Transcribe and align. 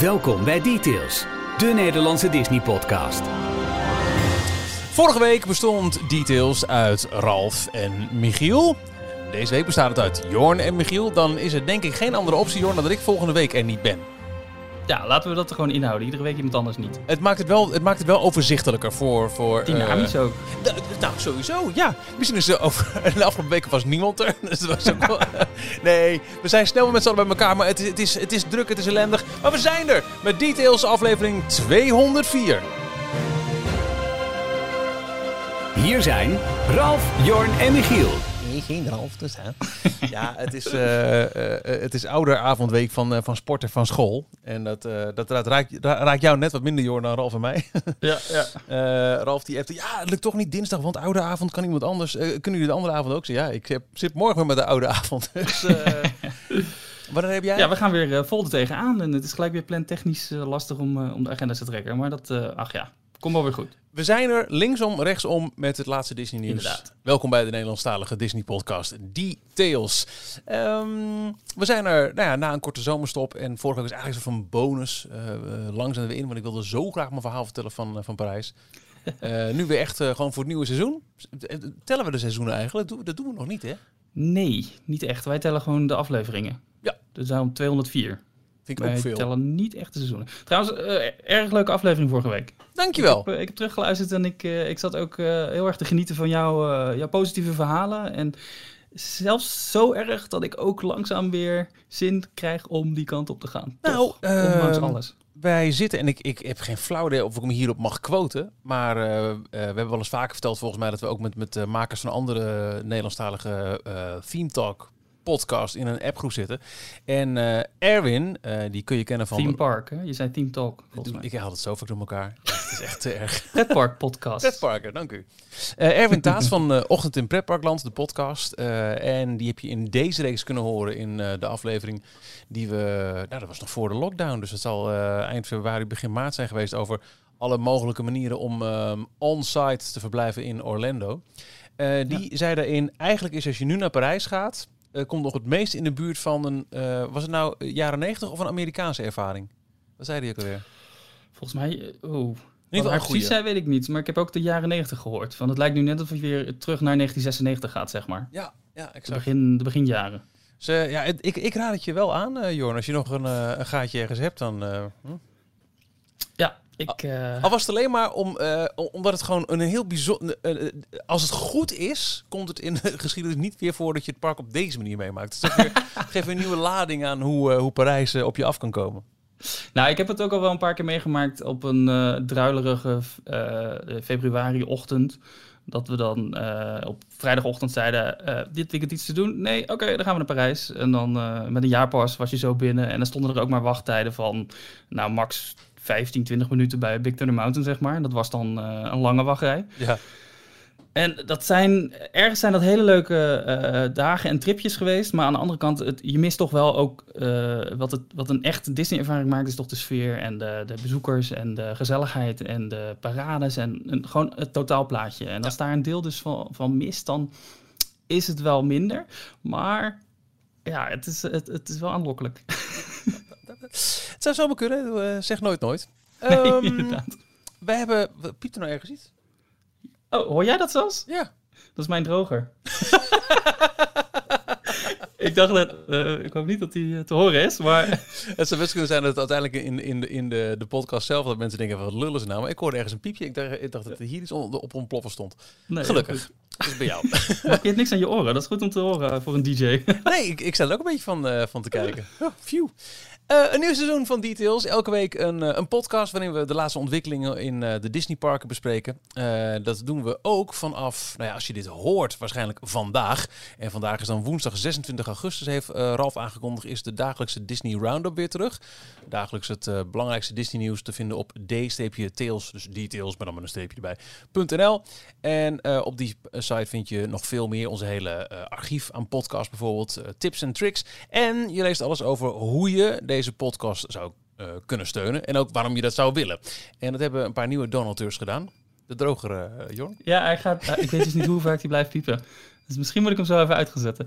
Welkom 0.00 0.44
bij 0.44 0.60
Details, 0.60 1.24
de 1.56 1.72
Nederlandse 1.74 2.28
Disney-podcast. 2.28 3.20
Vorige 4.90 5.18
week 5.18 5.46
bestond 5.46 6.00
Details 6.08 6.66
uit 6.66 7.06
Ralf 7.10 7.66
en 7.66 8.08
Michiel. 8.12 8.76
Deze 9.30 9.54
week 9.54 9.64
bestaat 9.64 9.88
het 9.88 9.98
uit 9.98 10.22
Jorn 10.30 10.60
en 10.60 10.76
Michiel. 10.76 11.12
Dan 11.12 11.38
is 11.38 11.52
er 11.52 11.66
denk 11.66 11.82
ik 11.84 11.94
geen 11.94 12.14
andere 12.14 12.36
optie, 12.36 12.60
Jorn, 12.60 12.76
dat 12.76 12.90
ik 12.90 12.98
volgende 12.98 13.32
week 13.32 13.54
er 13.54 13.64
niet 13.64 13.82
ben. 13.82 14.17
Ja, 14.88 15.06
laten 15.06 15.30
we 15.30 15.36
dat 15.36 15.48
er 15.48 15.54
gewoon 15.54 15.70
inhouden. 15.70 16.04
Iedere 16.04 16.22
week 16.22 16.36
iemand 16.36 16.54
anders 16.54 16.76
niet. 16.76 16.98
Het 17.06 17.20
maakt 17.20 17.38
het 17.38 17.48
wel, 17.48 17.72
het 17.72 17.82
maakt 17.82 17.98
het 17.98 18.06
wel 18.06 18.20
overzichtelijker 18.20 18.92
voor... 18.92 19.30
voor 19.30 19.64
Dynamisch 19.64 20.14
eh, 20.14 20.22
ook. 20.22 20.32
nou, 21.00 21.12
sowieso, 21.16 21.70
ja. 21.74 21.94
Misschien 22.16 22.38
is 22.38 22.48
er 22.48 22.60
over 22.60 22.92
de 23.02 23.24
afgelopen 23.24 23.48
weken 23.48 23.70
was 23.70 23.84
niemand 23.84 24.20
er. 24.20 24.34
Dus 24.48 24.58
dat 24.58 24.68
was 24.68 24.92
ook 24.92 25.06
wel, 25.06 25.18
nee, 25.82 26.20
we 26.42 26.48
zijn 26.48 26.66
snel 26.66 26.90
met 26.90 27.02
z'n 27.02 27.08
allen 27.08 27.28
bij 27.28 27.36
elkaar. 27.36 27.56
Maar 27.56 27.66
het 27.66 27.80
is, 27.80 27.88
het, 27.88 27.98
is, 27.98 28.14
het 28.14 28.32
is 28.32 28.44
druk, 28.48 28.68
het 28.68 28.78
is 28.78 28.86
ellendig. 28.86 29.24
Maar 29.42 29.52
we 29.52 29.58
zijn 29.58 29.88
er 29.88 30.04
met 30.22 30.38
Details 30.38 30.84
aflevering 30.84 31.44
204. 31.46 32.62
Hier 35.74 36.02
zijn 36.02 36.38
Ralf, 36.74 37.02
Jorn 37.22 37.50
en 37.58 37.72
Michiel. 37.72 38.10
Nee, 38.66 38.66
geen 38.82 38.88
Ralf 38.88 39.16
dus, 39.16 39.36
hè? 39.36 39.50
ja, 40.16 40.34
het 40.36 40.54
is, 40.54 40.66
eh, 40.66 41.54
eh, 41.54 41.80
het 41.80 41.94
is 41.94 42.06
ouderavondweek 42.06 42.90
van, 42.90 43.22
van 43.22 43.36
sport 43.36 43.62
en 43.62 43.68
van 43.68 43.86
school. 43.86 44.26
En 44.42 44.64
dat, 44.64 44.82
dat, 45.14 45.28
dat 45.28 45.46
raakt, 45.46 45.72
ra- 45.80 46.02
raakt 46.02 46.20
jou 46.22 46.38
net 46.38 46.52
wat 46.52 46.62
minder, 46.62 46.84
Jorn, 46.84 47.02
dan 47.02 47.14
Ralf 47.14 47.34
en 47.34 47.40
mij. 47.40 47.66
Ja, 48.00 48.18
ja. 48.28 49.16
Ralf 49.22 49.44
die 49.44 49.56
heeft, 49.56 49.74
ja, 49.74 49.98
het 50.00 50.10
lukt 50.10 50.22
toch 50.22 50.34
niet 50.34 50.52
dinsdag, 50.52 50.80
want 50.80 50.96
oude 50.96 51.20
avond 51.20 51.50
kan 51.50 51.64
iemand 51.64 51.84
anders. 51.84 52.12
Kunnen 52.12 52.40
jullie 52.42 52.66
de 52.66 52.72
andere 52.72 52.92
avond 52.94 53.14
ook? 53.14 53.26
Zeggen, 53.26 53.46
ja, 53.46 53.52
ik 53.52 53.66
heb, 53.66 53.82
zit 53.92 54.14
morgen 54.14 54.36
weer 54.36 54.46
met 54.46 54.56
de 54.56 54.64
oude 54.64 54.86
avond. 54.86 55.30
Dus, 55.32 55.66
wanneer 57.10 57.32
heb 57.32 57.44
jij? 57.44 57.58
ja, 57.58 57.68
we 57.68 57.76
gaan 57.76 57.90
weer 57.90 58.16
eh, 58.18 58.24
vol 58.24 58.42
er 58.44 58.50
tegenaan. 58.50 59.02
En 59.02 59.12
het 59.12 59.24
is 59.24 59.32
gelijk 59.32 59.52
weer 59.52 59.62
plantechnisch 59.62 60.30
eh, 60.30 60.48
lastig 60.48 60.76
om, 60.78 61.12
om 61.12 61.24
de 61.24 61.30
agenda 61.30 61.54
te 61.54 61.64
trekken. 61.64 61.96
Maar 61.96 62.10
dat, 62.10 62.30
ach 62.56 62.72
ja, 62.72 62.90
komt 63.20 63.34
wel 63.34 63.42
weer 63.42 63.52
goed. 63.52 63.76
We 63.98 64.04
zijn 64.04 64.30
er 64.30 64.44
linksom, 64.48 65.02
rechtsom 65.02 65.52
met 65.54 65.76
het 65.76 65.86
laatste 65.86 66.14
Disney 66.14 66.40
nieuws. 66.40 66.56
Inderdaad. 66.56 66.94
Welkom 67.02 67.30
bij 67.30 67.44
de 67.44 67.50
Nederlandstalige 67.50 68.16
Disney 68.16 68.42
podcast 68.42 68.96
Details. 69.00 70.06
Ehm 70.44 70.88
we 71.56 71.64
zijn 71.64 71.86
er 71.86 72.14
nou 72.14 72.28
ja, 72.28 72.36
na 72.36 72.52
een 72.52 72.60
korte 72.60 72.80
zomerstop 72.82 73.34
en 73.34 73.58
vorige 73.58 73.80
week 73.80 73.90
was 73.90 74.00
eigenlijk 74.00 74.26
een 74.26 74.32
soort 74.32 74.50
van 74.50 74.60
bonus. 74.60 75.06
eh 75.10 75.34
eh, 75.34 75.74
lang 75.74 75.94
zijn 75.94 76.06
we 76.06 76.16
in, 76.16 76.24
want 76.26 76.36
ik 76.36 76.42
wilde 76.42 76.64
zo 76.66 76.90
graag 76.90 77.10
mijn 77.10 77.20
verhaal 77.20 77.44
vertellen 77.44 77.70
van, 77.70 77.96
eh, 77.98 78.02
van 78.04 78.14
Parijs. 78.16 78.54
Eh, 79.18 79.50
nu 79.50 79.66
weer 79.66 79.78
echt 79.78 79.96
gewoon 79.96 80.32
voor 80.32 80.42
het 80.42 80.46
nieuwe 80.46 80.64
seizoen. 80.64 81.02
Tellen 81.84 82.04
we 82.04 82.10
de 82.10 82.18
seizoenen 82.18 82.54
eigenlijk? 82.54 82.88
Dat 83.04 83.16
doen, 83.16 83.26
we 83.26 83.32
nog 83.32 83.46
niet, 83.46 83.62
hè? 83.62 83.74
Nee, 84.12 84.68
niet 84.84 85.02
echt. 85.02 85.24
Wij 85.24 85.38
tellen 85.38 85.60
gewoon 85.60 85.86
de 85.86 85.94
afleveringen. 85.94 86.60
Ja. 86.80 86.96
Dus 87.12 87.28
daarom 87.28 87.52
204. 87.52 88.20
Vind 88.62 88.78
ik 88.78 88.84
Wij 88.84 88.94
ook 88.94 89.00
veel. 89.00 89.16
tellen 89.16 89.54
niet 89.54 89.74
echt 89.74 89.92
de 89.92 89.98
seizoenen. 89.98 90.26
Trouwens, 90.44 90.72
erg 91.24 91.52
leuke 91.52 91.72
aflevering 91.72 92.10
vorige 92.10 92.28
week. 92.28 92.54
Dankjewel. 92.78 93.18
Ik 93.18 93.24
heb, 93.24 93.34
eh, 93.34 93.40
ik 93.40 93.46
heb 93.46 93.56
teruggeluisterd 93.56 94.12
en 94.12 94.24
ik, 94.24 94.42
eh, 94.42 94.68
ik 94.68 94.78
zat 94.78 94.96
ook 94.96 95.18
eh, 95.18 95.26
heel 95.26 95.66
erg 95.66 95.76
te 95.76 95.84
genieten 95.84 96.14
van 96.14 96.28
jouw, 96.28 96.72
eh, 96.72 96.96
jouw 96.96 97.08
positieve 97.08 97.52
verhalen. 97.52 98.12
En 98.12 98.32
zelfs 98.92 99.70
zo 99.70 99.92
erg 99.92 100.28
dat 100.28 100.42
ik 100.42 100.60
ook 100.60 100.82
langzaam 100.82 101.30
weer 101.30 101.68
zin 101.88 102.24
krijg 102.34 102.66
om 102.66 102.94
die 102.94 103.04
kant 103.04 103.30
op 103.30 103.40
te 103.40 103.46
gaan. 103.46 103.78
Nou, 103.82 103.96
Toch, 103.96 104.16
ondanks 104.20 104.76
ehm, 104.76 104.84
alles. 104.84 105.16
Wij 105.32 105.72
zitten, 105.72 105.98
en 105.98 106.08
ik, 106.08 106.20
ik 106.20 106.38
heb 106.38 106.58
geen 106.58 106.76
flauw 106.76 107.06
idee 107.06 107.24
of 107.24 107.36
ik 107.36 107.40
hem 107.40 107.50
hierop 107.50 107.78
mag 107.78 108.00
quoten. 108.00 108.52
Maar 108.62 108.94
we 109.50 109.56
hebben 109.56 109.88
wel 109.88 109.98
eens 109.98 110.08
vaker 110.08 110.32
verteld 110.32 110.58
volgens 110.58 110.80
mij 110.80 110.90
dat 110.90 111.00
we 111.00 111.06
ook 111.06 111.20
met, 111.20 111.36
met 111.36 111.66
makers 111.66 112.00
van 112.00 112.10
andere 112.10 112.72
Nederlandstalige 112.82 113.80
Theme 114.26 114.50
Talk 114.50 114.90
podcast 115.28 115.74
in 115.74 115.86
een 115.86 116.02
appgroep 116.02 116.32
zitten. 116.32 116.60
En 117.04 117.36
eh, 117.36 117.60
Erwin, 117.78 118.38
eh, 118.40 118.60
die 118.70 118.82
kun 118.82 118.96
je 118.96 119.04
kennen 119.04 119.26
van... 119.26 119.38
Theme 119.38 119.54
Park, 119.54 119.90
hè? 119.90 120.02
Je 120.02 120.12
zei 120.12 120.30
Theme 120.30 120.50
Talk. 120.50 120.82
Ik 121.20 121.32
haal 121.32 121.50
het 121.50 121.58
zo 121.58 121.74
vaak 121.74 121.88
door 121.88 121.98
elkaar. 121.98 122.34
Het 122.68 122.78
is 122.78 122.80
echt 122.80 123.00
te 123.00 123.12
erg. 123.12 123.46
Pretpark 123.52 123.98
podcast. 123.98 124.46
Pretparker, 124.46 124.92
dank 124.92 125.12
u. 125.12 125.26
Eh, 125.76 125.98
Erwin 125.98 126.20
Taats 126.20 126.48
van 126.48 126.72
eh, 126.72 126.82
Ochtend 126.86 127.16
in 127.16 127.26
Pretparkland, 127.26 127.82
de 127.82 127.90
podcast. 127.90 128.52
Eh, 128.52 129.20
en 129.20 129.36
die 129.36 129.46
heb 129.46 129.58
je 129.58 129.68
in 129.68 129.84
deze 129.84 130.22
reeks 130.22 130.44
kunnen 130.44 130.62
horen 130.62 130.96
in 130.96 131.20
eh, 131.20 131.32
de 131.38 131.46
aflevering 131.46 132.02
die 132.48 132.68
we... 132.68 133.12
Nou, 133.28 133.40
dat 133.40 133.48
was 133.48 133.60
nog 133.60 133.70
voor 133.70 133.88
de 133.88 133.94
lockdown, 133.94 134.40
dus 134.40 134.50
het 134.50 134.60
zal 134.60 134.90
eh, 134.90 135.18
eind 135.18 135.46
februari, 135.46 135.86
begin 135.86 136.12
maart 136.12 136.34
zijn 136.34 136.48
geweest 136.48 136.74
over 136.74 137.00
alle 137.38 137.58
mogelijke 137.58 138.02
manieren 138.02 138.38
om 138.38 138.62
ehm, 138.62 139.04
on-site 139.18 139.92
te 139.92 140.00
verblijven 140.00 140.44
in 140.44 140.62
Orlando. 140.62 141.22
Eh, 141.76 142.08
die 142.08 142.36
zei 142.36 142.54
daarin, 142.54 142.92
eigenlijk 142.96 143.34
is 143.34 143.46
als 143.46 143.58
je 143.58 143.64
nu 143.64 143.76
naar 143.76 143.90
Parijs 143.90 144.26
gaat, 144.26 144.68
eh, 144.92 145.04
komt 145.06 145.22
nog 145.22 145.32
het 145.32 145.44
meest 145.44 145.74
in 145.74 145.84
de 145.84 145.92
buurt 145.92 146.18
van 146.18 146.46
een, 146.46 146.66
eh, 146.70 147.04
was 147.10 147.22
het 147.22 147.30
nou 147.30 147.64
jaren 147.66 147.98
90 147.98 148.30
of 148.30 148.38
een 148.38 148.46
Amerikaanse 148.46 149.02
ervaring? 149.02 149.48
Wat 149.96 150.06
zei 150.06 150.20
die 150.20 150.30
ook 150.30 150.38
alweer? 150.38 150.62
Volgens 151.32 151.60
mij, 151.60 151.92
eh, 152.02 152.10
oeh. 152.10 152.36
Niet 152.70 152.82
Wat 152.82 152.90
hij 152.92 153.00
precies 153.00 153.26
zei, 153.26 153.42
weet 153.42 153.56
ik 153.56 153.66
niet. 153.66 153.88
Maar 153.88 154.00
ik 154.00 154.06
heb 154.06 154.18
ook 154.18 154.32
de 154.32 154.40
jaren 154.40 154.68
90 154.68 154.98
gehoord. 154.98 155.34
Van 155.34 155.48
het 155.48 155.58
lijkt 155.58 155.74
nu 155.74 155.80
net 155.82 156.00
of 156.00 156.10
je 156.10 156.20
weer 156.20 156.44
terug 156.58 156.80
naar 156.80 156.96
1996 156.96 157.72
gaat, 157.72 157.90
zeg 157.90 158.06
maar. 158.06 158.28
Ja, 158.30 158.52
ja, 158.74 158.86
De, 158.86 158.92
exact. 158.92 159.24
begin, 159.24 159.56
de 159.56 159.64
beginjaren. 159.64 160.22
Dus, 160.58 160.68
eh, 160.68 160.90
ja, 160.90 161.02
ik, 161.02 161.36
ik 161.36 161.54
raad 161.54 161.72
het 161.72 161.84
je 161.84 161.92
wel 161.92 162.14
aan, 162.14 162.38
eh 162.38 162.52
Jorn. 162.54 162.76
Als 162.76 162.86
je 162.86 162.92
nog 162.92 163.10
een, 163.10 163.24
eh, 163.24 163.52
een 163.56 163.66
gaatje 163.66 164.00
ergens 164.00 164.18
hebt, 164.18 164.38
dan... 164.38 164.64
eh, 164.64 164.84
hm. 165.02 165.16
Ja, 166.34 166.58
ik... 166.78 167.02
eh, 167.02 167.42
Al 167.44 167.50
was 167.50 167.60
het 167.66 167.70
alleen 167.76 167.90
maar 167.90 168.12
om, 168.12 168.36
eh, 168.38 168.64
om- 168.74 168.88
omdat 168.92 169.12
het 169.12 169.22
gewoon 169.22 169.42
een 169.46 169.60
heel 169.60 169.86
bijzonder... 169.86 170.36
eh, 170.42 170.68
als 171.06 171.22
het 171.22 171.30
goed 171.30 171.72
is, 171.72 172.24
komt 172.28 172.48
het 172.48 172.60
in 172.60 172.74
de 172.74 172.92
geschiedenis 173.04 173.36
niet 173.38 173.60
weer 173.60 173.74
voor 173.74 173.94
dat 173.94 174.04
je 174.04 174.10
het 174.10 174.20
park 174.20 174.38
op 174.38 174.52
deze 174.52 174.76
manier 174.78 174.96
meemaakt. 174.96 175.30
Dus 175.30 175.40
dat 175.40 175.54
weer, 175.54 175.72
geeft 176.10 176.26
weer 176.26 176.34
een 176.34 176.40
nieuwe 176.40 176.56
lading 176.56 177.04
aan 177.04 177.20
hoe, 177.20 177.52
eh, 177.52 177.58
hoe 177.58 177.70
Parijs 177.70 178.14
op 178.14 178.36
je 178.36 178.44
af 178.44 178.58
kan 178.58 178.70
komen. 178.70 179.02
Nou, 179.72 179.90
ik 179.90 179.96
heb 179.96 180.08
het 180.08 180.22
ook 180.22 180.32
al 180.32 180.40
wel 180.40 180.50
een 180.50 180.58
paar 180.58 180.74
keer 180.74 180.84
meegemaakt 180.84 181.42
op 181.42 181.62
een 181.62 181.88
eh 181.88 182.14
druilerige 182.26 182.98
eh, 183.24 183.72
februari-ochtend. 184.02 185.18
Dat 185.64 185.88
we 185.88 185.96
dan 185.96 186.34
eh, 186.34 186.88
op 186.88 187.02
vrijdagochtend 187.16 187.72
zeiden, 187.72 188.26
eh, 188.26 188.44
dit 188.52 188.70
weekend 188.70 188.92
iets 188.92 189.04
te 189.06 189.12
doen? 189.12 189.40
Nee, 189.40 189.68
oké, 189.68 189.86
dan 189.86 190.04
gaan 190.04 190.12
we 190.12 190.18
naar 190.18 190.24
Parijs. 190.36 190.72
En 190.72 190.90
dan 190.90 191.16
eh, 191.16 191.46
met 191.46 191.62
een 191.62 191.68
jaarpas 191.68 192.16
was 192.16 192.30
je 192.30 192.36
zo 192.36 192.54
binnen. 192.54 192.88
En 192.88 192.96
dan 192.96 193.06
stonden 193.06 193.34
er 193.36 193.40
ook 193.42 193.48
maar 193.48 193.62
wachttijden 193.62 194.12
van, 194.12 194.48
nou, 194.88 195.10
max 195.10 195.54
15, 195.88 196.24
20 196.24 196.50
minuten 196.50 196.78
bij 196.78 197.00
Big 197.00 197.14
Thunder 197.14 197.36
Mountain, 197.36 197.64
zeg 197.64 197.80
maar. 197.80 198.02
Dat 198.02 198.12
was 198.12 198.30
dan 198.30 198.58
eh, 198.58 198.88
een 198.92 198.98
lange 198.98 199.22
wachtrij. 199.22 199.66
Ja. 199.76 199.98
En 200.92 201.22
dat 201.26 201.44
zijn, 201.44 201.92
ergens 202.12 202.40
zijn 202.40 202.52
dat 202.52 202.60
hele 202.60 202.82
leuke 202.82 203.34
eh, 203.34 203.94
dagen 203.94 204.30
en 204.30 204.38
tripjes 204.38 204.76
geweest. 204.76 205.12
Maar 205.12 205.26
aan 205.26 205.32
de 205.32 205.38
andere 205.38 205.58
kant, 205.58 205.78
het, 205.78 206.00
je 206.02 206.18
mist 206.18 206.38
toch 206.38 206.50
wel 206.50 206.76
ook 206.76 207.04
eh, 207.14 207.60
wat, 207.76 207.90
het, 207.90 208.00
wat 208.14 208.30
een 208.30 208.42
echte 208.42 208.72
Disney-ervaring 208.72 209.30
maakt, 209.30 209.48
is 209.48 209.54
toch 209.54 209.66
de 209.66 209.76
sfeer 209.76 210.18
en 210.18 210.38
de, 210.38 210.62
de 210.66 210.74
bezoekers 210.82 211.30
en 211.30 211.54
de 211.54 211.72
gezelligheid 211.74 212.42
en 212.42 212.68
de 212.68 212.96
parades 213.00 213.56
en, 213.56 213.82
en 213.86 214.08
gewoon 214.08 214.32
het 214.36 214.52
totaalplaatje. 214.52 215.26
En 215.28 215.42
als 215.42 215.56
daar 215.56 215.72
een 215.72 215.82
deel 215.82 216.02
dus 216.02 216.20
van, 216.20 216.48
van 216.50 216.76
mist, 216.76 217.06
dan 217.06 217.32
is 218.06 218.26
het 218.26 218.40
wel 218.40 218.64
minder. 218.64 219.04
Maar 219.40 219.98
ja, 220.62 220.88
het 220.88 221.06
is, 221.06 221.22
het, 221.22 221.46
het 221.46 221.68
is 221.68 221.78
wel 221.78 221.90
aanlokkelijk. 221.90 222.44
Het 223.70 224.16
zou 224.18 224.34
zomaar 224.34 224.56
kunnen, 224.56 225.14
eh, 225.16 225.22
zeg 225.22 225.40
nooit 225.40 225.60
nooit. 225.60 225.88
Nee, 226.20 226.30
Ehm, 226.38 226.64
inderdaad. 226.64 227.16
wij 227.58 227.76
hebben... 227.76 228.08
Piept 228.38 228.54
er 228.54 228.60
nou 228.60 228.72
ergens 228.72 228.90
iets? 228.90 229.12
Oh, 230.10 230.26
hoor 230.26 230.44
jij 230.44 230.56
dat 230.56 230.70
zelfs? 230.70 231.04
Ja. 231.06 231.22
Dat 231.52 231.84
is 231.84 231.86
mijn 231.86 232.02
droger. 232.02 232.50
ik 235.16 235.34
dacht 235.34 235.52
dat, 235.54 235.74
eh, 235.88 236.24
ik 236.24 236.32
hoop 236.32 236.46
niet 236.46 236.60
dat 236.60 236.72
die 236.72 236.94
eh, 236.96 237.00
te 237.00 237.14
horen 237.14 237.42
is, 237.44 237.58
maar 237.58 237.86
Het 238.36 238.48
zou 238.48 238.60
best 238.60 238.70
kunnen 238.72 238.88
zijn 238.88 239.02
dat 239.02 239.16
het 239.16 239.30
uiteindelijk 239.30 239.64
in, 239.64 239.80
in, 239.82 240.00
de, 240.00 240.08
in 240.08 240.28
de, 240.28 240.54
de 240.58 240.66
podcast 240.66 241.06
zelf... 241.06 241.26
dat 241.26 241.38
mensen 241.38 241.58
denken, 241.58 241.78
wat 241.78 241.92
lullen 241.92 242.20
ze 242.20 242.26
nou? 242.26 242.40
Maar 242.40 242.50
ik 242.50 242.58
hoorde 242.58 242.76
ergens 242.76 242.94
een 242.94 243.00
piepje. 243.00 243.24
Ik 243.24 243.34
dacht, 243.34 243.62
ik 243.62 243.72
dacht 243.72 243.84
dat 243.84 243.98
er 243.98 244.04
hier 244.04 244.22
iets 244.22 244.32
on- 244.32 244.52
op 244.54 244.74
ontploffen 244.74 245.10
stond. 245.10 245.34
nee, 245.66 245.84
Gelukkig. 245.84 246.30
Dat 246.56 246.66
is 246.66 246.76
bij 246.76 246.86
jou. 246.86 247.08
Maar 247.08 247.38
je 247.42 247.48
hebt 247.62 247.76
niks 247.76 247.92
aan 247.92 247.98
je 247.98 248.08
oren. 248.08 248.34
Dat 248.34 248.42
is 248.42 248.48
goed 248.48 248.62
om 248.62 248.70
te 248.70 248.80
horen 248.80 249.22
voor 249.22 249.34
een 249.34 249.42
DJ. 249.42 249.82
Nee, 250.04 250.26
ik, 250.26 250.40
ik 250.40 250.54
sta 250.54 250.64
er 250.64 250.72
ook 250.72 250.78
een 250.78 250.84
beetje 250.84 251.02
van, 251.02 251.28
eh, 251.28 251.46
van 251.46 251.62
te 251.62 251.68
kijken. 251.68 252.06
Oh, 252.20 252.28
phew. 252.40 252.68
Eh, 253.28 253.44
een 253.50 253.60
nieuw 253.60 253.74
seizoen 253.74 254.06
van 254.06 254.20
Details. 254.20 254.64
Elke 254.64 254.90
week 254.90 255.14
een, 255.14 255.42
eh, 255.42 255.56
een 255.56 255.68
podcast 255.68 256.12
waarin 256.12 256.32
we 256.32 256.44
de 256.44 256.54
laatste 256.54 256.78
ontwikkelingen 256.78 257.36
in 257.36 257.62
eh, 257.62 257.80
de 257.80 257.90
Disney 257.90 258.16
parken 258.16 258.48
bespreken. 258.48 259.00
Dat 259.62 259.82
doen 259.84 260.02
we 260.02 260.18
ook 260.22 260.54
vanaf, 260.54 261.14
nou 261.16 261.28
ja, 261.28 261.34
als 261.34 261.46
je 261.46 261.52
dit 261.52 261.66
hoort, 261.66 262.18
waarschijnlijk 262.18 262.58
vandaag. 262.62 263.26
En 263.58 263.70
vandaag 263.70 264.00
is 264.00 264.06
dan 264.06 264.24
woensdag 264.24 264.56
26 264.56 265.06
augustus, 265.06 265.46
heeft 265.46 265.68
Ralf 265.68 266.16
aangekondigd, 266.16 266.66
is 266.66 266.82
de 266.82 266.94
dagelijkse 266.94 267.44
Disney 267.44 267.74
Roundup 267.74 268.16
weer 268.16 268.28
terug. 268.28 268.60
Dagelijks 269.08 269.48
het 269.48 269.90
belangrijkste 269.90 270.32
Disney 270.32 270.62
nieuws 270.62 270.82
te 270.82 270.92
vinden 270.92 271.16
op 271.16 271.32
d-tails, 271.46 272.50
dus 272.50 272.66
details, 272.70 273.16
maar 273.16 273.26
dan 273.26 273.34
met 273.34 273.42
een 273.42 273.48
streepje 273.48 273.76
erbij, 273.76 273.96
.nl. 274.56 274.82
En 275.20 275.84
op 275.84 275.96
die 275.96 276.16
site 276.32 276.66
vind 276.66 276.88
je 276.88 277.06
nog 277.06 277.26
veel 277.26 277.48
meer. 277.48 277.68
Onze 277.68 277.84
hele 277.84 278.28
archief 278.48 278.90
aan 278.92 279.08
podcasts 279.08 279.50
bijvoorbeeld, 279.50 280.00
tips 280.18 280.42
en 280.42 280.52
tricks. 280.52 280.84
En 281.10 281.54
je 281.54 281.62
leest 281.62 281.80
alles 281.80 282.02
over 282.02 282.28
hoe 282.28 282.70
je 282.70 283.00
podcast 283.26 283.84
zou 283.88 284.12
eh, 284.36 284.46
kunnen 284.66 284.86
steunen. 284.86 285.24
En 285.24 285.36
ook 285.36 285.48
waarom 285.52 285.74
je 285.74 285.80
dat 285.80 285.94
zou 285.94 286.12
willen. 286.12 286.38
En 286.78 286.92
dat 286.92 287.00
hebben 287.00 287.24
een 287.24 287.32
paar 287.32 287.46
nieuwe 287.46 287.68
donateurs 287.68 288.16
gedaan. 288.16 288.48
De 288.86 288.94
drogere, 288.94 289.50
eh, 289.58 289.76
Jorn. 289.76 289.96
Ja, 290.04 290.22
hij 290.22 290.38
gaat, 290.38 290.62
eh, 290.64 290.82
ik 290.82 290.90
weet 290.90 291.04
dus 291.04 291.14
niet 291.14 291.26
hoe 291.26 291.40
vaak 291.40 291.60
hij 291.60 291.68
blijft 291.68 291.90
piepen. 291.90 292.22
Dus 292.66 292.76
misschien 292.76 293.02
moet 293.02 293.10
ik 293.10 293.16
hem 293.16 293.26
zo 293.26 293.42
even 293.42 293.54
uitgezetten. 293.54 294.06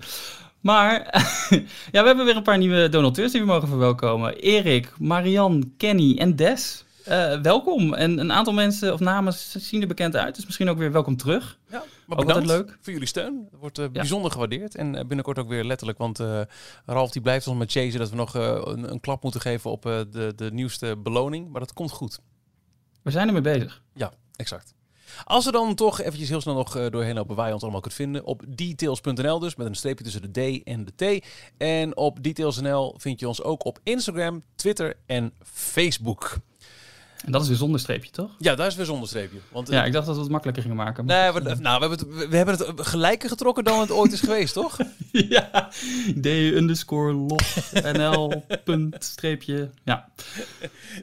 Maar 0.59 0.91
ja, 1.91 2.01
we 2.01 2.07
hebben 2.07 2.25
weer 2.25 2.35
een 2.35 2.43
paar 2.43 2.57
nieuwe 2.57 2.89
donateurs 2.89 3.31
die 3.31 3.41
we 3.41 3.47
mogen 3.47 3.67
verwelkomen. 3.67 4.35
Erik, 4.35 4.93
Marian, 4.99 5.73
Kenny 5.77 6.17
en 6.17 6.35
Des. 6.35 6.85
Uh, 7.07 7.41
welkom. 7.41 7.93
En 7.93 8.17
een 8.17 8.31
aantal 8.31 8.53
mensen 8.53 8.93
of 8.93 8.99
namen 8.99 9.33
zien 9.33 9.81
er 9.81 9.87
bekend 9.87 10.15
uit. 10.15 10.35
Dus 10.35 10.45
misschien 10.45 10.69
ook 10.69 10.77
weer 10.77 10.91
welkom 10.91 11.17
terug. 11.17 11.59
Ja, 11.69 11.83
maar 12.07 12.17
ook 12.17 12.25
bedankt 12.25 12.47
leuk. 12.47 12.77
voor 12.81 12.93
jullie 12.93 13.07
steun. 13.07 13.47
Dat 13.51 13.59
wordt 13.59 13.79
uh, 13.79 13.87
bijzonder 13.87 14.31
gewaardeerd. 14.31 14.75
En 14.75 14.93
uh, 14.93 14.99
binnenkort 14.99 15.39
ook 15.39 15.47
weer 15.47 15.63
letterlijk. 15.63 15.97
Want 15.97 16.19
Ralf 16.85 17.11
die 17.11 17.21
blijft 17.21 17.47
ons 17.47 17.57
met 17.57 17.71
chasen 17.71 17.99
dat 17.99 18.09
we 18.09 18.15
nog 18.15 18.33
een, 18.33 18.91
een, 18.91 18.99
klap 18.99 19.23
moeten 19.23 19.41
geven 19.41 19.71
op 19.71 19.81
de, 19.81 20.33
de 20.35 20.49
nieuwste 20.51 20.97
beloning. 20.97 21.49
Maar 21.49 21.59
dat 21.59 21.73
komt 21.73 21.91
goed. 21.91 22.19
We 23.01 23.11
zijn 23.11 23.27
ermee 23.27 23.41
bezig. 23.41 23.81
Ja, 23.93 24.11
exact. 24.35 24.73
Als 25.23 25.45
we 25.45 25.51
dan 25.51 25.75
toch 25.75 26.01
eventjes 26.01 26.29
heel 26.29 26.41
snel 26.41 26.55
nog 26.55 26.89
doorheen 26.89 27.15
lopen 27.15 27.35
waar 27.35 27.47
je 27.47 27.53
ons 27.53 27.61
allemaal 27.61 27.81
kunt 27.81 27.93
vinden. 27.93 28.25
Op 28.25 28.43
details.nl 28.47 29.39
dus, 29.39 29.55
met 29.55 29.67
een 29.67 29.75
streepje 29.75 30.03
tussen 30.03 30.33
de 30.33 30.59
D 30.59 30.63
en 30.63 30.85
de 30.85 31.19
T. 31.19 31.25
En 31.57 31.97
op 31.97 32.23
details.nl 32.23 32.95
vind 32.97 33.19
je 33.19 33.27
ons 33.27 33.43
ook 33.43 33.65
op 33.65 33.79
Instagram, 33.83 34.43
Twitter 34.55 34.97
en 35.05 35.33
Facebook. 35.43 36.39
En 37.25 37.31
dat 37.31 37.41
is 37.41 37.47
weer 37.47 37.57
zonder 37.57 37.79
streepje, 37.79 38.11
toch? 38.11 38.29
Ja, 38.37 38.55
daar 38.55 38.67
is 38.67 38.75
weer 38.75 38.85
zonder 38.85 39.07
streepje. 39.07 39.37
Want, 39.51 39.69
ja, 39.69 39.85
ik 39.85 39.93
dacht 39.93 40.05
dat 40.05 40.15
we 40.15 40.21
het 40.21 40.31
makkelijker 40.31 40.63
gingen 40.63 40.77
maken. 40.77 41.05
Nee, 41.05 41.31
we, 41.31 41.39
nou, 41.39 41.79
we 41.79 41.85
hebben, 41.85 41.89
het, 41.89 42.29
we 42.29 42.35
hebben 42.37 42.57
het 42.57 42.87
gelijker 42.87 43.29
getrokken 43.29 43.63
dan 43.63 43.79
het 43.79 43.91
ooit 43.91 44.11
is 44.11 44.19
geweest, 44.19 44.53
toch? 44.53 44.77
ja, 45.11 45.69
D 46.21 46.25
underscore 46.25 47.13
los 47.13 47.71
NL 47.93 48.43
punt 48.63 48.95
streepje, 49.03 49.69
ja. 49.83 50.09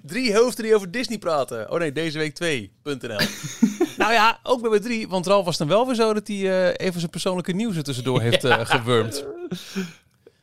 Drie 0.03 0.35
hoofden 0.37 0.65
die 0.65 0.75
over 0.75 0.91
Disney 0.91 1.19
praten. 1.19 1.71
Oh 1.71 1.79
nee, 1.79 1.93
deze 1.93 2.19
week 2.19 2.35
twee, 2.35 2.73
.nl. 2.83 2.99
nou 3.99 4.13
ja, 4.13 4.39
ook 4.43 4.71
bij 4.71 4.81
drie, 4.81 5.09
want 5.09 5.27
Ralf 5.27 5.45
was 5.45 5.57
dan 5.57 5.69
wel 5.69 5.87
weer 5.87 5.95
zo 5.95 6.13
dat 6.13 6.29
hij 6.29 6.37
uh, 6.37 6.87
even 6.87 7.01
zijn 7.01 7.11
persoonlijke 7.11 7.53
nieuws 7.53 7.77
er 7.77 7.83
tussendoor 7.83 8.21
heeft 8.21 8.45
uh, 8.45 8.61
gewurmd. 8.63 9.25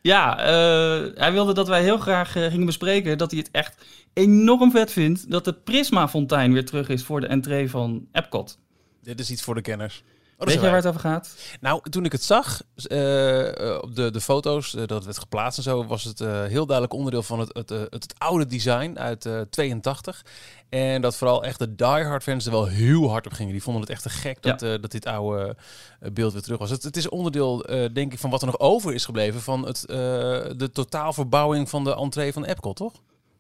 Ja, 0.06 0.40
uh, 0.40 1.12
hij 1.16 1.32
wilde 1.32 1.54
dat 1.54 1.68
wij 1.68 1.82
heel 1.82 1.98
graag 1.98 2.32
gingen 2.32 2.66
bespreken 2.66 3.18
dat 3.18 3.32
hij 3.32 3.40
het 3.40 3.52
echt 3.52 3.86
enorm 4.14 4.72
vet 4.72 4.92
vind 4.92 5.32
dat 5.32 5.46
de 5.46 5.54
Prisma-fontein 5.54 6.54
weer 6.54 6.66
terug 6.66 6.90
is 6.90 7.04
voor 7.04 7.22
de 7.22 7.28
entree 7.28 7.70
van 7.70 8.08
Epcot. 8.12 8.60
Dit 9.02 9.20
is 9.20 9.32
iets 9.32 9.42
voor 9.42 9.56
de 9.56 9.62
kenners. 9.62 10.04
Oh, 10.38 10.48
Weet 10.48 10.56
je 10.56 10.62
waar 10.62 10.76
het 10.76 10.88
over 10.88 11.00
gaat? 11.00 11.36
Nou, 11.62 11.82
toen 11.90 12.06
ik 12.06 12.12
het 12.12 12.24
zag 12.24 12.62
uh, 12.76 13.78
op 13.82 13.96
de, 13.96 14.10
de 14.12 14.22
foto's, 14.22 14.74
uh, 14.74 14.86
dat 14.86 15.06
werd 15.06 15.18
geplaatst 15.18 15.58
en 15.58 15.64
zo, 15.64 15.86
was 15.86 16.04
het 16.04 16.20
uh, 16.20 16.44
heel 16.44 16.66
duidelijk 16.66 16.94
onderdeel 16.94 17.24
van 17.24 17.40
het, 17.40 17.54
het, 17.54 17.70
het, 17.70 17.92
het 17.92 18.14
oude 18.18 18.46
design 18.46 18.98
uit 18.98 19.30
82. 19.50 20.26
En 20.70 21.02
dat 21.02 21.16
vooral 21.16 21.44
echt 21.44 21.60
de 21.60 21.76
diehard 21.76 22.24
fans 22.24 22.46
er 22.46 22.52
wel 22.52 22.66
heel 22.66 23.10
hard 23.10 23.26
op 23.26 23.34
gingen. 23.34 23.52
Die 23.52 23.64
vonden 23.64 23.82
het 23.82 23.92
echt 23.92 24.02
te 24.02 24.10
gek 24.10 24.42
dat, 24.42 24.62
ja. 24.62 24.78
dat 24.78 24.92
dit 24.92 25.06
oude 25.06 25.56
beeld 26.14 26.34
weer 26.34 26.42
terug 26.42 26.60
was. 26.60 26.70
Het, 26.70 26.84
het 26.84 26.98
is 26.98 27.10
onderdeel, 27.10 27.66
denk 27.94 28.14
ik, 28.14 28.20
van 28.20 28.30
wat 28.30 28.42
er 28.42 28.48
nog 28.48 28.60
over 28.60 28.94
is 28.94 29.06
gebleven 29.06 29.42
van 29.42 29.66
het, 29.66 29.84
de 30.58 30.70
totaalverbouwing 30.74 31.70
van 31.70 31.84
de 31.84 31.96
entree 31.96 32.34
van 32.34 32.46
Epcot, 32.46 32.76
toch? 32.76 32.94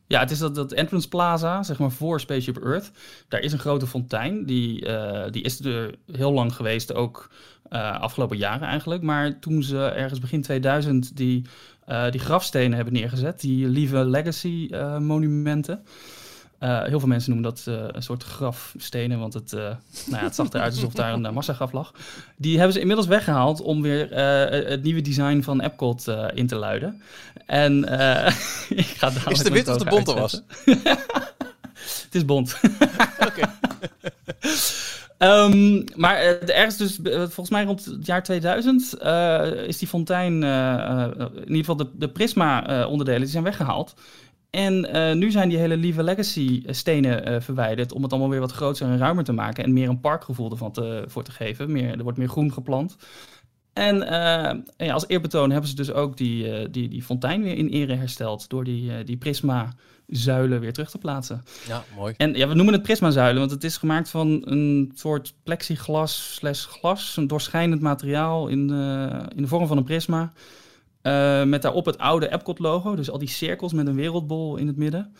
Ja, 0.07 0.19
het 0.19 0.31
is 0.31 0.39
dat, 0.39 0.55
dat 0.55 0.71
Entrance 0.71 1.07
Plaza, 1.07 1.63
zeg 1.63 1.79
maar 1.79 1.91
voor 1.91 2.19
Spaceship 2.19 2.63
Earth. 2.63 2.91
Daar 3.27 3.39
is 3.39 3.53
een 3.53 3.59
grote 3.59 3.87
fontein. 3.87 4.45
Die, 4.45 4.87
uh, 4.87 5.23
die 5.31 5.43
is 5.43 5.59
er 5.59 5.95
heel 6.11 6.31
lang 6.31 6.55
geweest, 6.55 6.93
ook 6.93 7.29
uh, 7.69 7.99
afgelopen 7.99 8.37
jaren 8.37 8.67
eigenlijk. 8.67 9.01
Maar 9.01 9.39
toen 9.39 9.63
ze 9.63 9.85
ergens 9.85 10.19
begin 10.19 10.41
2000 10.41 11.17
die, 11.17 11.45
uh, 11.87 12.11
die 12.11 12.19
grafstenen 12.19 12.73
hebben 12.73 12.93
neergezet, 12.93 13.41
die 13.41 13.67
lieve 13.67 14.05
legacy 14.05 14.69
monumenten. 14.99 15.83
Uh, 16.65 16.83
heel 16.83 16.99
veel 16.99 17.07
mensen 17.07 17.31
noemen 17.31 17.51
dat 17.51 17.65
uh, 17.67 17.83
een 17.91 18.03
soort 18.03 18.23
grafstenen, 18.23 19.19
want 19.19 19.33
het, 19.33 19.53
uh, 19.53 19.59
nou 19.59 19.77
ja, 20.09 20.23
het 20.23 20.35
zag 20.35 20.49
eruit 20.49 20.73
alsof 20.73 20.93
daar 20.93 21.13
een 21.13 21.33
massagraf 21.33 21.71
lag. 21.71 21.93
Die 22.37 22.55
hebben 22.55 22.73
ze 22.73 22.79
inmiddels 22.79 23.07
weggehaald 23.07 23.61
om 23.61 23.81
weer 23.81 24.15
het 24.69 24.83
nieuwe 24.83 25.01
design 25.01 25.41
van 25.41 25.61
Epcot 25.61 26.07
in 26.33 26.47
te 26.47 26.55
luiden. 26.55 27.01
En 27.45 27.83
ik 28.69 28.85
ga 28.85 29.11
Is 29.29 29.39
de 29.39 29.49
wit 29.49 29.67
of 29.67 29.77
de 29.77 29.89
bonte 29.89 30.13
was? 30.13 30.41
het 32.03 32.09
is 32.11 32.25
bont. 32.25 32.59
Oké. 33.27 33.49
Um, 35.17 35.83
maar 35.95 36.17
ergens 36.45 36.77
dus, 36.77 36.99
volgens 37.03 37.49
mij 37.49 37.63
rond 37.63 37.85
het 37.85 38.05
jaar 38.05 38.23
2000, 38.23 38.97
is 39.67 39.77
die 39.77 39.87
fontein, 39.87 40.43
in 40.43 41.41
ieder 41.41 41.55
geval 41.57 41.75
de, 41.75 41.89
de 41.93 42.09
Prisma-onderdelen, 42.09 43.21
die 43.21 43.29
zijn 43.29 43.43
weggehaald. 43.43 43.93
En 44.55 44.95
uh, 44.95 45.13
nu 45.13 45.31
zijn 45.31 45.49
die 45.49 45.57
hele 45.57 45.77
lieve 45.77 46.03
legacy 46.03 46.63
stenen 46.65 47.31
uh, 47.31 47.39
verwijderd 47.39 47.93
om 47.93 48.03
het 48.03 48.11
allemaal 48.11 48.29
weer 48.29 48.39
wat 48.39 48.51
groter 48.51 48.87
en 48.87 48.97
ruimer 48.97 49.23
te 49.23 49.31
maken 49.31 49.63
en 49.63 49.73
meer 49.73 49.89
een 49.89 49.99
parkgevoel 49.99 50.51
ervan 50.51 50.71
te, 50.71 51.03
voor 51.07 51.23
te 51.23 51.31
geven. 51.31 51.71
Meer, 51.71 51.97
er 51.97 52.03
wordt 52.03 52.17
meer 52.17 52.29
groen 52.29 52.53
geplant. 52.53 52.97
En, 53.73 53.95
uh, 53.95 54.87
ja, 54.87 54.93
als 54.93 55.07
eerbetoon 55.07 55.51
hebben 55.51 55.69
ze 55.69 55.75
dus 55.75 55.91
ook 55.91 56.17
die, 56.17 56.69
die, 56.69 56.89
die 56.89 57.03
fontein 57.03 57.43
weer 57.43 57.57
in 57.57 57.67
ere 57.67 57.95
hersteld 57.95 58.49
door 58.49 58.63
die, 58.63 59.03
die 59.03 59.17
prisma 59.17 59.73
zuilen 60.07 60.59
weer 60.59 60.73
terug 60.73 60.89
te 60.89 60.97
plaatsen. 60.97 61.43
Ja, 61.67 61.83
mooi. 61.95 62.13
En 62.17 62.33
ja, 62.33 62.47
we 62.47 62.53
noemen 62.53 62.73
het 62.73 62.83
prisma-zuilen, 62.83 63.39
want 63.39 63.51
het 63.51 63.63
is 63.63 63.77
gemaakt 63.77 64.09
van 64.09 64.41
een 64.45 64.91
soort 64.95 65.33
plexiglas 65.43 66.35
slash 66.35 66.65
glas, 66.65 67.17
een 67.17 67.27
doorschijnend 67.27 67.81
materiaal 67.81 68.47
in 68.47 68.59
in 69.35 69.41
de 69.41 69.47
vorm 69.47 69.67
van 69.67 69.77
een 69.77 69.83
prisma. 69.83 70.33
Uh, 71.05 71.43
met 71.43 71.61
daarop 71.61 71.85
het 71.85 71.97
oude 71.97 72.31
Epcot-logo. 72.31 72.95
Dus 72.95 73.09
al 73.09 73.17
die 73.17 73.27
cirkels 73.27 73.73
met 73.73 73.87
een 73.87 73.95
wereldbol 73.95 74.57
in 74.57 74.67
het 74.67 74.77
midden. 74.77 75.15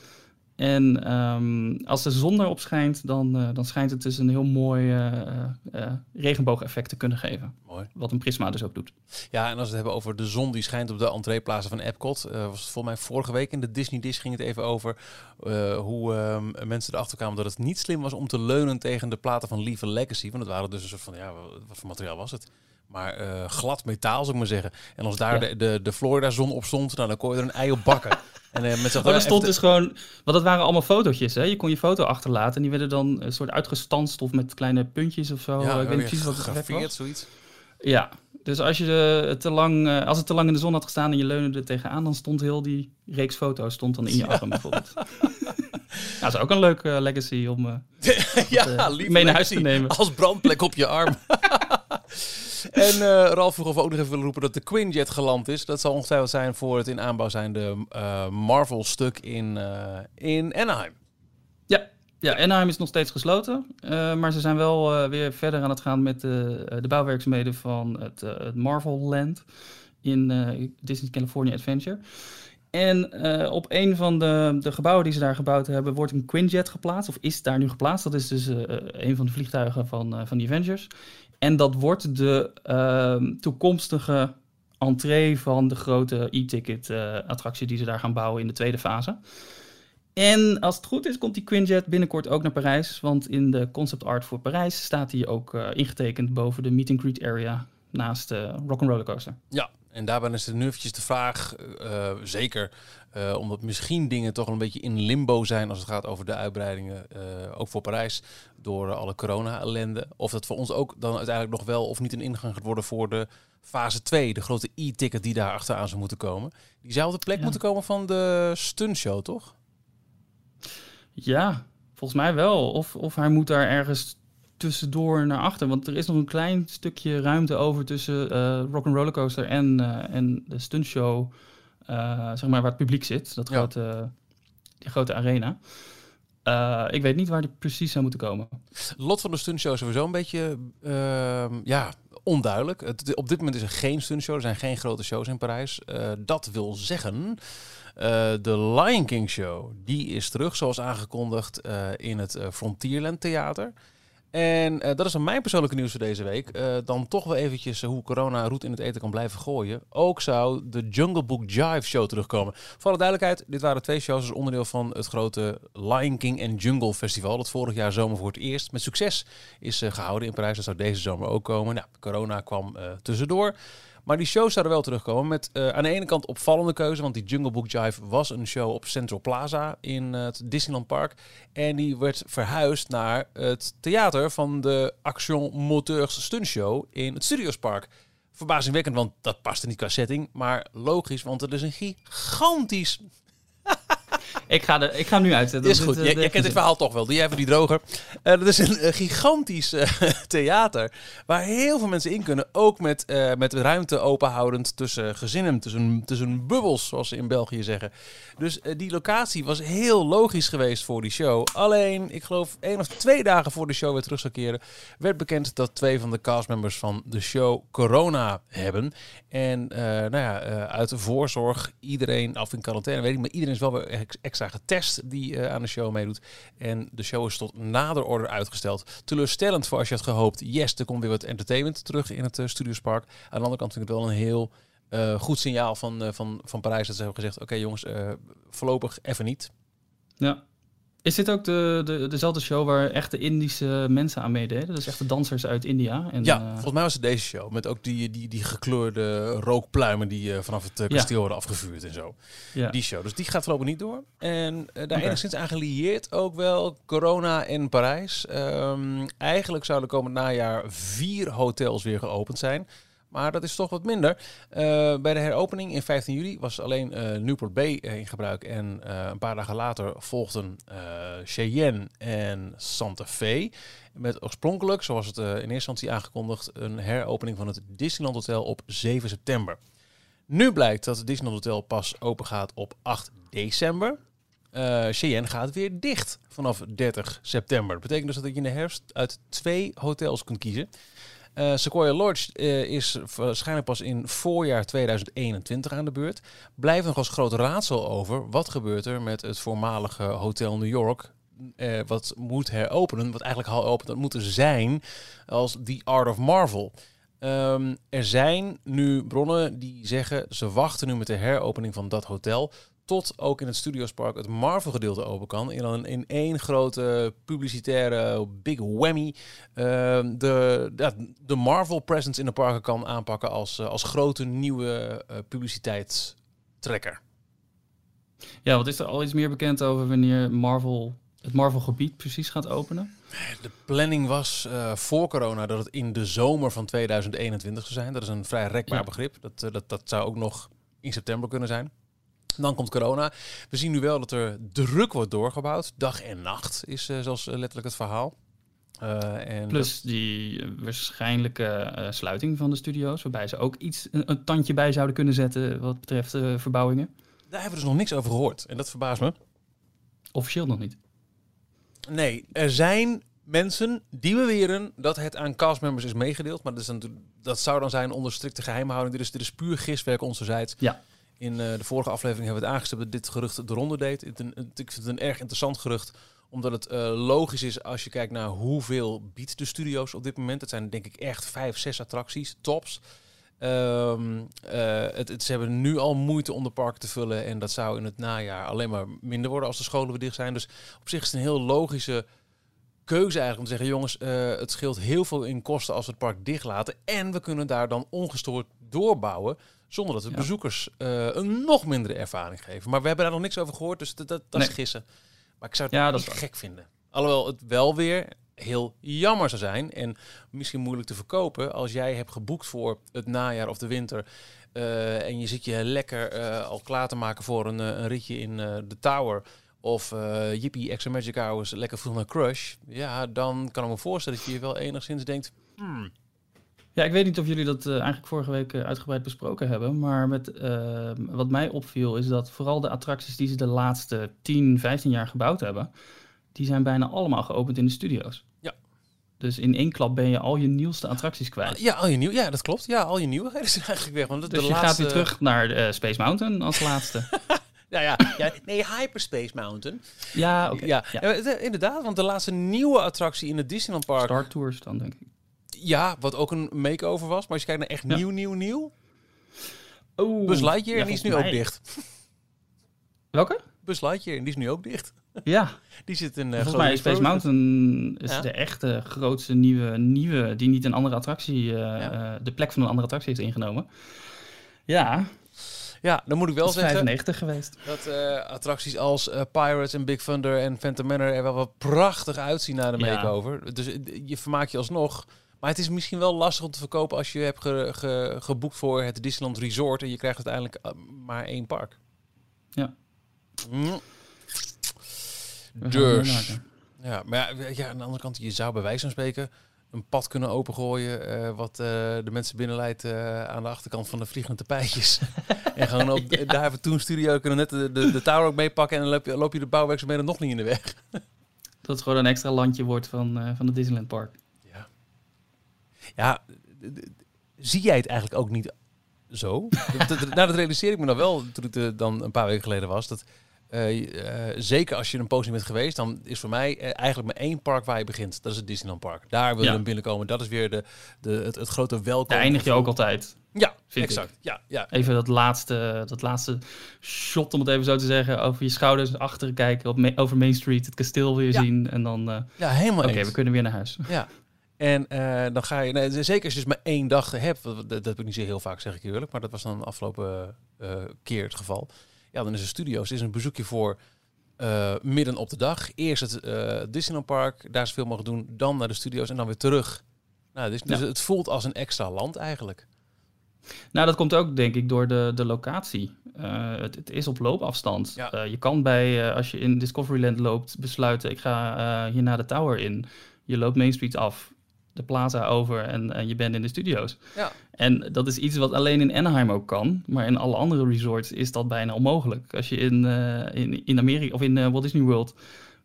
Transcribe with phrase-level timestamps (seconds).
[0.56, 4.44] En um, als de zon erop schijnt, dan, uh, dan schijnt het dus een heel
[4.44, 7.54] mooi uh, regenboogeffect te kunnen geven.
[7.68, 7.88] Mooi.
[7.94, 8.94] Wat een prisma dus ook doet.
[9.32, 11.80] Ja, en als we het hebben over de zon die schijnt op de entreeplaatsen van
[11.80, 12.22] Epcot.
[12.22, 14.98] was het volgens mij vorige week in de Disney Dish ging het even over
[15.78, 19.18] hoe ehm, mensen erachter kwamen dat het niet slim was om te leunen tegen de
[19.18, 20.32] platen van Lieve Legacy.
[20.32, 21.32] Want het waren dus een soort van, ja,
[21.68, 22.52] wat voor materiaal was het?
[22.96, 24.72] Maar uh, glad metaal, zou ik maar zeggen.
[24.96, 27.52] En als daar de, de, de Florida-zon op stond, nou, dan kon je er een
[27.52, 28.12] ei op bakken.
[28.52, 29.84] en, uh, met oh, er stond dus gewoon...
[30.24, 31.44] Want dat waren allemaal fotootjes, hè?
[31.44, 34.86] Je kon je foto achterlaten en die werden dan een soort uitgestanst of met kleine
[34.86, 35.62] puntjes of zo.
[35.62, 36.96] Ja, ik weet niet precies wat het was.
[36.96, 37.26] zoiets.
[37.80, 38.10] Ja,
[38.44, 41.18] dus als, je te lang, als het te lang in de zon had gestaan en
[41.18, 44.50] je leunde er tegenaan, dan stond heel die reeks foto's stond dan in je arm
[44.50, 44.94] bijvoorbeeld.
[45.96, 47.84] Ja, dat is ook een leuke legacy om
[48.50, 49.90] ja, mee naar huis te nemen.
[49.90, 51.16] Als brandplek op je arm.
[52.76, 55.48] En uh, Ralf vroeg of we ook nog even willen roepen dat de Quinjet geland
[55.48, 55.66] is.
[55.66, 60.94] Dat zal ongetwijfeld zijn voor het in aanbouw zijnde uh, Marvel-stuk in, uh, in Anaheim.
[61.66, 61.88] Ja,
[62.20, 63.66] ja, Anaheim is nog steeds gesloten.
[64.20, 68.22] maar ze zijn wel weer verder aan het gaan met de, de bouwwerkzaamheden van het,
[68.22, 69.44] het Marvel Land
[70.02, 72.00] in Disney California Adventure.
[72.70, 76.70] En op een van de, de gebouwen die ze daar gebouwd hebben, wordt een Quinjet
[76.70, 77.10] geplaatst.
[77.10, 78.04] Of is daar nu geplaatst.
[78.04, 78.48] Dat is dus
[78.88, 80.88] een van de vliegtuigen van, uh, van de Avengers.
[81.46, 84.34] En dat wordt de uh, toekomstige
[84.78, 88.78] entree van de grote e-ticket uh, attractie die ze daar gaan bouwen in de tweede
[88.78, 89.18] fase.
[90.14, 93.00] En als het goed is, komt die Quinjet binnenkort ook naar Parijs.
[93.00, 96.90] Want in de concept art voor Parijs staat hij ook uh, ingetekend boven de meet
[96.90, 99.36] and greet area naast de Rock'n'Roller Coaster.
[99.50, 102.72] Ja, en daarbij is er nu eventjes de vraag, uh, zeker
[103.18, 106.36] uh, omdat misschien dingen toch een beetje in limbo zijn als het gaat over de
[106.36, 108.22] uitbreidingen, uh, ook voor Parijs,
[108.56, 110.08] door alle corona-ellende.
[110.16, 112.84] Of dat voor ons ook dan uiteindelijk nog wel of niet een ingang gaat worden
[112.84, 113.28] voor de
[113.62, 116.52] fase 2, de grote e-ticket die daar achteraan zou moeten komen.
[116.82, 117.44] Die zou op de plek ja.
[117.44, 119.56] moeten komen van de stuntshow, toch?
[121.14, 122.72] Ja, volgens mij wel.
[122.72, 124.16] Of, of hij moet daar ergens
[124.70, 125.68] tussendoor naar achter.
[125.68, 129.46] Want er is nog een klein stukje ruimte over tussen uh, Rock and Roller Coaster
[129.46, 129.80] en,
[130.12, 131.32] en de stuntshow.
[132.34, 133.36] zeg maar waar het publiek zit.
[133.36, 134.10] Dat grote,
[134.78, 135.58] die grote arena.
[136.92, 138.48] ik weet niet waar die precies zou moeten komen.
[138.98, 141.94] Lot van de stuntshow is sowieso een beetje ehm, ja,
[142.24, 142.82] onduidelijk.
[142.82, 144.36] Het, op dit moment is er geen stuntshow.
[144.36, 145.80] Er zijn geen grote shows in Parijs.
[146.26, 147.38] dat wil zeggen
[147.98, 153.22] uh, de Lion King Show, die is terug, zoals aangekondigd, uh, in het uh, Frontierland
[153.22, 153.74] Theater.
[154.32, 156.60] En dat is dan mijn persoonlijke nieuws voor deze week.
[156.86, 159.82] dan toch wel eventjes hoe corona roet in het eten kan blijven gooien.
[159.90, 162.54] Ook zou de Jungle Book Jive Show terugkomen.
[162.56, 166.62] Voor alle duidelijkheid, dit waren twee shows als onderdeel van het grote Lion King and
[166.62, 167.38] Jungle Festival.
[167.38, 169.26] Dat vorig jaar zomer voor het eerst met succes
[169.60, 170.56] is gehouden in Parijs.
[170.56, 171.76] Dat zou deze zomer ook komen.
[171.76, 173.56] Nou, corona kwam tussendoor.
[174.06, 177.02] Maar die shows zouden wel terugkomen met uh, aan de ene kant opvallende keuze.
[177.02, 181.14] Want die Jungle Book Jive was een show op Central Plaza in het Disneyland Park.
[181.54, 187.24] En die werd verhuisd naar het theater van de Action Moteurs Stunt Show in het
[187.24, 187.88] Studios Park.
[188.32, 190.30] Verbazingwekkend, want dat paste niet qua setting.
[190.34, 193.00] Maar logisch, want het is een gigantisch
[194.48, 195.72] ik, ga de, ik ga hem nu uitzetten.
[195.72, 195.96] Is goed.
[195.96, 197.06] Je, kent het verhaal toch wel.
[197.06, 197.82] Doe jij even die droger.
[197.84, 199.84] Uh, dat is een gigantisch uh,
[200.28, 200.92] theater
[201.26, 202.48] waar heel veel mensen in kunnen.
[202.52, 203.06] Ook met,
[203.38, 207.92] met ruimte openhoudend tussen gezinnen, tussen, tussen bubbels, zoals ze in België zeggen.
[208.38, 211.48] Dus die locatie was heel logisch geweest voor die show.
[211.54, 214.60] Alleen, ik geloof één of twee dagen voor de show weer terug zou keren,
[214.98, 218.94] werd bekend dat twee van de castmembers van de show corona hebben.
[219.30, 223.72] En nou ja, uit voorzorg iedereen, af in quarantaine, weet ik, maar iedereen is wel
[223.72, 224.06] weer
[224.42, 226.22] extra getest die uh, aan de show meedoet.
[226.58, 229.02] En de show is tot nader order uitgesteld.
[229.06, 232.38] Teleurstellend voor als je had gehoopt, yes, er komt weer wat entertainment terug in het
[232.38, 233.04] uh, Studiospark.
[233.04, 234.52] Aan de andere kant vind ik het wel een heel
[234.90, 237.86] uh, goed signaal van, van, van Parijs dat ze hebben gezegd, oké jongens,
[238.50, 239.52] voorlopig even niet.
[240.18, 240.44] Ja,
[241.06, 244.76] is dit ook de, de, dezelfde show waar echte Indische mensen aan meededen?
[244.76, 246.10] Dus echte dansers uit India?
[246.12, 246.52] En, ja, uh...
[246.54, 247.52] volgens mij was het deze show.
[247.52, 251.84] Met ook die, die, die gekleurde rookpluimen die uh, vanaf het uh, kasteel worden afgevuurd
[251.84, 252.16] en zo.
[252.54, 252.70] Ja.
[252.70, 253.04] Die show.
[253.04, 254.04] Dus die gaat voorlopig niet door.
[254.18, 255.02] En daar okay.
[255.02, 258.26] enigszins aan gelieerd ook wel corona in Parijs.
[258.30, 262.68] Um, eigenlijk zouden komend najaar vier hotels weer geopend zijn.
[263.16, 264.18] Maar dat is toch wat minder.
[264.50, 268.44] Uh, bij de heropening in 15 juli was alleen uh, Newport Bay in gebruik.
[268.44, 268.80] En
[269.10, 270.58] een paar dagen later volgden
[271.24, 273.52] Cheyenne en Santa Fe.
[273.94, 278.62] Met oorspronkelijk, zoals het in eerste instantie aangekondigd, een heropening van het Disneyland Hotel op
[278.66, 279.58] 7 september.
[280.26, 283.98] Nu blijkt dat het Disneyland Hotel pas open gaat op 8 december.
[284.52, 287.74] Uh, Cheyenne gaat weer dicht vanaf 30 september.
[287.74, 290.70] Dat betekent dus dat je in de herfst uit twee hotels kunt kiezen.
[291.36, 296.22] Uh, Sequoia Lodge uh, is waarschijnlijk pas in voorjaar 2021 aan de beurt.
[296.56, 301.14] Blijft nog als groot raadsel over wat gebeurt er met het voormalige Hotel New York.
[301.56, 304.82] Uh, wat moet heropenen, wat eigenlijk al open had moeten zijn
[305.26, 306.72] als The Art of Marvel.
[307.20, 312.06] Um, er zijn nu bronnen die zeggen ze wachten nu met de heropening van dat
[312.06, 312.52] hotel
[312.86, 315.52] tot ook in het Studiospark het Marvel gedeelte open kan.
[315.52, 319.08] In, een, in één grote publicitaire big whammy
[319.56, 319.64] uh,
[320.18, 320.72] de,
[321.26, 327.02] de Marvel presence in de parken kan aanpakken als, uh, als grote nieuwe uh, publiciteitstrekker.
[328.44, 332.30] Ja, wat is er al iets meer bekend over wanneer Marvel het Marvel gebied precies
[332.30, 332.96] gaat openen?
[333.42, 337.94] De planning was uh, voor corona dat het in de zomer van 2021 zou zijn.
[337.94, 338.84] Dat is een vrij rekbaar ja.
[338.84, 339.18] begrip.
[339.22, 340.50] Dat, dat, dat zou ook nog
[340.80, 341.72] in september kunnen zijn.
[342.38, 343.12] Dan komt corona.
[343.50, 345.72] We zien nu wel dat er druk wordt doorgebouwd.
[345.76, 348.18] Dag en nacht is uh, zelfs letterlijk het verhaal.
[348.84, 354.12] Uh, en Plus die waarschijnlijke uh, sluiting van de studio's, waarbij ze ook iets een,
[354.12, 356.90] een, tandje bij zouden kunnen zetten wat betreft uh, verbouwingen.
[357.30, 359.14] Daar hebben we dus nog niks over gehoord en dat verbaast me.
[360.12, 360.78] Officieel nog niet.
[361.90, 366.90] Nee, er zijn mensen die beweren dat het aan castmembers is meegedeeld, maar dat, is
[367.22, 368.92] dat zou dan zijn onder strikte geheimhouding.
[368.92, 370.56] Dit is, dit is puur giswerk onzerzijds.
[370.58, 370.82] Ja.
[371.18, 374.06] In uh, de vorige aflevering hebben we het aangestipt dat dit gerucht eronder deed.
[374.06, 375.92] Ik vind het een erg interessant gerucht,
[376.30, 380.18] omdat het uh, logisch is als je kijkt naar hoeveel biedt de studio's op dit
[380.18, 380.42] moment.
[380.42, 382.82] Het zijn denk ik echt vijf, zes attracties, tops.
[383.40, 387.52] Um, uh, het, ze hebben nu al moeite om de parken te vullen en dat
[387.52, 390.34] zou in het najaar alleen maar minder worden als de scholen weer dicht zijn.
[390.34, 390.48] Dus
[390.82, 392.06] op zich is het een heel logische
[392.84, 393.98] keuze eigenlijk om te zeggen, jongens,
[394.40, 397.48] het scheelt heel veel in kosten als we het park dicht laten en we kunnen
[397.48, 399.38] daar dan ongestoord doorbouwen.
[399.76, 402.70] Zonder dat de bezoekers uh, een nog mindere ervaring geven.
[402.70, 404.50] Maar we hebben daar nog niks over gehoord, dus dat, dat, dat nee.
[404.50, 404.86] is gissen.
[405.40, 406.68] Maar ik zou het ja, niet gek vinden.
[406.90, 409.96] Alhoewel het wel weer heel jammer zou zijn en
[410.30, 414.08] misschien moeilijk te verkopen als jij hebt geboekt voor het najaar of de winter
[414.54, 418.18] uh, en je zit je lekker uh, al klaar te maken voor een, een ritje
[418.18, 419.22] in de Tower
[419.62, 419.90] of
[420.34, 424.28] Yippie Extra Magic Hours lekker vroeg naar Crush, ja, dan kan ik me voorstellen dat
[424.28, 425.92] je wel enigszins denkt, hmm.
[426.76, 429.80] Ja, ik weet niet of jullie dat uh, eigenlijk vorige week uh, uitgebreid besproken hebben,
[429.80, 430.32] maar met,
[430.98, 435.08] wat mij opviel is dat vooral de attracties die ze de laatste 10, 15 jaar
[435.08, 435.72] gebouwd hebben,
[436.32, 438.24] die zijn bijna allemaal geopend in de studio's.
[438.40, 438.54] Ja.
[439.18, 441.60] Dus in één klap ben je al je nieuwste attracties kwijt.
[441.60, 442.66] Ja, al je nieuw, ja dat klopt.
[442.66, 444.08] Ja, al je nieuwigheden zijn eigenlijk weg.
[444.08, 444.68] Want dus de je laatste...
[444.68, 447.04] gaat weer terug naar Space Mountain als laatste.
[447.70, 449.82] Ja, ja, ja, nee, Hyperspace Mountain.
[450.14, 450.66] Ja, oké.
[450.66, 451.02] Ja, ja.
[451.38, 454.04] inderdaad, want de laatste nieuwe attractie in het Disneyland Park...
[454.04, 455.08] Star Tours dan, denk ik.
[455.60, 457.22] Ja, wat ook een makeover was.
[457.22, 458.72] Maar als je kijkt naar echt nieuw, nieuw, nieuw...
[459.96, 461.62] Oh, Buzz Lightyear, en die is nu ook dicht.
[463.12, 463.40] Welke?
[463.60, 464.94] Buzz Lightyear, en die is nu ook dicht.
[465.24, 465.50] Ja.
[465.86, 466.28] Die zit in...
[466.28, 470.36] Uh, Volgens mij is Space Mountain is de echte grootste nieuwe, nieuwe...
[470.36, 471.44] die niet een andere attractie...
[471.44, 472.20] Uh, ja.
[472.24, 473.68] de plek van een andere attractie heeft ingenomen.
[474.66, 475.06] Ja,
[475.82, 476.72] ja, dan moet ik wel zeggen...
[476.72, 477.58] 95 geweest.
[477.66, 482.18] Dat uh, attracties als Pirates en Big Thunder en Phantom Manor er wel wat prachtig
[482.18, 483.42] uitzien na de makeover.
[483.46, 483.52] Ja.
[483.52, 483.66] Dus
[484.06, 485.06] je vermaakt je alsnog.
[485.46, 488.56] Maar het is misschien wel lastig om te verkopen als je hebt ge, ge, geboekt
[488.56, 490.72] voor het Disneyland Resort en je krijgt uiteindelijk uh,
[491.06, 491.80] maar één park.
[492.50, 492.74] Ja.
[493.50, 493.80] Mm.
[495.54, 496.40] Dus.
[496.82, 499.30] Ja, maar ja, ja, aan de andere kant, je zou bij wijze van spreken
[499.72, 501.20] een pad kunnen opengooien.
[501.20, 505.00] Uh, wat uh, de mensen binnenleidt uh, aan de achterkant van de vliegende tapijtjes.
[505.56, 506.26] en gewoon op ja.
[506.26, 508.78] daar even toen studio kunnen net de, de, de tower ook meepakken.
[508.78, 510.62] En dan loop je, loop je de bouwwerkzaamheden nog niet in de weg.
[511.62, 514.24] dat het gewoon een extra landje wordt van, van het Disneyland Park.
[515.96, 516.20] Ja.
[517.38, 518.54] Zie jij het eigenlijk ook niet
[519.12, 519.48] zo?
[520.00, 522.70] nou, dat realiseer ik me dan wel toen ik er dan een paar weken geleden
[522.70, 522.88] was.
[522.88, 523.04] Dat
[523.50, 526.70] uh, uh, zeker als je een poos niet bent geweest, dan is voor mij uh,
[526.74, 528.24] eigenlijk maar één park waar je begint.
[528.24, 529.10] Dat is het Disneyland Park.
[529.10, 529.60] Daar wil je ja.
[529.60, 530.08] binnenkomen.
[530.08, 530.64] Dat is weer de,
[531.02, 532.08] de, het, het grote welkom.
[532.08, 533.16] Daar eindig je ook altijd.
[533.34, 534.18] Ja, exact.
[534.22, 534.70] Ja, ja.
[534.70, 536.38] Even dat laatste, dat laatste
[536.82, 540.34] shot, om het even zo te zeggen, over je schouders achter kijken, op over Main
[540.34, 541.42] Street, het kasteel weer ja.
[541.42, 542.26] zien en dan...
[542.36, 543.78] ja, helemaal Oké, okay, we kunnen weer naar huis.
[543.88, 544.08] Ja,
[544.58, 547.70] en uh, dan ga je, nee, zeker als je dus maar één dag hebt, dat,
[547.70, 549.66] dat heb ik niet zo heel vaak, zeg ik eerlijk, maar dat was dan de
[549.66, 551.70] afgelopen uh, keer het geval.
[552.12, 553.80] Ja, dan is een studio's is een bezoekje voor
[554.38, 555.70] uh, midden op de dag.
[555.76, 559.38] Eerst het Disneyland Park, daar zoveel mogen doen, dan naar de studio's en dan weer
[559.38, 559.84] terug.
[560.34, 562.68] Nou, dus, dus het voelt als een extra land eigenlijk.
[563.72, 565.92] Nou, dat komt ook denk ik door de, de locatie.
[566.18, 567.94] Het, het, is op loopafstand.
[567.96, 568.24] Ja.
[568.24, 572.60] je kan bij, als je in Discoveryland loopt, besluiten, ik ga hier naar de tower
[572.60, 572.86] in.
[573.24, 574.34] Je loopt Main Street af
[574.76, 576.98] de plaza over en, en je bent in de studio's.
[577.16, 577.32] Ja.
[577.52, 581.12] En dat is iets wat alleen in Anaheim ook kan, maar in alle andere resorts
[581.12, 582.34] is dat bijna onmogelijk.
[582.34, 585.16] Als je in, uh, in, in Amerika of in uh, Walt Disney World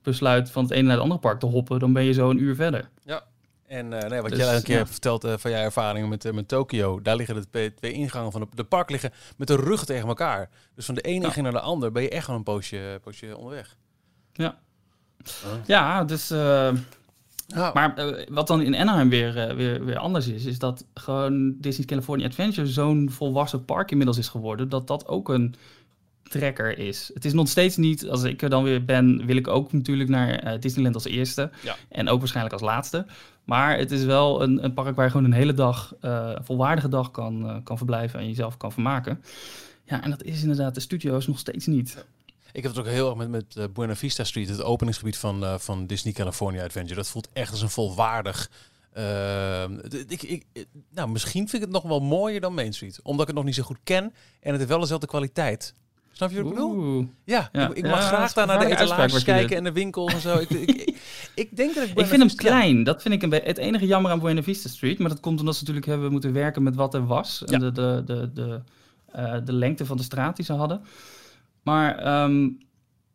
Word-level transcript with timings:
besluit 0.03 0.51
van 0.51 0.63
het 0.63 0.73
ene 0.73 0.83
naar 0.83 0.93
het 0.93 1.03
andere 1.03 1.21
park 1.21 1.41
te 1.41 1.47
hoppen, 1.47 1.79
dan 1.79 1.93
ben 1.93 2.05
je 2.05 2.13
zo 2.13 2.31
een 2.31 2.43
uur 2.43 2.55
verder. 2.55 2.89
Ja. 3.05 3.23
En 3.67 3.93
uh, 3.93 4.01
nee, 4.01 4.21
wat 4.21 4.31
dus, 4.31 4.39
jij 4.39 4.57
een 4.57 4.63
keer 4.63 4.79
ja. 4.79 4.87
verteld 4.87 5.27
van 5.37 5.51
jouw 5.51 5.63
ervaringen 5.63 6.09
met, 6.09 6.33
met 6.33 6.49
Tokio, 6.49 7.03
daar 7.03 7.17
liggen 7.17 7.35
de 7.35 7.73
twee 7.75 7.93
ingangen 7.93 8.33
van 8.33 8.41
de, 8.41 8.47
de 8.55 8.65
park 8.65 8.91
liggen 8.91 9.13
met 9.37 9.49
de 9.49 9.57
rug 9.57 9.85
tegen 9.85 10.09
elkaar. 10.09 10.49
Dus 10.75 10.85
van 10.85 10.95
de 10.95 11.01
ene 11.01 11.25
ingang 11.25 11.43
naar 11.43 11.53
de 11.53 11.61
ander 11.61 11.93
ben 11.93 12.03
je 12.03 12.09
echt 12.09 12.25
gewoon 12.25 12.39
een 12.39 12.45
poosje, 12.45 13.01
poosje 13.03 13.37
onderweg. 13.37 13.77
Ja. 14.33 14.59
Ja, 15.67 16.05
dus 16.05 16.31
ja. 17.55 17.71
Maar 17.75 17.95
uh, 17.99 18.27
wat 18.29 18.47
dan 18.47 18.63
in 18.63 18.77
Anaheim 18.77 19.09
weer, 19.09 19.37
uh, 19.37 19.57
weer, 19.57 19.85
weer 19.85 19.99
anders 19.99 20.29
is, 20.29 20.45
is 20.45 20.59
dat 20.59 20.85
gewoon 20.95 21.55
Disney 21.59 21.87
California 21.87 22.27
Adventure 22.27 22.67
zo'n 22.67 23.11
volwassen 23.11 23.65
park 23.65 23.91
inmiddels 23.91 24.19
is 24.19 24.29
geworden, 24.29 24.69
dat 24.69 24.87
dat 24.87 25.07
ook 25.07 25.29
een 25.29 25.55
trekker 26.23 26.79
is. 26.79 27.11
Het 27.15 27.25
is 27.25 27.33
nog 27.33 27.49
steeds 27.49 27.77
niet, 27.77 28.09
als 28.09 28.23
ik 28.23 28.43
er 28.43 28.51
dan 28.51 28.63
weer 28.63 28.85
ben, 28.85 29.27
wil 29.27 29.37
ik 29.37 29.49
ook 29.49 29.73
natuurlijk 29.73 30.09
naar 30.09 30.45
uh, 30.45 30.61
Disneyland 30.61 30.95
als 30.95 31.05
eerste. 31.05 31.51
Ja. 31.63 31.77
En 31.89 32.09
ook 32.09 32.19
waarschijnlijk 32.19 32.55
als 32.55 32.65
laatste. 32.65 33.07
Maar 33.45 33.79
het 33.79 33.91
is 33.91 34.05
wel 34.05 34.43
een, 34.43 34.65
een 34.65 34.75
park 34.75 34.97
waar 34.97 35.05
je 35.05 35.11
gewoon 35.11 35.27
een 35.27 35.33
hele 35.33 35.55
dag, 35.55 35.95
een 36.01 36.45
volwaardige 36.45 36.89
dag 36.89 37.11
kan, 37.11 37.61
kan 37.65 37.77
verblijven 37.77 38.21
en 38.21 38.27
jezelf 38.27 38.57
kan 38.57 38.73
vermaken. 38.73 39.23
Ja, 39.85 40.03
en 40.03 40.11
dat 40.11 40.23
is 40.23 40.43
inderdaad 40.43 40.75
de 40.75 40.81
studio's 40.81 41.27
nog 41.27 41.39
steeds 41.39 41.67
niet. 41.67 42.05
Ik 42.53 42.63
heb 42.63 42.73
het 42.75 42.81
ook 42.81 42.91
heel 42.91 43.09
erg 43.09 43.17
met, 43.17 43.29
met 43.29 43.55
uh, 43.59 43.65
Buena 43.73 43.97
Vista 43.97 44.25
Street, 44.25 44.49
het 44.49 44.63
openingsgebied 44.63 45.17
van, 45.17 45.43
uh, 45.43 45.59
van 45.59 45.87
Disney 45.87 46.13
California 46.13 46.65
Adventure. 46.65 46.95
Dat 46.95 47.09
voelt 47.09 47.29
echt 47.33 47.51
als 47.51 47.63
een 47.63 47.71
volwaardig. 47.71 48.51
Uh, 48.97 49.63
ik, 50.09 50.23
ik, 50.23 50.45
nou, 50.91 51.09
misschien 51.09 51.49
vind 51.49 51.63
ik 51.63 51.69
het 51.69 51.71
nog 51.71 51.83
wel 51.83 52.01
mooier 52.01 52.41
dan 52.41 52.55
Main 52.55 52.73
Street. 52.73 53.01
Omdat 53.03 53.21
ik 53.21 53.27
het 53.27 53.37
nog 53.37 53.45
niet 53.45 53.55
zo 53.55 53.63
goed 53.63 53.79
ken 53.85 54.05
en 54.41 54.51
het 54.51 54.57
heeft 54.57 54.69
wel 54.69 54.81
dezelfde 54.81 55.07
kwaliteit. 55.07 55.75
Snap 56.13 56.31
je 56.31 56.43
wat 56.43 56.47
ik 56.47 56.59
bedoel? 56.59 57.09
Ja, 57.25 57.49
ja, 57.53 57.69
ik, 57.69 57.77
ik 57.77 57.83
mag 57.83 58.01
ja, 58.01 58.07
graag 58.07 58.33
daar 58.33 58.47
naar 58.47 58.59
de 58.59 58.67
etalages 58.67 59.25
kijken 59.25 59.57
en 59.57 59.65
de 59.65 59.73
winkels 59.73 60.13
en 60.13 60.21
zo. 60.21 60.39
ik, 60.39 60.51
ik, 60.51 60.99
ik, 61.35 61.57
denk 61.57 61.75
dat 61.75 61.85
ik... 61.85 61.99
Ik 61.99 62.07
vind 62.07 62.23
hem 62.23 62.35
klein. 62.35 62.85
Dat 62.85 63.03
vind 63.03 63.15
ik 63.15 63.23
een 63.23 63.33
het 63.33 63.59
enige 63.59 63.87
jammer 63.87 64.11
aan 64.11 64.19
Buena 64.19 64.43
Vista 64.43 64.69
Street. 64.69 64.99
Maar 64.99 65.09
dat 65.09 65.21
komt 65.21 65.39
omdat 65.41 65.55
ze 65.55 65.61
natuurlijk 65.61 65.87
hebben 65.87 66.11
moeten 66.11 66.33
werken 66.33 66.63
met 66.63 66.75
wat 66.75 66.95
er 66.95 67.07
was. 67.07 67.45
En 67.45 67.61
de, 67.61 67.73
de, 67.73 68.03
de, 68.07 68.31
de, 68.35 68.61
uh, 69.17 69.37
de 69.45 69.53
lengte 69.53 69.87
van 69.87 69.97
de 69.97 70.03
straat 70.03 70.37
die 70.37 70.45
ze 70.45 70.53
hadden. 70.53 70.83
Maar 71.63 72.23
um, 72.23 72.59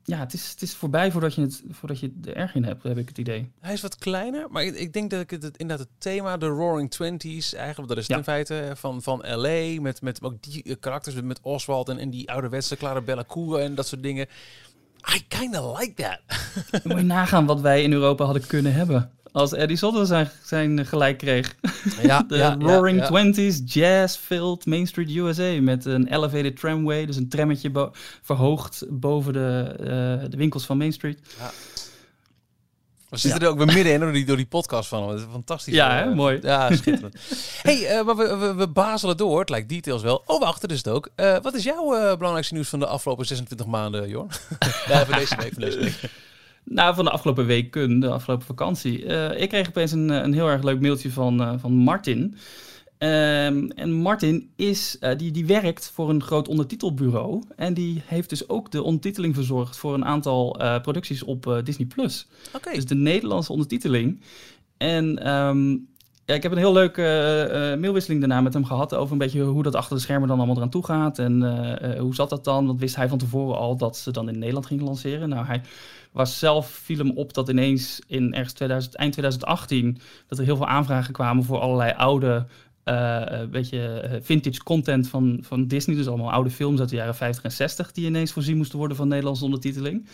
ja, 0.04 0.20
het 0.20 0.34
is, 0.34 0.50
het 0.50 0.62
is 0.62 0.76
voorbij 0.76 1.12
voordat 1.12 1.36
je, 1.36 1.42
het, 1.42 1.64
voordat 1.70 2.00
je 2.00 2.14
er 2.26 2.36
erg 2.36 2.56
in 2.56 2.64
hebt, 2.64 2.84
heb 2.84 2.98
ik 2.98 3.08
het 3.08 3.18
idee. 3.18 3.52
Hij 3.60 3.74
is 3.74 3.82
wat 3.82 3.98
kleiner, 3.98 4.48
maar 4.50 4.64
ik, 4.64 4.76
ik 4.76 4.94
denk 4.94 5.10
dat 5.10 5.22
ik 5.22 5.30
het, 5.30 5.58
inderdaad 5.58 5.88
het 5.88 6.02
thema, 6.02 6.38
de 6.38 6.48
Roaring 6.48 6.92
Twenties, 6.92 7.54
eigenlijk, 7.54 7.90
dat 7.90 7.98
is 7.98 8.08
ja. 8.08 8.18
in 8.18 8.24
feite 8.24 8.72
van, 8.76 9.02
van 9.02 9.24
LA, 9.28 9.82
met, 9.82 10.02
met 10.02 10.22
ook 10.22 10.44
die 10.44 10.62
uh, 10.64 10.76
karakters, 10.80 11.22
met 11.22 11.40
Oswald 11.42 11.90
en, 11.90 11.98
en 11.98 12.10
die 12.10 12.32
ouderwetse 12.32 12.78
Clarabella 12.78 13.24
Koe 13.28 13.60
en 13.60 13.76
dat 13.76 13.88
soort 13.88 14.04
dingen. 14.04 14.28
I 15.16 15.26
kind 15.28 15.58
of 15.58 15.80
like 15.80 15.94
that. 15.94 16.20
Moet 16.84 16.98
je 16.98 17.04
nagaan 17.04 17.46
wat 17.46 17.62
wij 17.62 17.84
in 17.84 17.92
Europa 17.92 18.26
hadden 18.26 18.48
kunnen 18.48 18.74
hebben 18.74 19.12
als 19.36 19.54
Eddie 19.54 19.78
Sodder 19.78 20.06
zijn, 20.06 20.30
zijn 20.44 20.86
gelijk 20.86 21.18
kreeg. 21.18 21.56
Ja, 22.02 22.24
de 22.28 22.38
ja, 22.38 22.56
Roaring 22.60 23.00
ja, 23.00 23.06
Twenties, 23.06 23.62
jazz-filled 23.66 24.66
Main 24.66 24.88
Street 24.88 25.10
USA. 25.10 25.62
Met 25.62 25.86
een 25.86 26.08
elevated 26.08 26.60
tramway, 26.60 27.06
dus 27.06 27.16
een 27.16 27.30
trammetje 27.30 27.92
verhoogd 28.22 28.86
boven 28.90 29.34
de, 29.34 29.76
uh, 29.80 30.30
de 30.30 30.38
winkels 30.38 30.66
van 30.66 30.78
Main 30.78 30.94
Street. 30.94 31.20
Ja. 31.40 31.52
We 33.10 33.18
zitten 33.18 33.42
er 33.42 33.48
ook 33.48 33.58
weer 33.58 33.66
middenin 33.66 34.00
door 34.00 34.12
die, 34.12 34.26
door 34.26 34.36
die 34.36 34.46
podcast 34.46 34.90
van. 34.90 35.08
Dat 35.08 35.20
is 35.20 35.26
fantastisch. 35.32 35.74
Ja, 35.74 35.96
hè? 35.96 36.16
mooi. 36.16 36.40
Ja, 36.42 36.76
schitterend. 36.76 37.16
hey, 37.62 38.00
uh, 38.00 38.06
maar 38.06 38.16
we, 38.16 38.38
we, 38.38 38.54
we, 38.54 38.68
bazelen 38.68 39.18
door. 39.18 39.40
Het 39.40 39.50
lijkt 39.50 39.70
details 39.70 40.02
wel. 40.02 40.24
Oh, 40.26 40.40
wacht, 40.40 40.64
er 40.64 40.72
is 40.72 40.78
het 40.78 40.88
ook. 40.88 41.10
Uh, 41.16 41.38
wat 41.42 41.54
is 41.54 41.64
jouw 41.64 41.86
belangrijkste 42.18 42.54
nieuws 42.54 42.70
van 42.70 42.80
de 42.80 42.88
afgelopen 42.88 43.26
26 43.26 43.66
maanden, 43.66 44.10
Jorn? 44.10 44.30
ja, 44.88 45.06
van 45.06 45.18
deze 45.18 45.36
week. 45.36 45.54
Van 45.54 45.62
deze 45.62 45.80
week. 45.80 46.10
Nou, 46.66 46.96
van 46.96 47.06
de 47.06 47.12
afgelopen 47.12 47.46
weken, 47.46 48.00
de 48.00 48.10
afgelopen 48.10 48.46
vakantie. 48.46 49.04
Uh, 49.04 49.42
ik 49.42 49.50
kreeg 49.50 49.68
opeens 49.68 49.92
een, 49.92 50.10
een 50.10 50.34
heel 50.34 50.50
erg 50.50 50.64
leuk 50.64 50.82
mailtje 50.82 51.12
van, 51.12 51.42
uh, 51.42 51.54
van 51.58 51.72
Martin. 51.72 52.38
Ehm, 52.98 53.68
en 53.76 53.94
Martin 53.94 54.50
is, 54.56 54.98
eh, 55.00 55.18
die, 55.18 55.32
die 55.32 55.46
werkt 55.46 55.92
voor 55.94 56.10
een 56.10 56.22
groot 56.22 56.48
ondertitelbureau. 56.48 57.44
En 57.56 57.74
die 57.74 58.02
heeft 58.06 58.30
dus 58.30 58.50
ook 58.50 58.72
de 58.72 58.84
ondertiteling 58.84 59.36
verzorgd 59.36 59.78
voor 59.78 59.94
een 59.94 60.06
aantal 60.06 60.60
eh, 60.60 60.82
producties 60.82 61.24
op 61.24 61.48
eh, 61.48 61.64
Disney 61.64 61.88
Plus. 61.88 62.28
Oké. 62.54 62.74
Dus 62.74 62.86
de 62.86 62.96
Nederlandse 62.96 63.52
ondertiteling. 63.52 64.22
En 64.78 65.24
ehm, 65.24 65.78
ja, 66.26 66.34
ik 66.34 66.44
heb 66.44 66.52
een 66.52 66.58
heel 66.58 66.74
leuke 66.74 67.02
eh, 67.02 67.72
eh, 67.72 67.80
mailwisseling 67.80 68.20
daarna 68.20 68.42
met 68.42 68.54
hem 68.54 68.66
gehad 68.66 68.96
over 68.96 69.12
een 69.12 69.18
beetje 69.18 69.42
hoe 69.42 69.64
dat 69.64 69.76
achter 69.76 69.96
de 69.96 70.02
schermen 70.02 70.28
dan 70.28 70.38
allemaal 70.38 70.56
eraan 70.56 70.70
toe 70.70 70.86
gaat. 70.86 71.20
En 71.20 71.44
eh, 71.44 71.92
eh, 71.92 72.00
hoe 72.00 72.16
zat 72.16 72.30
dat 72.30 72.44
dan? 72.44 72.66
Want 72.68 72.80
wist 72.80 72.96
hij 72.96 73.08
van 73.08 73.18
tevoren 73.18 73.58
al 73.58 73.78
dat 73.78 73.98
ze 73.98 74.12
dan 74.12 74.30
in 74.30 74.40
Nederland 74.40 74.66
gingen 74.66 74.84
lanceren. 74.84 75.30
Nou, 75.30 75.46
hij 75.46 75.62
was 76.16 76.40
zelf, 76.40 76.68
viel 76.70 76.98
hem 76.98 77.12
op 77.12 77.34
dat 77.34 77.50
ineens 77.50 78.02
in 78.08 78.34
ergens 78.34 78.54
2000, 78.54 78.96
eind 78.96 79.12
2018, 79.12 79.98
dat 80.28 80.40
er 80.40 80.46
heel 80.46 80.56
veel 80.56 80.68
aanvragen 80.68 81.14
kwamen 81.14 81.44
voor 81.44 81.60
allerlei 81.60 81.94
oude, 81.94 82.46
eh 82.84 83.22
een 83.26 83.50
beetje 83.50 84.00
eh, 84.00 84.22
vintage 84.22 84.64
content 84.64 85.08
van, 85.08 85.40
van 85.42 85.68
Disney. 85.68 85.96
Dus 85.96 86.08
allemaal 86.08 86.32
oude 86.32 86.50
films 86.50 86.80
uit 86.80 86.90
de 86.90 86.96
jaren 86.96 87.16
50 87.16 87.44
en 87.44 87.52
60 87.52 87.92
die 87.92 88.06
ineens 88.06 88.32
voorzien 88.32 88.58
moesten 88.58 88.78
worden 88.78 88.98
van 88.98 89.08
Nederlandse 89.08 89.44
ondertiteling. 89.44 90.08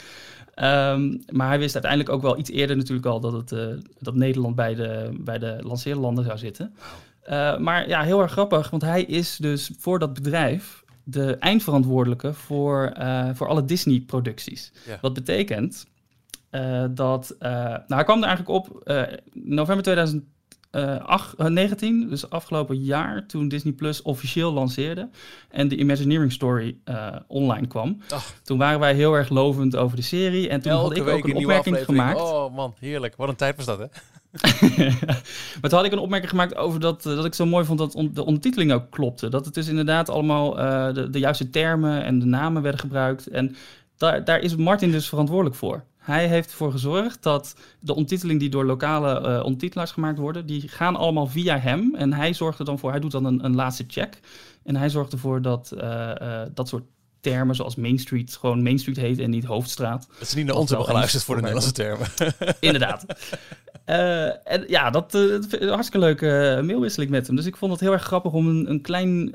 Ehm, 0.54 1.18
maar 1.32 1.48
hij 1.48 1.60
wist 1.60 1.74
uiteindelijk 1.74 2.14
ook 2.14 2.22
wel 2.22 2.38
iets 2.38 2.50
eerder 2.50 2.78
natuurlijk 2.78 3.06
al 3.06 3.20
dat, 3.20 3.34
het, 3.34 3.52
eh, 3.52 3.68
dat 4.00 4.16
Nederland 4.16 4.56
bij 4.56 4.76
de, 4.76 5.10
bij 5.20 5.40
de 5.40 5.58
lanceerlanden 5.62 6.24
zou 6.24 6.38
zitten. 6.38 6.74
Eh, 7.22 7.58
maar 7.58 7.88
ja, 7.88 8.02
heel 8.02 8.22
erg 8.22 8.32
grappig, 8.32 8.70
want 8.70 8.82
hij 8.82 9.04
is 9.04 9.38
dus 9.38 9.72
voor 9.78 10.00
dat 10.00 10.14
bedrijf 10.14 10.84
de 11.04 11.36
eindverantwoordelijke 11.36 12.34
voor, 12.34 12.86
eh, 12.86 13.30
voor 13.34 13.48
alle 13.48 13.66
Disney-producties. 13.66 14.72
Ja. 14.88 14.98
Wat 15.02 15.14
betekent 15.14 15.86
eh, 16.52 16.84
dat... 16.92 17.36
eh, 17.40 17.52
nou, 17.52 17.82
hij 17.88 18.04
kwam 18.04 18.22
er 18.24 18.28
eigenlijk 18.28 18.58
op 18.58 18.82
eh, 18.84 19.02
november 19.34 19.84
2019, 19.84 22.10
dus 22.10 22.30
afgelopen 22.30 22.84
jaar, 22.84 23.26
toen 23.28 23.48
Disney 23.48 23.74
Plus 23.74 24.02
officieel 24.02 24.54
lanceerde 24.54 25.10
en 25.50 25.68
de 25.68 25.76
Imagineering 25.76 26.32
Story 26.32 26.78
online 27.28 27.68
kwam. 27.68 27.98
Ach. 28.10 28.34
Toen 28.44 28.58
waren 28.58 28.80
wij 28.80 28.94
heel 28.94 29.14
erg 29.14 29.30
lovend 29.30 29.76
over 29.76 29.96
de 29.96 30.02
serie 30.04 30.50
en 30.50 30.62
toen 30.62 30.72
had 30.72 30.96
ik 30.96 31.08
ook 31.08 31.28
een 31.28 31.36
opmerking 31.36 31.76
aflevering. 31.76 31.86
gemaakt. 31.86 32.22
Oh 32.22 32.56
man, 32.56 32.74
heerlijk. 32.80 33.16
Wat 33.16 33.30
een 33.30 33.36
tijd 33.36 33.56
was 33.56 33.66
dat, 33.66 33.80
hè? 33.80 33.86
maar 35.62 35.70
toen 35.70 35.78
had 35.78 35.86
ik 35.86 35.92
een 35.92 36.00
opmerking 36.00 36.30
gemaakt 36.32 36.56
over 36.56 36.80
dat, 36.80 37.04
dat 37.04 37.26
ik 37.26 37.34
zo 37.34 37.46
mooi 37.46 37.66
vond 37.66 37.80
dat 37.80 37.96
on- 37.96 38.12
de 38.14 38.26
ondertiteling 38.26 38.72
ook 38.72 38.90
klopte. 38.92 39.30
Dat 39.30 39.46
het 39.46 39.54
dus 39.54 39.68
inderdaad 39.68 40.10
allemaal 40.10 40.54
de, 40.94 41.10
de 41.10 41.20
juiste 41.20 41.50
termen 41.50 42.04
en 42.04 42.20
de 42.20 42.26
namen 42.26 42.62
werden 42.62 42.80
gebruikt. 42.82 43.28
En 43.28 43.56
daar, 43.98 44.24
daar 44.24 44.40
is 44.40 44.56
Martin 44.56 44.92
dus 44.92 45.10
verantwoordelijk 45.10 45.56
voor. 45.56 45.84
Hij 46.02 46.28
heeft 46.28 46.50
ervoor 46.50 46.72
gezorgd 46.72 47.24
dat 47.24 47.56
de 47.80 47.92
ondertiteling 47.94 48.40
die 48.40 48.50
door 48.50 48.66
lokale 48.66 49.20
eh 49.20 49.44
ondertitelaars 49.44 49.92
gemaakt 49.92 50.18
worden, 50.18 50.46
die 50.46 50.68
gaan 50.68 50.96
allemaal 50.96 51.28
via 51.28 51.60
hem. 51.60 51.96
En 51.96 52.14
hij 52.14 52.34
zorgt 52.34 52.60
er 52.60 52.66
dan 52.66 52.80
voor, 52.80 52.92
hij 52.92 53.00
doet 53.00 53.12
dan 53.12 53.26
een, 53.26 53.46
een 53.46 53.56
laatste 53.56 53.84
check. 53.88 54.20
En 54.64 54.76
hij 54.76 54.90
zorgt 54.90 55.14
ervoor 55.14 55.42
dat 55.42 55.72
eh, 55.72 56.42
eh, 56.42 56.50
dat 56.54 56.68
soort 56.68 56.84
termen 57.22 57.56
zoals 57.56 57.76
Main 57.76 58.00
Street 58.00 58.38
gewoon 58.40 58.64
Main 58.64 58.80
Street 58.80 58.98
heet 58.98 59.20
en 59.20 59.30
niet 59.30 59.44
Hoofdstraat. 59.44 60.08
Dat 60.20 60.28
ze 60.28 60.38
niet 60.38 60.46
naar 60.46 60.56
ons 60.56 60.70
hebben 60.70 60.88
geluisterd 60.88 61.24
voor 61.24 61.36
de 61.36 61.42
Nederlandse 61.42 61.74
termen. 61.74 62.08
Inderdaad. 62.60 63.06
Eh, 63.86 64.54
en 64.54 64.64
ja, 64.68 64.90
dat 64.90 65.14
een 65.14 65.68
hartstikke 65.68 66.06
leuke 66.06 66.56
eh, 66.56 66.64
mailwisseling 66.64 67.12
met 67.12 67.28
hem. 67.28 67.36
Dus 67.36 67.46
ik 67.46 67.56
vond 67.56 67.72
het 67.72 67.82
heel 67.82 67.92
erg 67.92 68.04
grappig 68.04 68.32
om 68.32 68.48
een, 68.48 68.70
een 68.70 68.82
klein 68.82 69.32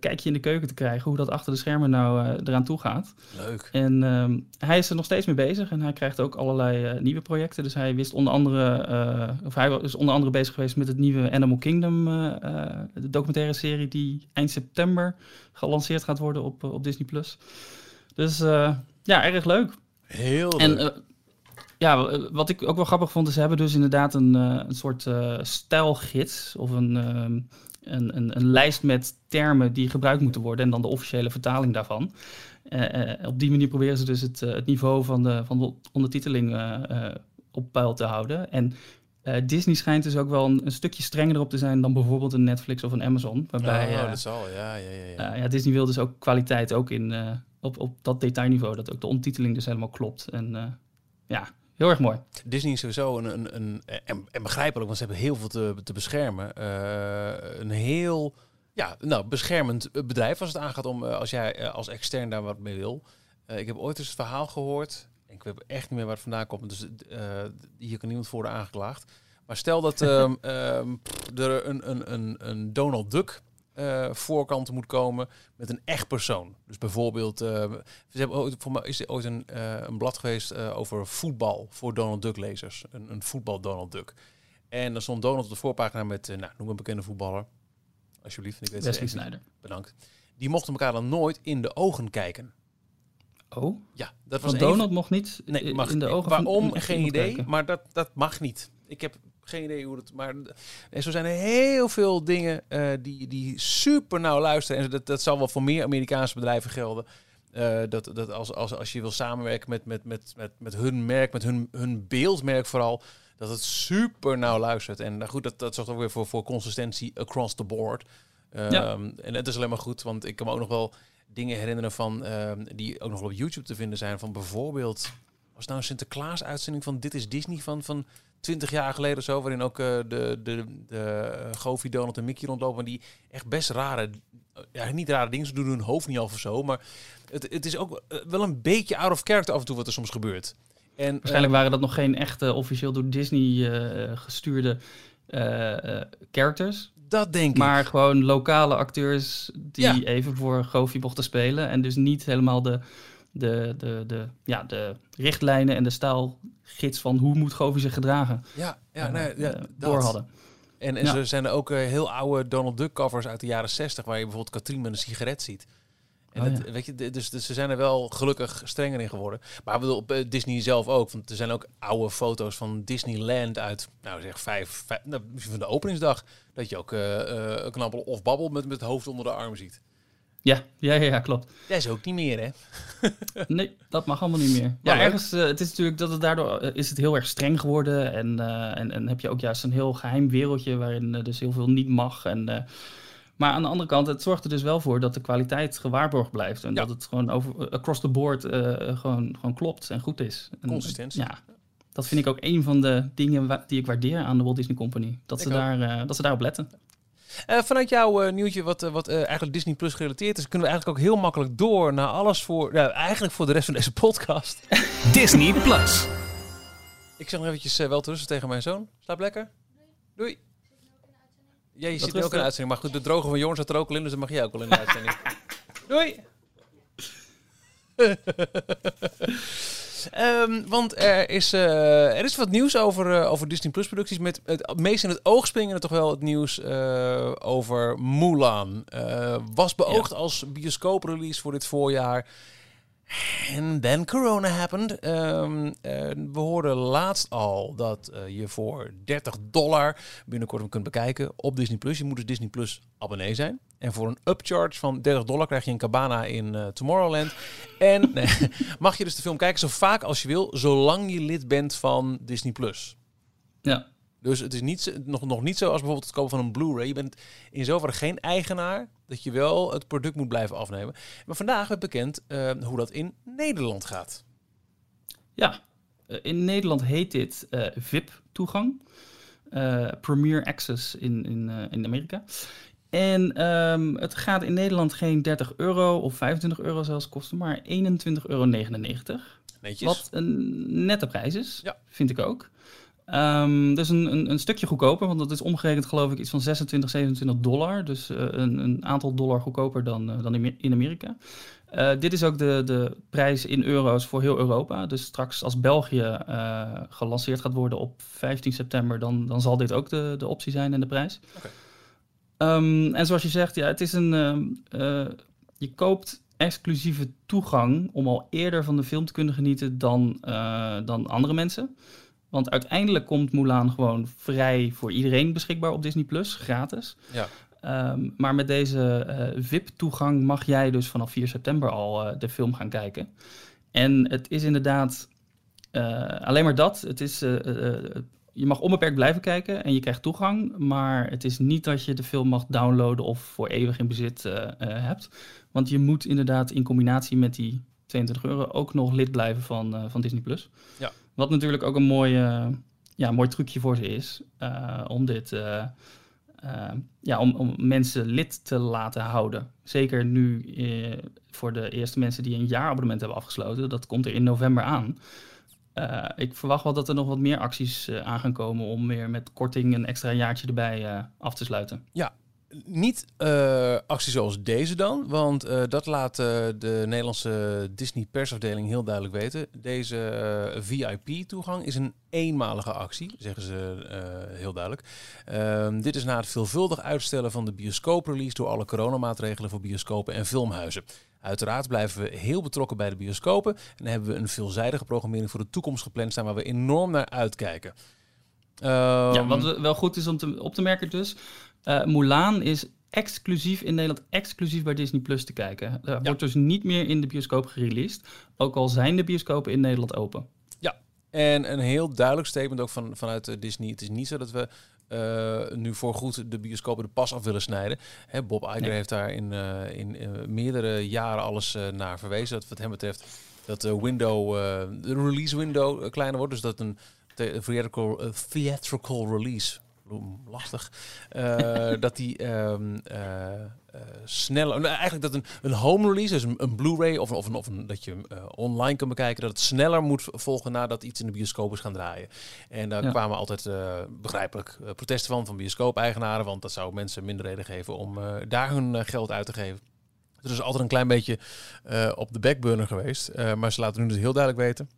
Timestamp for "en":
3.72-4.02, 5.70-5.80, 20.58-20.74, 30.64-30.70, 38.52-38.72, 50.28-50.78, 54.04-54.24, 54.30-54.42, 84.68-84.92, 100.90-101.02, 104.84-104.90, 115.00-115.16, 119.22-119.34, 132.18-132.24, 139.60-139.66, 140.96-141.12, 151.68-151.82, 155.76-155.84, 160.78-160.96, 160.96-161.04, 166.38-166.52, 188.12-188.40, 188.78-188.90, 188.90-189.08, 192.24-192.48, 196.64-196.74, 199.90-200.00, 200.60-200.68, 243.54-243.80, 253.78-253.92, 257.78-258.12, 282.90-283.32, 310.74-310.80, 312.94-313.06, 333.70-334.10, 339.64-339.74, 390.14-390.26, 393.76-393.86, 411.10-411.52, 442.48-442.68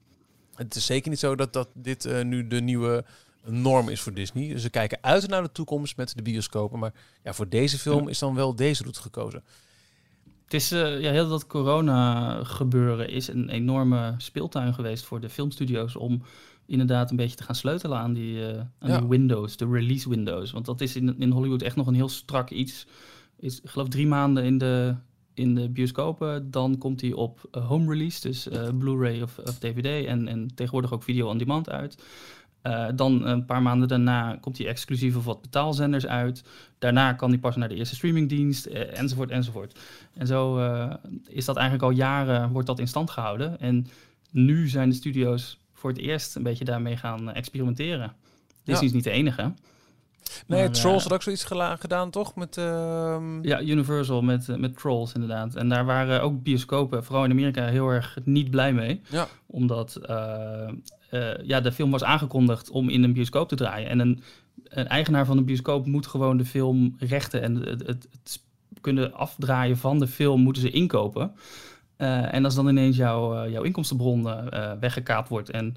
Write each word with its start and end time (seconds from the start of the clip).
Het 0.55 0.75
is 0.75 0.87
zeker 0.87 1.11
niet 1.11 1.19
zo 1.19 1.35
dat, 1.35 1.53
dat 1.53 1.69
dit 1.75 2.23
nu 2.23 2.47
de 2.47 2.61
nieuwe 2.61 3.05
norm 3.47 3.89
is 3.89 4.01
voor 4.01 4.15
Disney. 4.15 4.59
Ze 4.59 4.71
kijken 4.71 4.99
uit 5.01 5.29
naar 5.29 5.43
de 5.43 5.53
toekomst 5.53 5.97
met 5.97 6.17
de 6.17 6.23
bioscopen. 6.23 6.79
Maar 6.79 6.93
ja, 7.23 7.33
voor 7.33 7.49
deze 7.49 7.79
film 7.79 8.09
is 8.09 8.19
dan 8.19 8.35
wel 8.35 8.55
deze 8.57 8.83
route 8.83 9.01
gekozen. 9.01 9.43
Het 10.45 10.61
is 10.61 10.73
eh, 10.73 11.01
ja, 11.01 11.11
heel 11.11 11.29
dat 11.29 11.47
corona 11.47 12.45
gebeuren 12.45 13.09
is 13.09 13.29
een 13.29 13.49
enorme 13.49 14.15
speeltuin 14.19 14.75
geweest 14.75 15.05
voor 15.05 15.21
de 15.21 15.29
filmstudio's 15.29 15.97
om 15.97 16.23
inderdaad 16.67 17.11
een 17.11 17.17
beetje 17.17 17.37
te 17.37 17.43
gaan 17.43 17.55
sleutelen 17.55 17.99
aan 17.99 18.13
die, 18.13 18.47
eh, 18.47 18.59
aan 18.79 18.91
Ja. 18.91 18.99
die 18.99 19.09
windows, 19.09 19.57
de 19.57 19.69
release 19.71 20.09
windows. 20.09 20.51
Want 20.51 20.65
dat 20.67 20.81
is 20.81 20.97
in, 20.97 21.21
in 21.21 21.31
Hollywood 21.31 21.63
echt 21.63 21.77
nog 21.77 21.87
een 21.87 21.95
heel 21.95 22.09
strak 22.09 22.51
iets. 22.51 22.87
Is, 23.37 23.61
ik 23.61 23.71
geloof 23.71 23.89
drie 23.89 24.07
maanden 24.07 24.45
in 24.45 24.59
de 24.59 24.95
in 25.35 25.55
de 25.55 25.69
bioscopen, 25.69 26.51
dan 26.51 26.79
komt 26.79 27.01
hij 27.01 27.13
op 27.13 27.49
eh, 27.51 27.67
home 27.67 27.93
release, 27.93 28.21
dus 28.21 28.49
Blu-ray 28.79 29.23
of, 29.23 29.39
of 29.39 29.59
DVD 29.59 30.07
en, 30.07 30.29
en 30.29 30.55
tegenwoordig 30.55 30.93
ook 30.93 31.03
video 31.03 31.29
on 31.29 31.39
demand 31.39 31.71
uit. 31.71 32.03
Uh, 32.63 32.87
dan 32.95 33.27
een 33.27 33.45
paar 33.45 33.63
maanden 33.63 33.89
daarna 33.89 34.39
komt 34.41 34.59
hij 34.59 34.67
exclusief 34.67 35.17
op 35.17 35.23
wat 35.23 35.41
betaalzenders 35.41 36.07
uit. 36.07 36.45
Daarna 36.79 37.13
kan 37.13 37.31
hij 37.31 37.39
pas 37.39 37.57
naar 37.57 37.69
de 37.69 37.75
eerste 37.75 37.95
streamingdienst, 37.95 38.67
uh, 38.67 38.99
enzovoort, 38.99 39.31
enzovoort. 39.31 39.79
En 40.15 40.27
zo 40.27 40.59
uh, 40.59 40.95
is 41.29 41.45
dat 41.45 41.57
eigenlijk 41.57 41.87
al 41.87 41.99
jaren, 41.99 42.51
wordt 42.51 42.67
dat 42.67 42.79
in 42.79 42.89
stand 42.89 43.11
gehouden. 43.11 43.61
En 43.61 43.87
nu 44.31 44.69
zijn 44.69 44.89
de 44.89 44.95
studio's 44.95 45.59
voor 45.73 45.91
het 45.91 45.99
eerst 45.99 46.37
een 46.37 46.43
beetje 46.43 46.65
daarmee 46.65 46.97
gaan 46.97 47.33
experimenteren. 47.33 48.13
Disney 48.65 48.81
ja. 48.81 48.87
is 48.87 48.93
niet 48.93 49.05
de 49.05 49.11
enige. 49.11 49.53
Nee, 50.47 50.61
maar, 50.61 50.71
Trolls 50.71 51.03
had 51.03 51.13
ook 51.13 51.23
zoiets 51.23 51.45
gedaan, 51.79 52.11
toch? 52.11 52.35
Met, 52.35 52.57
uh... 52.57 53.17
Ja, 53.43 53.61
Universal 53.61 54.23
met, 54.23 54.59
met 54.59 54.77
Trolls 54.77 55.13
inderdaad. 55.13 55.55
En 55.55 55.69
daar 55.69 55.85
waren 55.85 56.23
ook 56.23 56.43
bioscopen, 56.43 57.05
vooral 57.05 57.25
in 57.25 57.31
Amerika, 57.31 57.67
heel 57.67 57.89
erg 57.89 58.19
niet 58.25 58.51
blij 58.51 58.73
mee. 58.73 59.01
Ja. 59.09 59.29
Omdat 59.47 60.01
uh, 60.11 60.69
uh, 61.11 61.29
ja, 61.43 61.61
de 61.61 61.73
film 61.73 61.91
was 61.91 62.05
aangekondigd 62.05 62.71
om 62.71 62.89
in 62.89 63.03
een 63.03 63.13
bioscoop 63.13 63.49
te 63.49 63.57
draaien. 63.57 63.89
En 63.89 63.99
een, 63.99 64.23
een 64.65 64.89
eigenaar 64.89 65.27
van 65.27 65.37
een 65.39 65.45
bioscoop 65.45 65.87
moet 65.87 66.07
gewoon 66.07 66.37
de 66.37 66.45
film 66.45 66.95
rechten 66.99 67.43
en 67.43 67.55
het, 67.57 67.87
het, 67.87 68.09
het 68.11 68.43
kunnen 68.81 69.15
afdraaien 69.15 69.77
van 69.77 69.99
de 69.99 70.07
film 70.07 70.41
moeten 70.41 70.63
ze 70.63 70.71
inkopen. 70.71 71.33
Uh, 71.99 72.35
en 72.35 72.45
als 72.45 72.55
dan 72.55 72.69
ineens 72.69 72.97
jouw, 72.97 73.49
jouw 73.49 73.63
inkomstenbron 73.63 74.29
weggekaapt 74.81 75.29
wordt 75.29 75.51
en 75.51 75.77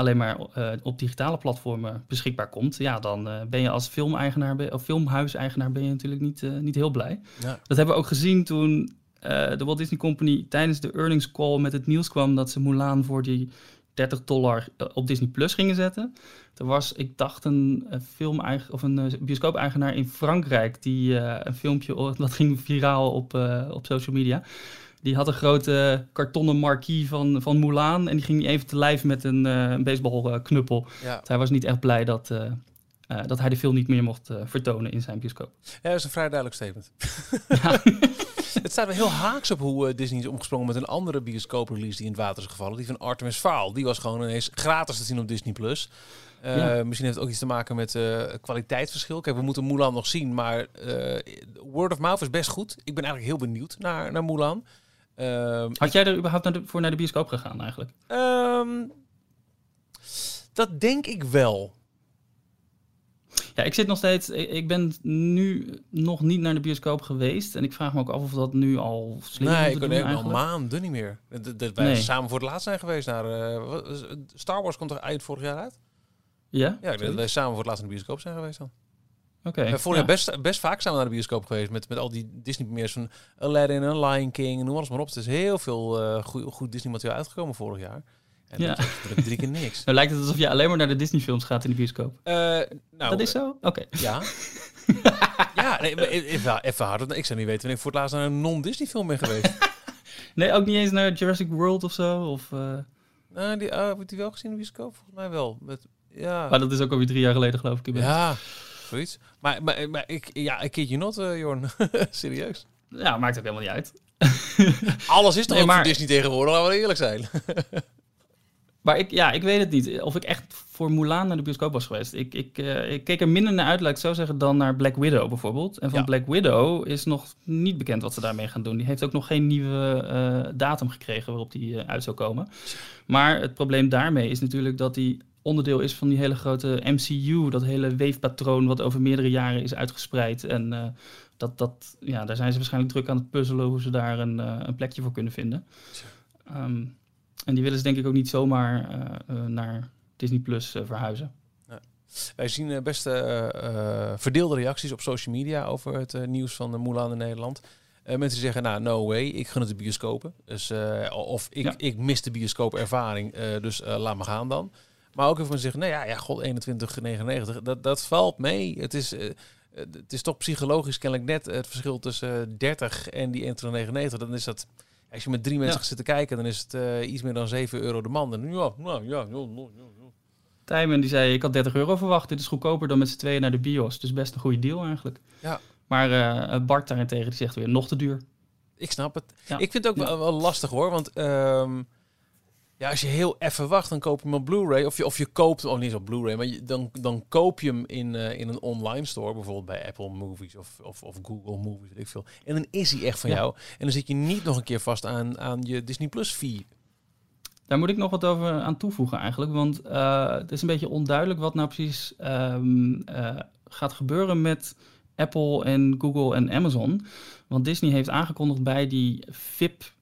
alleen 0.00 0.16
maar 0.16 0.38
uh, 0.58 0.70
op 0.82 0.98
digitale 0.98 1.38
platformen 1.38 2.04
beschikbaar 2.08 2.48
komt, 2.48 2.76
ja, 2.76 2.98
dan 2.98 3.28
uh, 3.28 3.42
ben 3.48 3.60
je 3.60 3.70
als 3.70 3.88
filmeigenaar 3.88 4.72
of 4.72 4.82
filmhuiseigenaar 4.82 5.72
ben 5.72 5.84
je 5.84 5.90
natuurlijk 5.90 6.22
niet, 6.22 6.42
uh, 6.42 6.58
niet 6.58 6.74
heel 6.74 6.90
blij. 6.90 7.20
Ja. 7.40 7.58
Dat 7.66 7.76
hebben 7.76 7.94
we 7.94 8.00
ook 8.00 8.06
gezien 8.06 8.44
toen 8.44 8.98
de 9.20 9.62
Walt 9.64 9.78
Disney 9.78 9.98
Company 9.98 10.46
tijdens 10.48 10.80
de 10.80 10.92
earnings 10.92 11.32
call 11.32 11.58
met 11.58 11.72
het 11.72 11.86
nieuws 11.86 12.08
kwam 12.08 12.34
dat 12.34 12.50
ze 12.50 12.60
Mulan 12.60 13.04
voor 13.04 13.22
die 13.22 13.48
30 13.94 14.24
dollar 14.24 14.68
op 14.94 15.06
Disney 15.06 15.28
Plus 15.28 15.54
gingen 15.54 15.74
zetten. 15.74 16.14
Er 16.56 16.64
was, 16.64 16.92
ik 16.92 17.18
dacht, 17.18 17.44
een, 17.44 17.86
een 17.90 18.00
film 18.00 18.40
of 18.70 18.82
een 18.82 19.12
bioscoop-eigenaar 19.20 19.94
in 19.94 20.08
Frankrijk 20.08 20.82
die 20.82 21.16
een 21.16 21.54
filmpje 21.54 21.94
dat 22.18 22.32
ging 22.32 22.60
viraal 22.60 23.12
op, 23.12 23.34
op 23.70 23.86
social 23.86 24.16
media. 24.16 24.42
Die 25.02 25.14
had 25.14 25.26
een 25.26 25.32
grote 25.32 26.06
kartonnen 26.12 26.56
marquis 26.56 27.08
van, 27.08 27.42
van 27.42 27.58
Mulan. 27.58 28.08
En 28.08 28.16
die 28.16 28.24
ging 28.24 28.46
even 28.46 28.66
te 28.66 28.76
lijf 28.76 29.04
met 29.04 29.24
een, 29.24 29.46
uh, 29.46 29.70
een 29.70 29.84
baseballknuppel. 29.84 30.86
Ja. 31.02 31.18
Dus 31.18 31.28
hij 31.28 31.38
was 31.38 31.50
niet 31.50 31.64
echt 31.64 31.80
blij 31.80 32.04
dat, 32.04 32.28
uh, 32.32 32.38
uh, 33.08 33.20
dat 33.26 33.38
hij 33.38 33.48
de 33.48 33.56
film 33.56 33.74
niet 33.74 33.88
meer 33.88 34.02
mocht 34.02 34.30
vertonen 34.44 34.92
in 34.92 35.02
zijn 35.02 35.18
bioscoop. 35.18 35.50
Ja, 35.62 35.78
dat 35.82 35.98
is 35.98 36.04
een 36.04 36.10
vrij 36.10 36.28
duidelijk 36.28 36.54
statement. 36.54 36.90
Ja. 37.62 37.82
het 38.62 38.72
staat 38.72 38.86
wel 38.86 38.94
heel 38.94 39.10
haaks 39.10 39.50
op 39.50 39.58
hoe 39.58 39.94
Disney 39.94 40.20
is 40.20 40.26
omgesprongen 40.26 40.66
met 40.66 40.76
een 40.76 40.84
andere 40.84 41.20
bioscoop-release 41.20 41.96
die 41.96 42.06
in 42.06 42.12
het 42.12 42.20
water 42.20 42.42
is 42.42 42.48
gevallen. 42.48 42.76
Die 42.76 42.86
van 42.86 42.98
Artemis 42.98 43.36
Fowl. 43.36 43.72
Die 43.72 43.84
was 43.84 43.98
gewoon 43.98 44.22
ineens 44.22 44.50
gratis 44.54 44.96
te 44.96 45.04
zien 45.04 45.18
op 45.18 45.28
Disney+. 45.28 45.52
Plus. 45.52 45.90
Ja. 46.42 46.84
Misschien 46.84 47.04
heeft 47.04 47.16
het 47.16 47.24
ook 47.24 47.30
iets 47.30 47.38
te 47.38 47.46
maken 47.46 47.76
met 47.76 47.98
kwaliteitsverschil. 48.40 49.20
Kijk, 49.20 49.36
we 49.36 49.42
moeten 49.42 49.66
Mulan 49.66 49.94
nog 49.94 50.06
zien, 50.06 50.34
maar 50.34 50.66
word 51.62 51.92
of 51.92 51.98
mouth 51.98 52.20
is 52.20 52.30
best 52.30 52.50
goed. 52.50 52.76
Ik 52.84 52.94
ben 52.94 53.04
eigenlijk 53.04 53.38
heel 53.38 53.48
benieuwd 53.48 53.76
naar, 53.78 54.12
naar 54.12 54.24
Mulan. 54.24 54.64
Uh, 55.20 55.66
Had 55.72 55.92
jij 55.92 56.04
er 56.04 56.16
überhaupt 56.16 56.44
naar 56.44 56.52
de, 56.52 56.62
voor 56.66 56.80
naar 56.80 56.90
de 56.90 56.96
bioscoop 56.96 57.28
gegaan 57.28 57.60
eigenlijk? 57.60 57.90
Um, 58.08 58.92
dat 60.52 60.80
denk 60.80 61.06
ik 61.06 61.24
wel. 61.24 61.72
Ja, 63.54 63.62
ik 63.62 63.74
zit 63.74 63.86
nog 63.86 63.96
steeds. 63.96 64.30
Ik 64.30 64.68
ben 64.68 64.92
nu 65.02 65.78
nog 65.90 66.20
niet 66.20 66.40
naar 66.40 66.54
de 66.54 66.60
bioscoop 66.60 67.02
geweest. 67.02 67.56
En 67.56 67.64
ik 67.64 67.72
vraag 67.72 67.94
me 67.94 68.00
ook 68.00 68.08
af 68.08 68.22
of 68.22 68.32
dat 68.32 68.52
nu 68.52 68.76
al 68.76 69.20
slim 69.22 69.48
is. 69.48 69.54
Nee, 69.54 69.70
ik 69.70 69.78
ben 69.78 70.04
al 70.04 70.30
maanden 70.30 70.82
niet 70.82 70.90
meer. 70.90 71.20
Dat, 71.56 71.72
wij 71.74 71.84
nee. 71.84 71.96
samen 71.96 72.28
voor 72.28 72.38
het 72.38 72.48
laatst 72.48 72.64
zijn 72.64 72.78
geweest 72.78 73.06
naar. 73.06 73.24
Uh, 73.24 73.82
Star 74.34 74.62
Wars 74.62 74.76
komt 74.76 74.90
er 74.90 74.96
eind 74.96 75.22
vorig 75.22 75.42
jaar 75.42 75.56
uit? 75.56 75.78
Ja? 76.48 76.78
Ja, 76.82 76.92
ik 76.92 76.98
denk 76.98 77.00
dat 77.00 77.14
wij 77.14 77.26
samen 77.26 77.50
voor 77.50 77.58
het 77.58 77.66
laatst 77.66 77.82
naar 77.82 77.90
de 77.90 77.96
bioscoop 77.96 78.20
zijn 78.20 78.34
geweest 78.34 78.58
dan. 78.58 78.70
Oké. 79.44 79.60
Okay, 79.60 79.78
vorig 79.78 79.98
jaar 79.98 80.08
ja. 80.08 80.14
best, 80.14 80.42
best 80.42 80.60
vaak 80.60 80.80
zijn 80.80 80.94
we 80.94 81.00
naar 81.00 81.08
de 81.08 81.14
bioscoop 81.14 81.46
geweest 81.46 81.70
met, 81.70 81.88
met 81.88 81.98
al 81.98 82.10
die 82.10 82.30
Disney-premiers 82.32 82.92
van 82.92 83.10
Aladdin 83.38 83.82
en 83.82 84.00
Lion 84.00 84.30
King 84.30 84.60
en 84.60 84.66
noem 84.66 84.76
alles 84.76 84.88
maar 84.88 84.98
op. 84.98 85.06
Het 85.06 85.16
is 85.16 85.26
heel 85.26 85.58
veel 85.58 86.02
uh, 86.02 86.24
goed, 86.24 86.52
goed 86.52 86.72
Disney-materiaal 86.72 87.16
uitgekomen 87.16 87.54
vorig 87.54 87.80
jaar. 87.80 88.02
En 88.48 88.60
ja. 88.60 88.74
dat 88.74 89.16
is 89.16 89.24
drie 89.24 89.36
keer 89.36 89.48
niks. 89.48 89.78
nou 89.84 89.96
lijkt 89.96 90.12
het 90.12 90.20
alsof 90.20 90.38
je 90.38 90.48
alleen 90.48 90.68
maar 90.68 90.76
naar 90.76 90.88
de 90.88 90.96
Disney-films 90.96 91.44
gaat 91.44 91.64
in 91.64 91.70
de 91.70 91.76
bioscoop. 91.76 92.20
Uh, 92.24 92.34
nou, 92.34 92.70
dat 93.10 93.20
is 93.20 93.30
zo? 93.30 93.48
Oké. 93.48 93.66
Okay. 93.66 93.86
Ja. 93.90 94.22
ja, 95.62 95.80
nee, 95.80 96.08
even, 96.08 96.62
even 96.62 96.84
harder. 96.86 97.16
Ik 97.16 97.24
zou 97.24 97.38
niet 97.38 97.48
weten 97.48 97.68
wanneer 97.68 97.76
ik 97.76 97.82
voor 97.82 97.90
het 97.90 98.00
laatst 98.00 98.14
naar 98.14 98.24
een 98.24 98.40
non-Disney-film 98.40 99.06
ben 99.06 99.18
geweest. 99.18 99.52
nee, 100.34 100.52
ook 100.52 100.66
niet 100.66 100.76
eens 100.76 100.90
naar 100.90 101.12
Jurassic 101.12 101.48
World 101.48 101.84
of 101.84 101.92
zo? 101.92 102.22
Of, 102.22 102.50
uh... 102.50 102.72
uh, 103.36 103.58
die, 103.58 103.68
heb 103.68 103.98
je 103.98 104.04
die 104.06 104.18
wel 104.18 104.30
gezien 104.30 104.50
in 104.50 104.50
de 104.50 104.56
bioscoop? 104.56 104.94
Volgens 104.94 105.16
mij 105.16 105.30
wel. 105.30 105.58
Met, 105.60 105.86
ja. 106.08 106.48
Maar 106.48 106.58
dat 106.58 106.72
is 106.72 106.80
ook 106.80 106.90
alweer 106.90 107.06
drie 107.06 107.20
jaar 107.20 107.32
geleden, 107.32 107.60
geloof 107.60 107.78
ik. 107.82 107.96
Ja, 107.96 108.36
zoiets. 108.90 109.18
Maar, 109.40 109.62
maar, 109.62 109.90
maar 109.90 110.04
ik, 110.06 110.30
ja, 110.32 110.60
ik 110.60 110.70
kid 110.70 110.88
je 110.88 110.96
not, 110.96 111.18
uh, 111.18 111.38
Jorn. 111.38 111.70
Serieus. 112.10 112.66
Ja, 112.88 113.16
maakt 113.16 113.38
ook 113.38 113.44
helemaal 113.44 113.62
niet 113.62 113.72
uit. 113.72 113.92
Alles 115.06 115.36
is 115.36 115.46
toch 115.46 115.56
nee, 115.56 115.66
ook 115.66 115.72
maar... 115.72 115.84
Disney 115.84 116.06
tegenwoordig, 116.06 116.54
laten 116.54 116.70
we 116.70 116.78
eerlijk 116.78 116.98
zijn. 116.98 117.28
maar 118.86 118.98
ik, 118.98 119.10
ja, 119.10 119.32
ik 119.32 119.42
weet 119.42 119.58
het 119.58 119.70
niet. 119.70 120.02
Of 120.02 120.16
ik 120.16 120.24
echt 120.24 120.44
voor 120.48 120.92
Mulan 120.92 121.26
naar 121.26 121.36
de 121.36 121.42
bioscoop 121.42 121.72
was 121.72 121.86
geweest. 121.86 122.12
Ik, 122.12 122.34
ik, 122.34 122.58
uh, 122.58 122.92
ik 122.92 123.04
keek 123.04 123.20
er 123.20 123.28
minder 123.28 123.52
naar 123.52 123.66
uit, 123.66 123.80
laat 123.80 123.90
ik 123.90 123.96
zo 123.96 124.12
zeggen, 124.12 124.38
dan 124.38 124.56
naar 124.56 124.76
Black 124.76 124.96
Widow 124.96 125.28
bijvoorbeeld. 125.28 125.78
En 125.78 125.90
van 125.90 125.98
ja. 125.98 126.04
Black 126.04 126.26
Widow 126.26 126.88
is 126.88 127.04
nog 127.04 127.34
niet 127.44 127.78
bekend 127.78 128.02
wat 128.02 128.14
ze 128.14 128.20
daarmee 128.20 128.48
gaan 128.48 128.62
doen. 128.62 128.76
Die 128.76 128.86
heeft 128.86 129.04
ook 129.04 129.12
nog 129.12 129.26
geen 129.26 129.46
nieuwe 129.46 130.04
uh, 130.12 130.52
datum 130.54 130.88
gekregen 130.88 131.32
waarop 131.32 131.52
die 131.52 131.74
uh, 131.74 131.80
uit 131.86 132.02
zou 132.02 132.16
komen. 132.16 132.48
Maar 133.06 133.40
het 133.40 133.54
probleem 133.54 133.88
daarmee 133.88 134.28
is 134.28 134.40
natuurlijk 134.40 134.78
dat 134.78 134.94
die 134.94 135.20
onderdeel 135.42 135.80
is 135.80 135.94
van 135.94 136.08
die 136.08 136.18
hele 136.18 136.34
grote 136.34 136.80
MCU, 136.84 137.50
dat 137.50 137.64
hele 137.64 137.96
weefpatroon 137.96 138.66
wat 138.66 138.80
over 138.80 139.00
meerdere 139.00 139.30
jaren 139.30 139.62
is 139.62 139.74
uitgespreid. 139.74 140.44
En 140.44 140.72
uh, 140.72 140.86
dat, 141.36 141.58
dat, 141.58 141.96
ja, 142.00 142.24
daar 142.24 142.36
zijn 142.36 142.50
ze 142.50 142.56
waarschijnlijk 142.56 142.92
druk 142.92 143.08
aan 143.08 143.16
het 143.16 143.30
puzzelen 143.30 143.66
hoe 143.66 143.80
ze 143.80 143.90
daar 143.90 144.18
een, 144.18 144.38
uh, 144.38 144.56
een 144.58 144.74
plekje 144.74 145.02
voor 145.02 145.12
kunnen 145.12 145.32
vinden. 145.32 145.66
Um, 146.56 146.96
en 147.44 147.54
die 147.54 147.62
willen 147.62 147.78
ze 147.78 147.84
denk 147.84 147.96
ik 147.96 148.06
ook 148.06 148.12
niet 148.12 148.28
zomaar 148.28 148.90
uh, 149.30 149.44
naar 149.44 149.90
Disney 150.16 150.38
Plus 150.38 150.76
verhuizen. 150.84 151.32
Ja. 151.68 151.80
Wij 152.36 152.48
zien 152.48 152.82
best 152.82 153.02
verdeelde 154.16 154.54
reacties 154.54 154.92
op 154.92 155.00
social 155.00 155.34
media 155.34 155.64
over 155.64 155.98
het 155.98 156.26
nieuws 156.26 156.54
van 156.54 156.70
de 156.70 156.78
Mulan 156.78 157.12
in 157.12 157.18
Nederland. 157.18 157.60
mensen 158.04 158.28
die 158.28 158.40
zeggen, 158.40 158.62
nou, 158.62 158.80
no 158.80 159.06
way, 159.06 159.24
ik 159.24 159.48
gun 159.48 159.60
het 159.60 159.70
de 159.70 159.76
bioscopen. 159.76 160.34
Dus, 160.44 160.72
of 161.10 161.46
ik, 161.50 161.64
ja. 161.64 161.74
ik 161.76 161.96
mis 161.96 162.22
de 162.22 162.30
bioscoopervaring, 162.30 163.34
dus 163.60 163.82
laat 163.84 164.16
me 164.16 164.24
gaan 164.24 164.48
dan. 164.48 164.72
Maar 165.14 165.28
ook 165.28 165.38
even 165.38 165.58
zeggen, 165.58 165.80
nou 165.80 165.92
ja, 165.92 166.04
ja 166.04 166.16
god, 166.16 166.44
21,99, 167.56 167.62
dat, 167.62 167.82
dat 167.82 168.06
valt 168.06 168.38
mee. 168.38 168.76
Het 168.80 168.94
is, 168.94 169.12
uh, 169.12 169.30
het 169.74 170.12
is 170.12 170.22
toch 170.22 170.36
psychologisch 170.36 170.98
kennelijk 170.98 171.28
net 171.28 171.46
het 171.46 171.66
verschil 171.66 171.98
tussen 171.98 172.58
30 172.58 173.08
en 173.08 173.30
die 173.30 173.44
21,99. 173.44 173.52
Dan 174.18 174.34
is 174.34 174.44
dat, 174.44 174.66
als 175.12 175.24
je 175.24 175.30
met 175.30 175.42
drie 175.42 175.58
mensen 175.58 175.80
ja. 175.80 175.86
zit 175.86 175.96
te 175.96 176.02
kijken, 176.02 176.36
dan 176.36 176.46
is 176.46 176.58
het 176.58 176.74
uh, 176.74 177.12
iets 177.12 177.22
meer 177.22 177.34
dan 177.34 177.48
7 177.48 177.80
euro 177.80 178.00
de 178.02 178.08
man. 178.08 178.30
Dan, 178.30 178.52
ja, 178.52 178.72
nou, 178.76 179.04
ja, 179.04 179.26
ja, 179.30 179.46
ja, 179.54 179.66
ja. 179.76 180.10
Tijmen 180.64 181.00
die 181.00 181.10
zei, 181.10 181.34
ik 181.34 181.42
had 181.42 181.52
30 181.52 181.74
euro 181.74 181.96
verwacht. 181.96 182.28
Dit 182.28 182.40
is 182.40 182.46
goedkoper 182.46 182.88
dan 182.88 182.98
met 182.98 183.08
z'n 183.08 183.18
tweeën 183.18 183.40
naar 183.40 183.50
de 183.50 183.58
bios. 183.58 184.00
Dus 184.00 184.12
best 184.12 184.34
een 184.34 184.40
goede 184.40 184.58
deal 184.58 184.84
eigenlijk. 184.84 185.20
Ja. 185.38 185.60
Maar 185.86 186.10
uh, 186.10 186.66
Bart 186.66 186.88
daarentegen, 186.88 187.28
die 187.28 187.34
zegt 187.34 187.54
weer, 187.54 187.68
nog 187.68 187.88
te 187.88 187.96
duur. 187.96 188.20
Ik 188.76 188.90
snap 188.90 189.14
het. 189.14 189.24
Ja. 189.46 189.58
Ik 189.58 189.70
vind 189.70 189.84
het 189.84 189.98
ook 189.98 190.06
wel, 190.06 190.18
wel 190.18 190.32
lastig 190.32 190.70
hoor, 190.70 190.90
want... 190.90 191.18
Um, 191.18 191.86
ja, 192.80 192.90
als 192.90 193.00
je 193.00 193.06
heel 193.06 193.36
even 193.38 193.68
wacht, 193.68 193.88
dan 193.88 193.98
koop 193.98 194.20
je 194.20 194.24
hem 194.24 194.34
op 194.34 194.44
Blu-ray. 194.44 194.84
Of 194.84 194.96
je, 194.96 195.04
of 195.04 195.18
je 195.18 195.26
koopt, 195.26 195.64
of 195.64 195.78
niet 195.78 195.94
op 195.94 196.04
Blu-ray, 196.04 196.34
maar 196.34 196.46
je, 196.46 196.64
dan, 196.64 196.90
dan 197.00 197.24
koop 197.28 197.60
je 197.60 197.68
hem 197.68 197.84
in, 197.86 198.14
uh, 198.14 198.38
in 198.38 198.48
een 198.48 198.60
online 198.60 199.06
store. 199.06 199.34
Bijvoorbeeld 199.34 199.66
bij 199.66 199.86
Apple 199.86 200.08
Movies 200.08 200.56
of, 200.56 200.78
of, 200.82 201.02
of 201.02 201.16
Google 201.22 201.56
Movies, 201.56 201.88
weet 201.88 201.98
ik 201.98 202.08
veel. 202.08 202.24
En 202.44 202.54
dan 202.54 202.66
is 202.70 202.92
hij 202.92 203.06
echt 203.06 203.20
van 203.20 203.30
ja. 203.30 203.36
jou. 203.36 203.54
En 203.54 203.78
dan 203.78 203.90
zit 203.90 204.06
je 204.06 204.14
niet 204.14 204.44
nog 204.44 204.56
een 204.56 204.62
keer 204.62 204.80
vast 204.80 205.06
aan, 205.06 205.38
aan 205.38 205.62
je 205.62 205.84
Disney 205.84 206.08
Plus 206.08 206.30
feed. 206.30 206.64
Daar 207.66 207.78
moet 207.78 207.88
ik 207.88 207.96
nog 207.96 208.10
wat 208.10 208.24
over 208.24 208.60
aan 208.60 208.76
toevoegen 208.76 209.18
eigenlijk. 209.18 209.52
Want 209.52 209.86
uh, 209.86 210.32
het 210.32 210.52
is 210.52 210.60
een 210.60 210.68
beetje 210.68 210.88
onduidelijk 210.88 211.40
wat 211.40 211.54
nou 211.54 211.68
precies 211.68 212.14
um, 212.20 213.02
uh, 213.08 213.40
gaat 213.64 213.92
gebeuren 213.92 214.40
met 214.40 214.76
Apple 215.16 215.64
en 215.64 215.94
Google 215.98 216.34
en 216.34 216.50
Amazon. 216.50 217.06
Want 217.46 217.64
Disney 217.64 217.90
heeft 217.90 218.10
aangekondigd 218.10 218.62
bij 218.62 218.86
die 218.86 219.24
VIP 219.28 219.92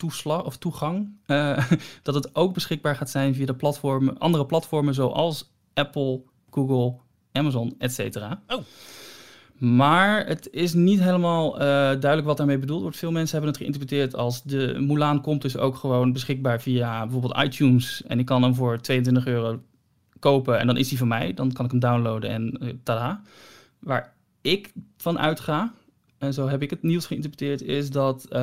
toeslag 0.00 0.44
of 0.44 0.56
toegang. 0.56 1.12
Uh, 1.26 1.70
dat 2.02 2.14
het 2.14 2.34
ook 2.34 2.54
beschikbaar 2.54 2.96
gaat 2.96 3.10
zijn 3.10 3.34
via 3.34 3.46
de 3.46 3.54
platformen, 3.54 4.18
andere 4.18 4.46
platformen 4.46 4.94
zoals 4.94 5.52
Apple, 5.74 6.22
Google, 6.50 6.94
Amazon, 7.32 7.74
etc. 7.78 8.16
Oh. 8.46 8.58
Maar 9.58 10.26
het 10.26 10.48
is 10.50 10.72
niet 10.72 11.00
helemaal 11.00 11.54
uh, 11.54 11.60
duidelijk 11.60 12.24
wat 12.24 12.36
daarmee 12.36 12.58
bedoeld 12.58 12.82
wordt. 12.82 12.96
Veel 12.96 13.10
mensen 13.10 13.32
hebben 13.32 13.50
het 13.50 13.58
geïnterpreteerd 13.58 14.14
als 14.14 14.42
de 14.42 14.76
Mulan 14.78 15.20
komt 15.20 15.42
dus 15.42 15.56
ook 15.56 15.76
gewoon 15.76 16.12
beschikbaar 16.12 16.60
via 16.60 17.02
bijvoorbeeld 17.02 17.44
iTunes. 17.44 18.02
En 18.06 18.18
ik 18.18 18.26
kan 18.26 18.42
hem 18.42 18.54
voor 18.54 18.80
22 18.80 19.26
euro 19.26 19.60
kopen 20.18 20.58
en 20.58 20.66
dan 20.66 20.76
is 20.76 20.88
hij 20.88 20.98
van 20.98 21.08
mij. 21.08 21.34
Dan 21.34 21.52
kan 21.52 21.64
ik 21.64 21.70
hem 21.70 21.80
downloaden 21.80 22.30
en 22.30 22.58
uh, 22.62 22.72
tada. 22.82 23.22
Waar 23.78 24.14
ik 24.40 24.72
van 24.96 25.18
uitga, 25.18 25.72
en 26.20 26.34
zo 26.34 26.48
heb 26.48 26.62
ik 26.62 26.70
het 26.70 26.82
nieuws 26.82 27.06
geïnterpreteerd, 27.06 27.62
is 27.62 27.90
dat 27.90 28.26
uh, 28.32 28.38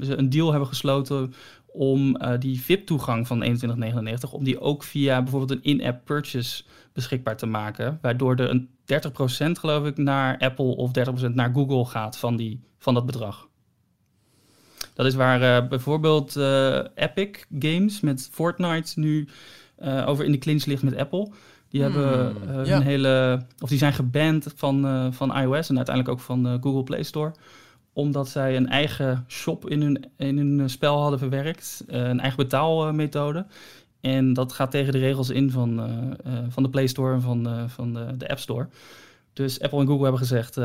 ze 0.00 0.16
een 0.16 0.30
deal 0.30 0.50
hebben 0.50 0.68
gesloten 0.68 1.34
om 1.66 2.16
uh, 2.16 2.32
die 2.38 2.60
VIP-toegang 2.60 3.26
van 3.26 3.44
21,99, 3.44 4.30
om 4.30 4.44
die 4.44 4.60
ook 4.60 4.82
via 4.82 5.22
bijvoorbeeld 5.22 5.50
een 5.50 5.62
in-app 5.62 6.04
purchase 6.04 6.64
beschikbaar 6.92 7.36
te 7.36 7.46
maken. 7.46 7.98
Waardoor 8.02 8.36
er 8.36 8.50
een 8.50 8.68
30% 9.48 9.50
geloof 9.52 9.86
ik 9.86 9.96
naar 9.96 10.38
Apple 10.38 10.76
of 10.76 10.90
30% 10.98 11.32
naar 11.34 11.52
Google 11.52 11.84
gaat 11.84 12.18
van, 12.18 12.36
die, 12.36 12.60
van 12.78 12.94
dat 12.94 13.06
bedrag. 13.06 13.48
Dat 14.94 15.06
is 15.06 15.14
waar 15.14 15.62
uh, 15.62 15.68
bijvoorbeeld 15.68 16.36
Epic 16.94 17.44
Games 17.58 18.00
met 18.00 18.28
Fortnite 18.32 19.00
nu 19.00 19.28
over 20.06 20.24
in 20.24 20.32
de 20.32 20.38
clinch 20.38 20.64
ligt 20.64 20.82
met 20.82 20.96
Apple. 20.96 21.30
Die 21.72 21.82
hebben 21.82 22.36
uh, 22.48 22.66
ja. 22.66 22.76
een 22.76 22.82
hele. 22.82 23.42
Of 23.60 23.68
die 23.68 23.78
zijn 23.78 23.92
geband 23.92 24.46
van, 24.56 24.86
uh, 24.86 25.06
van 25.10 25.36
iOS 25.36 25.68
en 25.68 25.76
uiteindelijk 25.76 26.08
ook 26.08 26.24
van 26.24 26.46
uh, 26.46 26.54
Google 26.60 26.82
Play 26.82 27.02
Store. 27.02 27.34
Omdat 27.92 28.28
zij 28.28 28.56
een 28.56 28.68
eigen 28.68 29.24
shop 29.28 29.68
in 29.68 29.82
hun, 29.82 30.10
in 30.16 30.38
hun 30.38 30.70
spel 30.70 31.00
hadden 31.00 31.18
verwerkt. 31.18 31.84
een 31.86 32.20
eigen 32.20 32.38
betaalmethode. 32.38 33.46
En 34.00 34.32
dat 34.32 34.52
gaat 34.52 34.70
tegen 34.70 34.92
de 34.92 34.98
regels 34.98 35.30
in 35.30 35.50
van, 35.50 35.90
van 36.48 36.62
de 36.62 36.70
Play 36.70 36.86
Store 36.86 37.14
en 37.14 37.22
van, 37.22 37.68
van 37.70 37.94
de, 37.94 38.16
de 38.16 38.28
App 38.28 38.38
Store. 38.38 38.68
Dus 39.32 39.60
Apple 39.60 39.80
en 39.80 39.86
Google 39.86 40.02
hebben 40.02 40.20
gezegd: 40.20 40.58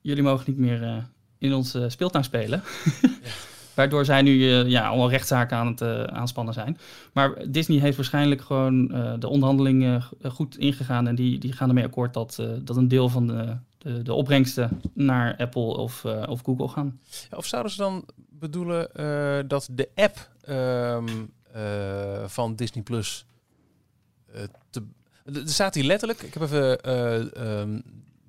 jullie 0.00 0.22
mogen 0.22 0.44
niet 0.46 0.58
meer 0.58 1.08
in 1.38 1.54
onze 1.54 1.88
speeltuin 1.88 2.24
spelen. 2.24 2.62
ja. 3.00 3.08
Waardoor 3.78 4.04
zij 4.04 4.22
nu 4.22 4.34
uh, 4.34 4.68
ja, 4.68 4.88
allemaal 4.88 5.10
rechtszaken 5.10 5.56
aan 5.56 5.66
het 5.66 5.80
uh, 5.80 6.02
aanspannen 6.02 6.54
zijn. 6.54 6.78
Maar 7.12 7.50
Disney 7.50 7.78
heeft 7.78 7.96
waarschijnlijk 7.96 8.40
gewoon 8.40 8.96
uh, 8.96 9.12
de 9.18 9.28
onderhandelingen 9.28 10.02
goed 10.22 10.58
ingegaan. 10.58 11.06
En 11.06 11.14
die, 11.14 11.38
die 11.38 11.52
gaan 11.52 11.68
ermee 11.68 11.84
akkoord 11.84 12.14
dat, 12.14 12.42
dat 12.62 12.76
een 12.76 12.88
deel 12.88 13.08
van 13.08 13.26
de, 13.26 13.56
de, 13.78 14.02
de 14.02 14.12
opbrengsten 14.12 14.80
naar 14.92 15.36
Apple 15.36 15.76
of, 15.76 16.04
of 16.04 16.40
Google 16.42 16.68
gaan. 16.68 17.00
Ja, 17.30 17.36
of 17.36 17.46
zouden 17.46 17.72
ze 17.72 17.78
dan 17.78 18.04
bedoelen 18.30 18.88
dat 19.48 19.68
de 19.72 19.88
app 19.94 20.30
um, 20.48 21.30
van 22.26 22.54
Disney 22.54 22.82
Plus. 22.82 23.24
te, 24.70 24.82
er 25.24 25.48
staat 25.48 25.74
hier 25.74 25.84
letterlijk, 25.84 26.22
ik 26.22 26.34
heb 26.34 26.42
even 26.42 26.98
um, 27.60 27.82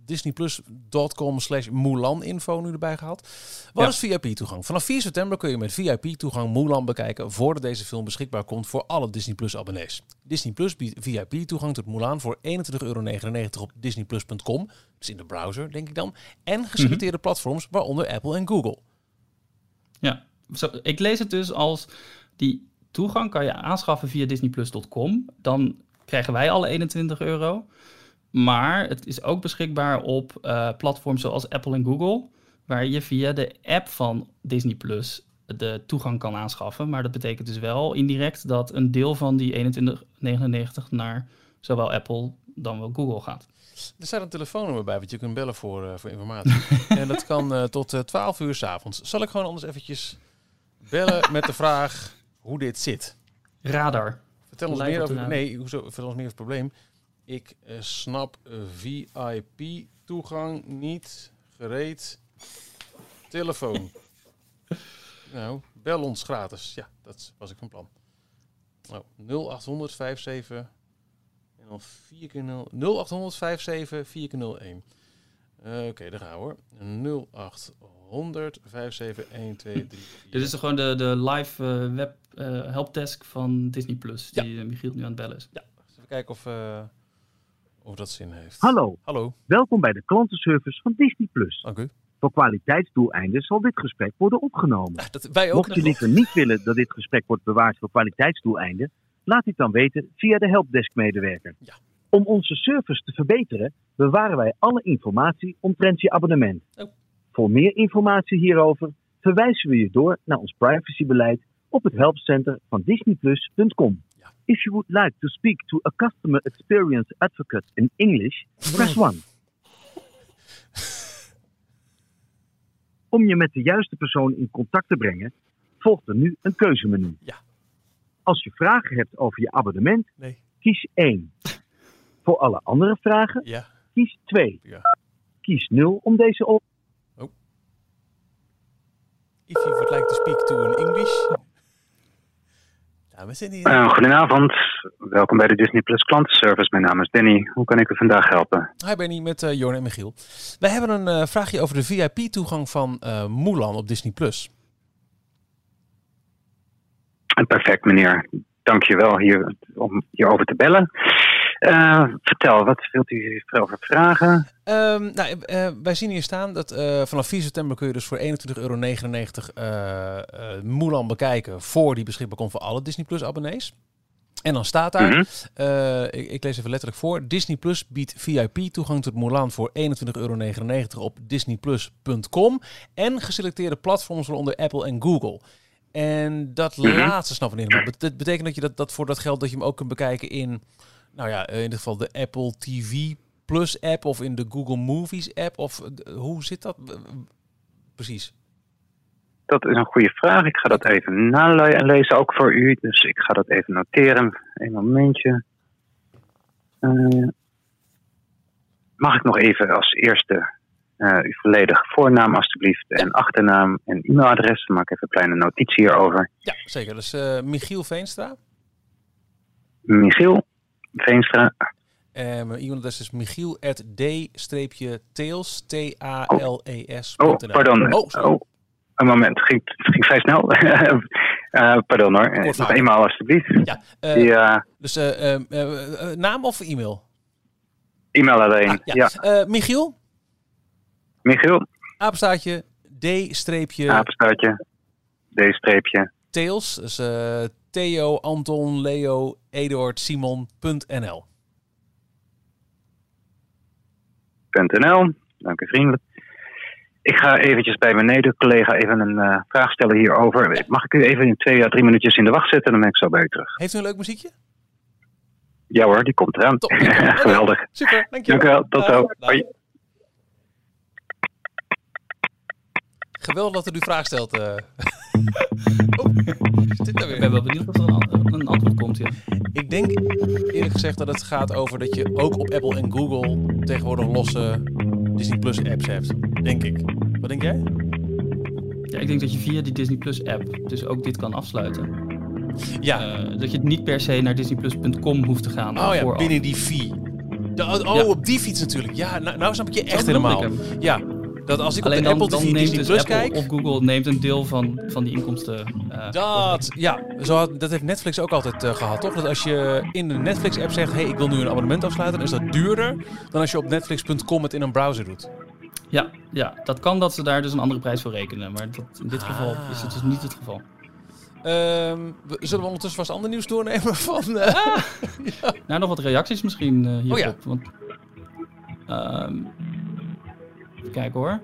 disneyplus.com 0.09 1.39
slash 1.39 1.67
Mulan 1.69 2.23
info 2.23 2.61
nu 2.61 2.71
erbij 2.71 2.97
gehaald. 2.97 3.27
Wat 3.73 3.87
is 3.87 3.97
VIP-toegang? 3.97 4.65
Vanaf 4.65 4.83
4 4.83 5.01
september 5.01 5.37
kun 5.37 5.49
je 5.49 5.57
met 5.57 5.73
VIP-toegang 5.73 6.53
Mulan 6.53 6.85
bekijken 6.85 7.31
voordat 7.31 7.63
deze 7.63 7.85
film 7.85 8.03
beschikbaar 8.03 8.43
komt 8.43 8.67
voor 8.67 8.83
alle 8.85 9.09
Disney 9.09 9.35
Plus 9.35 9.57
abonnees. 9.57 10.01
Disney 10.23 10.53
Plus 10.53 10.75
biedt 10.75 10.95
VIP-toegang 10.99 11.73
tot 11.73 11.85
Mulan 11.85 12.21
voor 12.21 12.37
21,99 12.37 12.41
euro 12.79 13.01
op 13.59 13.71
disneyplus.com, 13.75 14.69
dus 14.97 15.09
in 15.09 15.17
de 15.17 15.25
browser 15.25 15.71
denk 15.71 15.87
ik 15.89 15.95
dan, 15.95 16.15
en 16.43 16.65
geselecteerde 16.65 17.17
mm 17.17 17.21
platforms 17.21 17.67
waaronder 17.71 18.07
Apple 18.07 18.37
en 18.37 18.47
Google. 18.47 18.77
Ja, 19.99 20.25
zo, 20.53 20.69
ik 20.81 20.99
lees 20.99 21.19
het 21.19 21.29
dus 21.29 21.51
als 21.51 21.87
die 22.35 22.67
toegang 22.91 23.31
kan 23.31 23.45
je 23.45 23.53
aanschaffen 23.53 24.09
via 24.09 24.25
disneyplus.com, 24.25 25.25
dan 25.41 25.75
krijgen 26.05 26.33
wij 26.33 26.51
alle 26.51 26.67
21 26.67 27.19
euro. 27.19 27.65
Maar 28.29 28.87
het 28.87 29.05
is 29.05 29.23
ook 29.23 29.41
beschikbaar 29.41 30.01
op 30.01 30.37
uh, 30.41 30.69
platforms 30.77 31.21
zoals 31.21 31.49
Apple 31.49 31.75
en 31.75 31.83
Google, 31.83 32.27
waar 32.65 32.85
je 32.85 33.01
via 33.01 33.31
de 33.31 33.55
app 33.63 33.87
van 33.87 34.27
Disney 34.41 34.75
Plus 34.75 35.23
de 35.45 35.81
toegang 35.85 36.19
kan 36.19 36.35
aanschaffen. 36.35 36.89
Maar 36.89 37.03
dat 37.03 37.11
betekent 37.11 37.47
dus 37.47 37.59
wel 37.59 37.93
indirect 37.93 38.47
dat 38.47 38.73
een 38.73 38.91
deel 38.91 39.15
van 39.15 39.37
die 39.37 39.73
21,99 39.83 40.89
naar 40.89 41.27
zowel 41.59 41.91
Apple 41.91 42.31
dan 42.55 42.79
wel 42.79 42.91
Google 42.93 43.21
gaat. 43.21 43.47
Er 43.99 44.07
staat 44.07 44.21
een 44.21 44.29
telefoonnummer 44.29 44.83
bij 44.83 44.99
wat 44.99 45.11
je 45.11 45.17
kunt 45.17 45.33
bellen 45.33 45.55
voor, 45.55 45.83
uh, 45.83 45.93
voor 45.95 46.09
informatie. 46.09 46.53
en 46.89 47.07
dat 47.07 47.25
kan 47.25 47.53
uh, 47.53 47.63
tot 47.63 47.93
uh, 47.93 47.99
12 47.99 48.39
uur 48.39 48.55
s 48.55 48.63
avonds. 48.63 49.01
Zal 49.01 49.21
ik 49.21 49.29
gewoon 49.29 49.45
anders 49.45 49.65
eventjes 49.65 50.17
bellen 50.89 51.31
met 51.31 51.43
de 51.43 51.53
vraag 51.53 52.15
hoe 52.39 52.59
dit 52.59 52.79
zit? 52.79 53.15
Radar. 53.61 54.21
Vertel 54.47 54.69
ons 54.69 54.79
meer 54.79 55.01
over. 55.01 55.27
Nee, 55.27 55.57
hoezo, 55.57 55.81
vertel 55.81 56.05
ons 56.05 56.15
meer 56.15 56.25
over 56.25 56.37
het 56.37 56.47
probleem. 56.47 56.71
Ik 57.29 57.55
uh, 57.67 57.81
snap 57.81 58.37
VIP-toegang 58.75 60.65
niet. 60.65 61.31
Gereed. 61.57 62.19
Telefoon. 63.29 63.91
nou, 65.33 65.61
bel 65.73 66.03
ons 66.03 66.23
gratis. 66.23 66.73
Ja, 66.73 66.89
dat 67.01 67.33
was 67.37 67.51
ik 67.51 67.57
van 67.57 67.67
plan. 67.67 67.89
Nou, 68.89 69.03
0800 69.47 69.91
57 69.91 70.57
en 71.57 71.67
dan 71.67 71.81
4 71.81 72.27
keer 72.27 72.43
0. 72.43 72.67
0800 72.71 73.33
57 73.33 74.07
4 74.07 74.27
keer 74.27 74.39
01. 74.39 74.83
Uh, 75.65 75.77
Oké, 75.77 75.87
okay, 75.87 76.09
daar 76.09 76.19
gaan 76.19 76.31
we 76.31 76.35
hoor. 76.35 76.57
0800 76.79 78.59
57 78.63 79.27
1 79.27 79.55
2 79.55 79.87
3 79.87 80.01
4. 80.01 80.31
Dit 80.31 80.41
is 80.41 80.53
gewoon 80.53 80.75
de, 80.75 80.93
de 80.97 81.15
live 81.15 81.63
uh, 81.63 81.95
web 81.95 82.15
uh, 82.33 82.71
helpdesk 82.71 83.23
van 83.23 83.69
Disney 83.69 83.95
Plus, 83.95 84.31
die 84.31 84.55
ja. 84.55 84.63
Michiel 84.63 84.93
nu 84.93 85.01
aan 85.01 85.07
het 85.07 85.15
bellen 85.15 85.37
is. 85.37 85.49
Ja, 85.51 85.63
even 85.91 86.07
kijken 86.07 86.31
of 86.31 86.45
of 87.89 87.95
dat 87.95 88.09
zin 88.09 88.31
heeft. 88.31 88.61
Hallo. 88.61 88.97
Hallo. 89.01 89.33
Welkom 89.45 89.79
bij 89.79 89.93
de 89.93 90.01
klantenservice 90.05 90.81
van 90.81 90.93
Disney 90.97 91.27
Plus. 91.31 91.61
Dank 91.61 91.77
u. 91.77 91.89
Voor 92.19 92.31
kwaliteitsdoeleinden 92.31 93.41
zal 93.41 93.61
dit 93.61 93.79
gesprek 93.79 94.13
worden 94.17 94.41
opgenomen. 94.41 95.03
Dat, 95.11 95.29
wij 95.33 95.51
ook 95.51 95.67
Mocht 95.67 95.77
u 95.77 95.81
liever 95.81 96.09
niet 96.09 96.33
willen 96.33 96.61
dat 96.63 96.75
dit 96.75 96.91
gesprek 96.91 97.23
wordt 97.27 97.43
bewaard 97.43 97.77
voor 97.77 97.89
kwaliteitsdoeleinden, 97.89 98.91
laat 99.23 99.43
dit 99.43 99.57
dan 99.57 99.71
weten 99.71 100.11
via 100.15 100.37
de 100.37 100.49
helpdesk-medewerker. 100.49 101.55
Ja. 101.59 101.73
Om 102.09 102.25
onze 102.25 102.55
service 102.55 103.03
te 103.03 103.13
verbeteren, 103.13 103.73
bewaren 103.95 104.37
wij 104.37 104.53
alle 104.59 104.81
informatie 104.81 105.55
omtrent 105.59 106.01
je 106.01 106.09
abonnement. 106.09 106.61
Oh. 106.77 106.91
Voor 107.31 107.51
meer 107.51 107.75
informatie 107.75 108.37
hierover 108.37 108.89
verwijzen 109.19 109.69
we 109.69 109.77
je 109.77 109.89
door 109.91 110.17
naar 110.23 110.37
ons 110.37 110.55
privacybeleid 110.57 111.41
op 111.69 111.83
het 111.83 111.93
helpcenter 111.93 112.59
van 112.69 112.81
disneyplus.com. 112.85 114.01
If 114.49 114.65
you 114.65 114.73
would 114.73 114.89
like 114.89 115.13
to 115.21 115.27
speak 115.27 115.59
to 115.69 115.79
a 115.85 115.91
customer 115.91 116.41
experience 116.43 117.07
advocate 117.19 117.65
in 117.75 117.91
English, 117.97 118.45
press 118.73 118.95
1. 118.95 119.23
Om 123.09 123.27
je 123.27 123.35
met 123.35 123.53
de 123.53 123.61
juiste 123.61 123.95
persoon 123.95 124.35
in 124.35 124.49
contact 124.51 124.87
te 124.87 124.97
brengen, 124.97 125.33
volgt 125.77 126.07
er 126.07 126.15
nu 126.15 126.35
een 126.41 126.55
keuzemenu. 126.55 127.17
Ja. 127.19 127.35
Als 128.23 128.43
je 128.43 128.51
vragen 128.51 128.97
hebt 128.97 129.17
over 129.17 129.41
je 129.41 129.51
abonnement, 129.51 130.07
nee. 130.15 130.37
kies 130.59 130.87
1. 130.93 131.31
Voor 132.23 132.37
alle 132.37 132.59
andere 132.63 132.97
vragen, 133.01 133.41
ja. 133.43 133.65
kies 133.93 134.17
2. 134.25 134.59
Ja. 134.63 134.81
Kies 135.41 135.67
0 135.67 135.99
om 136.03 136.15
deze 136.15 136.45
op. 136.45 136.63
Oh. 137.17 137.31
If 139.45 139.63
you 139.63 139.69
would 139.69 139.89
like 139.89 140.05
to 140.05 140.13
speak 140.13 140.47
to 140.47 140.55
an 140.55 140.75
English, 140.75 141.37
heren. 143.51 143.71
Uh, 143.71 143.89
goedenavond, 143.89 144.53
welkom 144.97 145.37
bij 145.37 145.47
de 145.47 145.55
Disney 145.55 145.81
Plus 145.81 146.03
klantenservice. 146.03 146.67
Mijn 146.71 146.83
naam 146.83 147.01
is 147.01 147.09
Danny. 147.11 147.49
Hoe 147.53 147.65
kan 147.65 147.79
ik 147.79 147.89
u 147.89 147.95
vandaag 147.95 148.29
helpen? 148.29 148.69
Hi 148.87 148.95
Benny, 148.95 149.19
met 149.19 149.41
uh, 149.41 149.53
Jorn 149.53 149.75
en 149.75 149.83
Michiel. 149.83 150.13
Wij 150.59 150.69
hebben 150.69 150.89
een 150.89 151.21
uh, 151.21 151.25
vraagje 151.25 151.61
over 151.61 151.75
de 151.75 151.83
VIP-toegang 151.83 152.69
van 152.69 153.01
uh, 153.03 153.25
Mulan 153.27 153.75
op 153.75 153.87
Disney 153.87 154.13
Plus. 154.13 154.49
Perfect 157.47 157.85
meneer, 157.85 158.29
dank 158.63 158.83
je 158.83 158.95
wel 158.95 159.19
hier, 159.19 159.55
om 159.75 160.03
hierover 160.11 160.45
te 160.45 160.55
bellen. 160.55 160.89
Uh, 161.59 162.03
vertel, 162.21 162.65
wat 162.65 162.87
wilt 162.91 163.11
u 163.11 163.43
erover 163.45 163.77
vragen? 163.79 164.47
Um, 164.63 165.11
nou, 165.13 165.35
uh, 165.45 165.67
wij 165.83 165.95
zien 165.95 166.09
hier 166.09 166.23
staan 166.23 166.53
dat 166.53 166.71
uh, 166.71 167.05
vanaf 167.05 167.27
4 167.27 167.41
september 167.41 167.77
kun 167.77 167.87
je 167.87 167.93
dus 167.93 168.05
voor 168.05 168.19
21,99 168.19 168.23
euro 168.55 168.75
Mulan 170.63 171.07
bekijken 171.07 171.61
voor 171.61 171.95
die 171.95 172.03
beschikbaar 172.03 172.37
komt 172.37 172.51
voor 172.51 172.59
alle 172.59 172.81
Disney 172.81 173.05
Plus 173.05 173.23
abonnees. 173.23 173.73
En 174.41 174.53
dan 174.53 174.65
staat 174.65 174.91
daar, 174.91 175.15
mm 175.15 175.25
-hmm. 175.55 176.07
ik, 176.09 176.29
ik, 176.29 176.43
lees 176.43 176.57
even 176.57 176.69
letterlijk 176.69 176.99
voor, 176.99 177.27
Disney 177.27 177.57
Plus 177.57 177.87
biedt 177.87 178.13
VIP 178.17 178.57
toegang 178.57 179.01
tot 179.01 179.15
Mulan 179.15 179.51
voor 179.51 179.71
21,99 179.79 179.83
euro 180.11 180.37
op 180.97 181.17
disneyplus.com 181.21 182.61
en 182.93 183.21
geselecteerde 183.21 183.75
platforms 183.75 184.27
waaronder 184.27 184.55
Apple 184.55 184.85
en 184.85 185.01
Google. 185.01 185.39
En 185.91 186.53
dat 186.53 186.77
mm 186.77 186.85
-hmm. 186.85 186.97
laatste 186.97 187.33
snappen 187.33 187.57
we 187.57 187.63
niet 187.63 187.73
helemaal. 187.73 187.93
Dat 187.97 188.17
betekent 188.17 188.45
dat 188.45 188.55
je 188.55 188.61
dat, 188.61 188.77
dat 188.77 188.91
voor 188.91 189.05
dat 189.05 189.19
geld 189.19 189.39
dat 189.39 189.49
je 189.49 189.55
hem 189.55 189.65
ook 189.65 189.77
kunt 189.77 189.89
bekijken 189.89 190.29
in 190.29 190.61
nou 191.11 191.29
ja, 191.29 191.47
in 191.47 191.61
ieder 191.61 191.77
geval 191.77 191.97
de 191.97 192.09
Apple 192.11 192.53
TV 192.57 193.13
Plus 193.45 193.81
app 193.81 194.05
of 194.05 194.21
in 194.21 194.35
de 194.35 194.45
Google 194.49 194.77
Movies 194.77 195.35
app? 195.35 195.57
Of 195.57 195.81
hoe 196.15 196.43
zit 196.43 196.61
dat 196.61 196.77
precies? 197.95 198.33
Dat 199.45 199.65
is 199.65 199.75
een 199.75 199.85
goede 199.85 200.09
vraag. 200.09 200.45
Ik 200.45 200.57
ga 200.57 200.69
dat 200.69 200.85
even 200.85 201.29
nalezen, 201.29 202.17
ook 202.17 202.33
voor 202.33 202.53
u. 202.53 202.77
Dus 202.81 203.01
ik 203.01 203.19
ga 203.19 203.33
dat 203.33 203.49
even 203.49 203.73
noteren. 203.73 204.39
Een 204.53 204.71
momentje. 204.71 205.43
Uh, 206.81 207.27
mag 208.95 209.15
ik 209.15 209.23
nog 209.23 209.37
even 209.37 209.69
als 209.69 209.93
eerste 209.93 210.53
uh, 210.97 211.19
uw 211.21 211.33
volledige 211.41 211.85
voornaam 211.87 212.35
alstublieft 212.35 212.91
en 212.91 213.11
achternaam 213.11 213.79
en 213.85 214.01
e-mailadres? 214.01 214.65
Dan 214.65 214.75
maak 214.75 214.89
ik 214.89 214.91
even 214.91 215.07
een 215.09 215.21
kleine 215.21 215.35
notitie 215.35 215.83
hierover. 215.83 216.29
Ja, 216.37 216.53
zeker. 216.65 216.95
Dus 216.95 217.13
uh, 217.13 217.41
Michiel 217.41 217.83
Veenstra. 217.83 218.35
Michiel 219.81 220.45
Veenstra. 220.95 221.53
En 222.11 222.47
mijn 222.47 222.59
e-mailadres 222.59 222.99
is 222.99 223.11
michiel.d-tails, 223.11 225.61
T-A-L-E-S. 225.67 227.13
Oh, 227.17 227.35
pardon. 227.51 227.93
Oh, 227.93 228.09
sorry. 228.09 228.31
Oh, 228.31 228.41
een 228.95 229.07
moment. 229.07 229.41
Ging, 229.41 229.61
het 229.65 229.87
ging 229.91 230.05
vrij 230.05 230.19
snel. 230.19 230.51
Eh, 231.49 231.77
pardon 231.87 232.15
hoor. 232.15 232.53
Nog 232.57 232.71
eenmaal 232.71 233.03
alstublieft. 233.03 233.59
Ja, 233.63 233.81
eh, 233.99 234.29
eh, 234.31 234.57
dus 234.77 234.95
eh, 234.95 235.33
eh, 235.33 235.41
eh, 235.49 236.11
eh, 236.11 236.17
naam 236.17 236.45
of 236.45 236.59
e-mail? 236.59 237.03
e-mail 238.11 238.41
alleen. 238.41 238.69
Ah, 238.69 238.77
ja. 238.83 238.93
ja. 238.93 239.09
Eh, 239.39 239.45
Michiel, 239.45 239.97
Michiel, 241.21 241.67
apenstaartje, 241.97 242.63
d-tails, 242.99 243.89
apenstaartje, 243.89 244.65
D-streepje, 245.33 246.11
dus 246.29 246.99
eh, 246.99 247.43
Theo, 247.71 248.17
Anton, 248.17 248.81
Leo, 248.81 249.37
Eduard, 249.49 249.99
Simon.nl. 249.99 251.25
.nl. 254.49 255.13
Dank 255.37 255.61
u 255.61 255.67
vriendelijk. 255.67 256.01
Ik 257.01 257.17
ga 257.17 257.37
eventjes 257.37 257.75
bij 257.75 257.93
mijn 257.93 258.05
neder-collega 258.05 258.73
even 258.73 258.99
een 258.99 259.19
eh, 259.19 259.41
vraag 259.47 259.71
stellen 259.71 259.97
hierover. 259.97 260.63
Mag 260.67 260.83
ik 260.83 260.93
u 260.93 261.03
even 261.03 261.27
in 261.27 261.35
twee 261.35 261.63
à 261.63 261.67
drie 261.67 261.83
minuutjes 261.83 262.15
in 262.15 262.23
de 262.23 262.31
wacht 262.31 262.49
zetten? 262.49 262.71
Dan 262.71 262.81
ben 262.81 262.89
ik 262.89 262.97
zo 262.97 263.09
bij 263.09 263.21
u 263.21 263.27
terug. 263.27 263.55
Heeft 263.55 263.73
u 263.73 263.77
een 263.77 263.83
leuk 263.83 263.97
muziekje? 263.97 264.31
Ja 265.67 265.85
hoor, 265.85 266.03
die 266.03 266.13
komt 266.13 266.37
eraan. 266.37 266.57
Top. 266.57 266.71
Geweldig. 267.25 267.65
Super, 267.71 268.07
dankjewel. 268.09 268.39
Dank 268.39 268.43
u 268.43 268.53
wel. 268.53 268.65
Tot 268.69 268.85
zo. 268.85 269.05
Hoi. 269.19 269.45
Geweldig 273.21 273.53
dat 273.53 273.67
u 273.67 273.71
die 273.71 273.81
vraag 273.83 274.05
stelt. 274.05 274.37
eh. 274.37 274.41
oh, 275.99 276.15
is 276.69 276.77
dit 276.77 276.93
nou 276.95 277.05
Ik 277.05 277.07
weer? 277.07 277.19
ben 277.19 277.31
wel 277.31 277.41
benieuwd 277.41 277.67
of 277.67 277.75
er 277.77 277.83
een, 278.09 278.33
een 278.33 278.47
antwoord 278.47 278.75
komt. 278.75 278.97
Ja. 278.97 279.09
Ik 279.53 279.69
denk 279.69 279.89
eerlijk 280.53 280.71
gezegd 280.71 280.97
dat 280.97 281.07
het 281.07 281.23
gaat 281.23 281.53
over 281.55 281.79
dat 281.79 281.95
je 281.95 282.09
ook 282.15 282.37
op 282.39 282.49
Apple 282.53 282.75
en 282.77 282.91
Google 282.91 283.37
tegenwoordig 283.63 284.07
losse 284.07 284.61
Disney 285.15 285.37
Plus 285.39 285.63
apps 285.63 285.85
hebt. 285.87 286.13
Denk 286.43 286.63
ik. 286.63 286.79
Wat 287.21 287.29
denk 287.29 287.41
jij? 287.41 287.63
Ja, 288.83 288.99
ik 288.99 289.07
denk 289.07 289.19
dat 289.19 289.31
je 289.33 289.37
via 289.39 289.61
die 289.61 289.73
Disney 289.73 289.97
Plus 289.97 290.23
app 290.25 290.59
dus 290.69 290.85
ook 290.85 291.03
dit 291.03 291.17
kan 291.17 291.33
afsluiten. 291.33 291.89
Ja. 292.81 293.17
Eh, 293.17 293.39
dat 293.39 293.51
je 293.51 293.57
het 293.57 293.65
niet 293.67 293.83
per 293.83 293.99
se 294.01 294.21
naar 294.21 294.35
disneyplus.com 294.35 295.25
hoeft 295.25 295.43
te 295.43 295.49
gaan. 295.49 295.79
oh 295.79 295.93
ja, 295.95 296.01
vooraf. 296.01 296.17
binnen 296.17 296.41
die 296.41 296.55
fee. 296.55 296.91
De- 297.55 297.63
oh, 297.63 297.95
Ja. 297.95 298.03
op 298.05 298.25
die 298.25 298.39
fiets 298.39 298.59
natuurlijk. 298.59 298.93
Ja, 298.95 299.19
nou, 299.19 299.37
nou 299.37 299.53
snap 299.53 299.67
ik 299.67 299.73
je 299.73 299.83
echt 299.83 300.05
helemaal. 300.05 300.43
Ja, 300.79 301.01
dat 301.49 301.59
als 301.59 301.77
ik 301.77 301.85
Alleen 301.85 301.97
op 301.97 302.03
de 302.03 302.09
dan, 302.09 302.21
Apple 302.21 302.37
dan 302.37 302.39
TV 302.47 302.53
Disney 302.59 302.77
dus 302.77 302.87
Plus 302.87 302.99
Apple 302.99 303.15
kijk... 303.15 303.35
of 303.35 303.45
Google 303.47 303.81
neemt 303.85 304.05
een 304.05 304.19
deel 304.19 304.45
van, 304.45 304.81
van 304.87 305.03
die 305.03 305.13
inkomsten. 305.13 305.65
eh, 305.89 306.11
Dat, 306.11 306.67
ja, 306.75 306.99
zo 307.21 307.35
had, 307.35 307.59
dat 307.59 307.69
heeft 307.69 307.83
Netflix 307.83 308.19
ook 308.19 308.31
altijd 308.31 308.63
eh, 308.63 308.75
gehad, 308.75 309.01
toch? 309.01 309.13
Dat 309.13 309.25
als 309.25 309.43
je 309.43 309.87
in 309.91 310.07
de 310.07 310.13
Netflix-app 310.13 310.71
zegt, 310.71 310.93
hey, 310.93 311.03
ik 311.03 311.17
wil 311.17 311.27
nu 311.27 311.39
een 311.39 311.49
abonnement 311.49 311.83
afsluiten, 311.83 312.19
dan 312.19 312.27
is 312.27 312.45
dat 312.45 312.51
duurder 312.53 312.95
dan 313.29 313.41
als 313.41 313.51
je 313.51 313.57
op 313.57 313.69
netflix.com 313.69 314.43
het 314.43 314.53
in 314.53 314.61
een 314.61 314.71
browser 314.71 315.05
doet. 315.05 315.29
Ja, 315.89 316.09
ja, 316.31 316.53
dat 316.63 316.79
kan 316.79 316.99
dat 316.99 317.13
ze 317.13 317.23
daar 317.23 317.41
dus 317.41 317.53
een 317.53 317.59
andere 317.59 317.79
prijs 317.79 318.01
voor 318.01 318.11
rekenen. 318.11 318.51
Maar 318.51 318.67
dat, 318.71 318.99
in 319.01 319.07
dit 319.07 319.23
geval 319.23 319.47
Ah. 319.55 319.69
is 319.71 319.81
het 319.81 319.91
dus 319.91 320.01
niet 320.01 320.21
het 320.21 320.33
geval. 320.33 320.61
Ehm, 321.43 321.99
we, 322.27 322.37
zullen 322.39 322.59
we 322.59 322.65
ondertussen 322.65 322.97
vast 323.05 323.09
ander 323.09 323.29
nieuws 323.29 323.47
doornemen 323.47 323.95
van... 324.09 324.37
eh, 324.37 324.77
Nou, 325.67 325.79
nog 325.79 325.89
wat 325.89 325.99
reacties 325.99 326.41
misschien 326.41 326.87
hierop. 327.01 327.11
Oh 327.11 327.17
ja. 327.17 327.35
Want, 327.43 327.61
ehm, 328.87 329.35
even 330.89 331.01
kijken 331.01 331.19
hoor. 331.19 331.39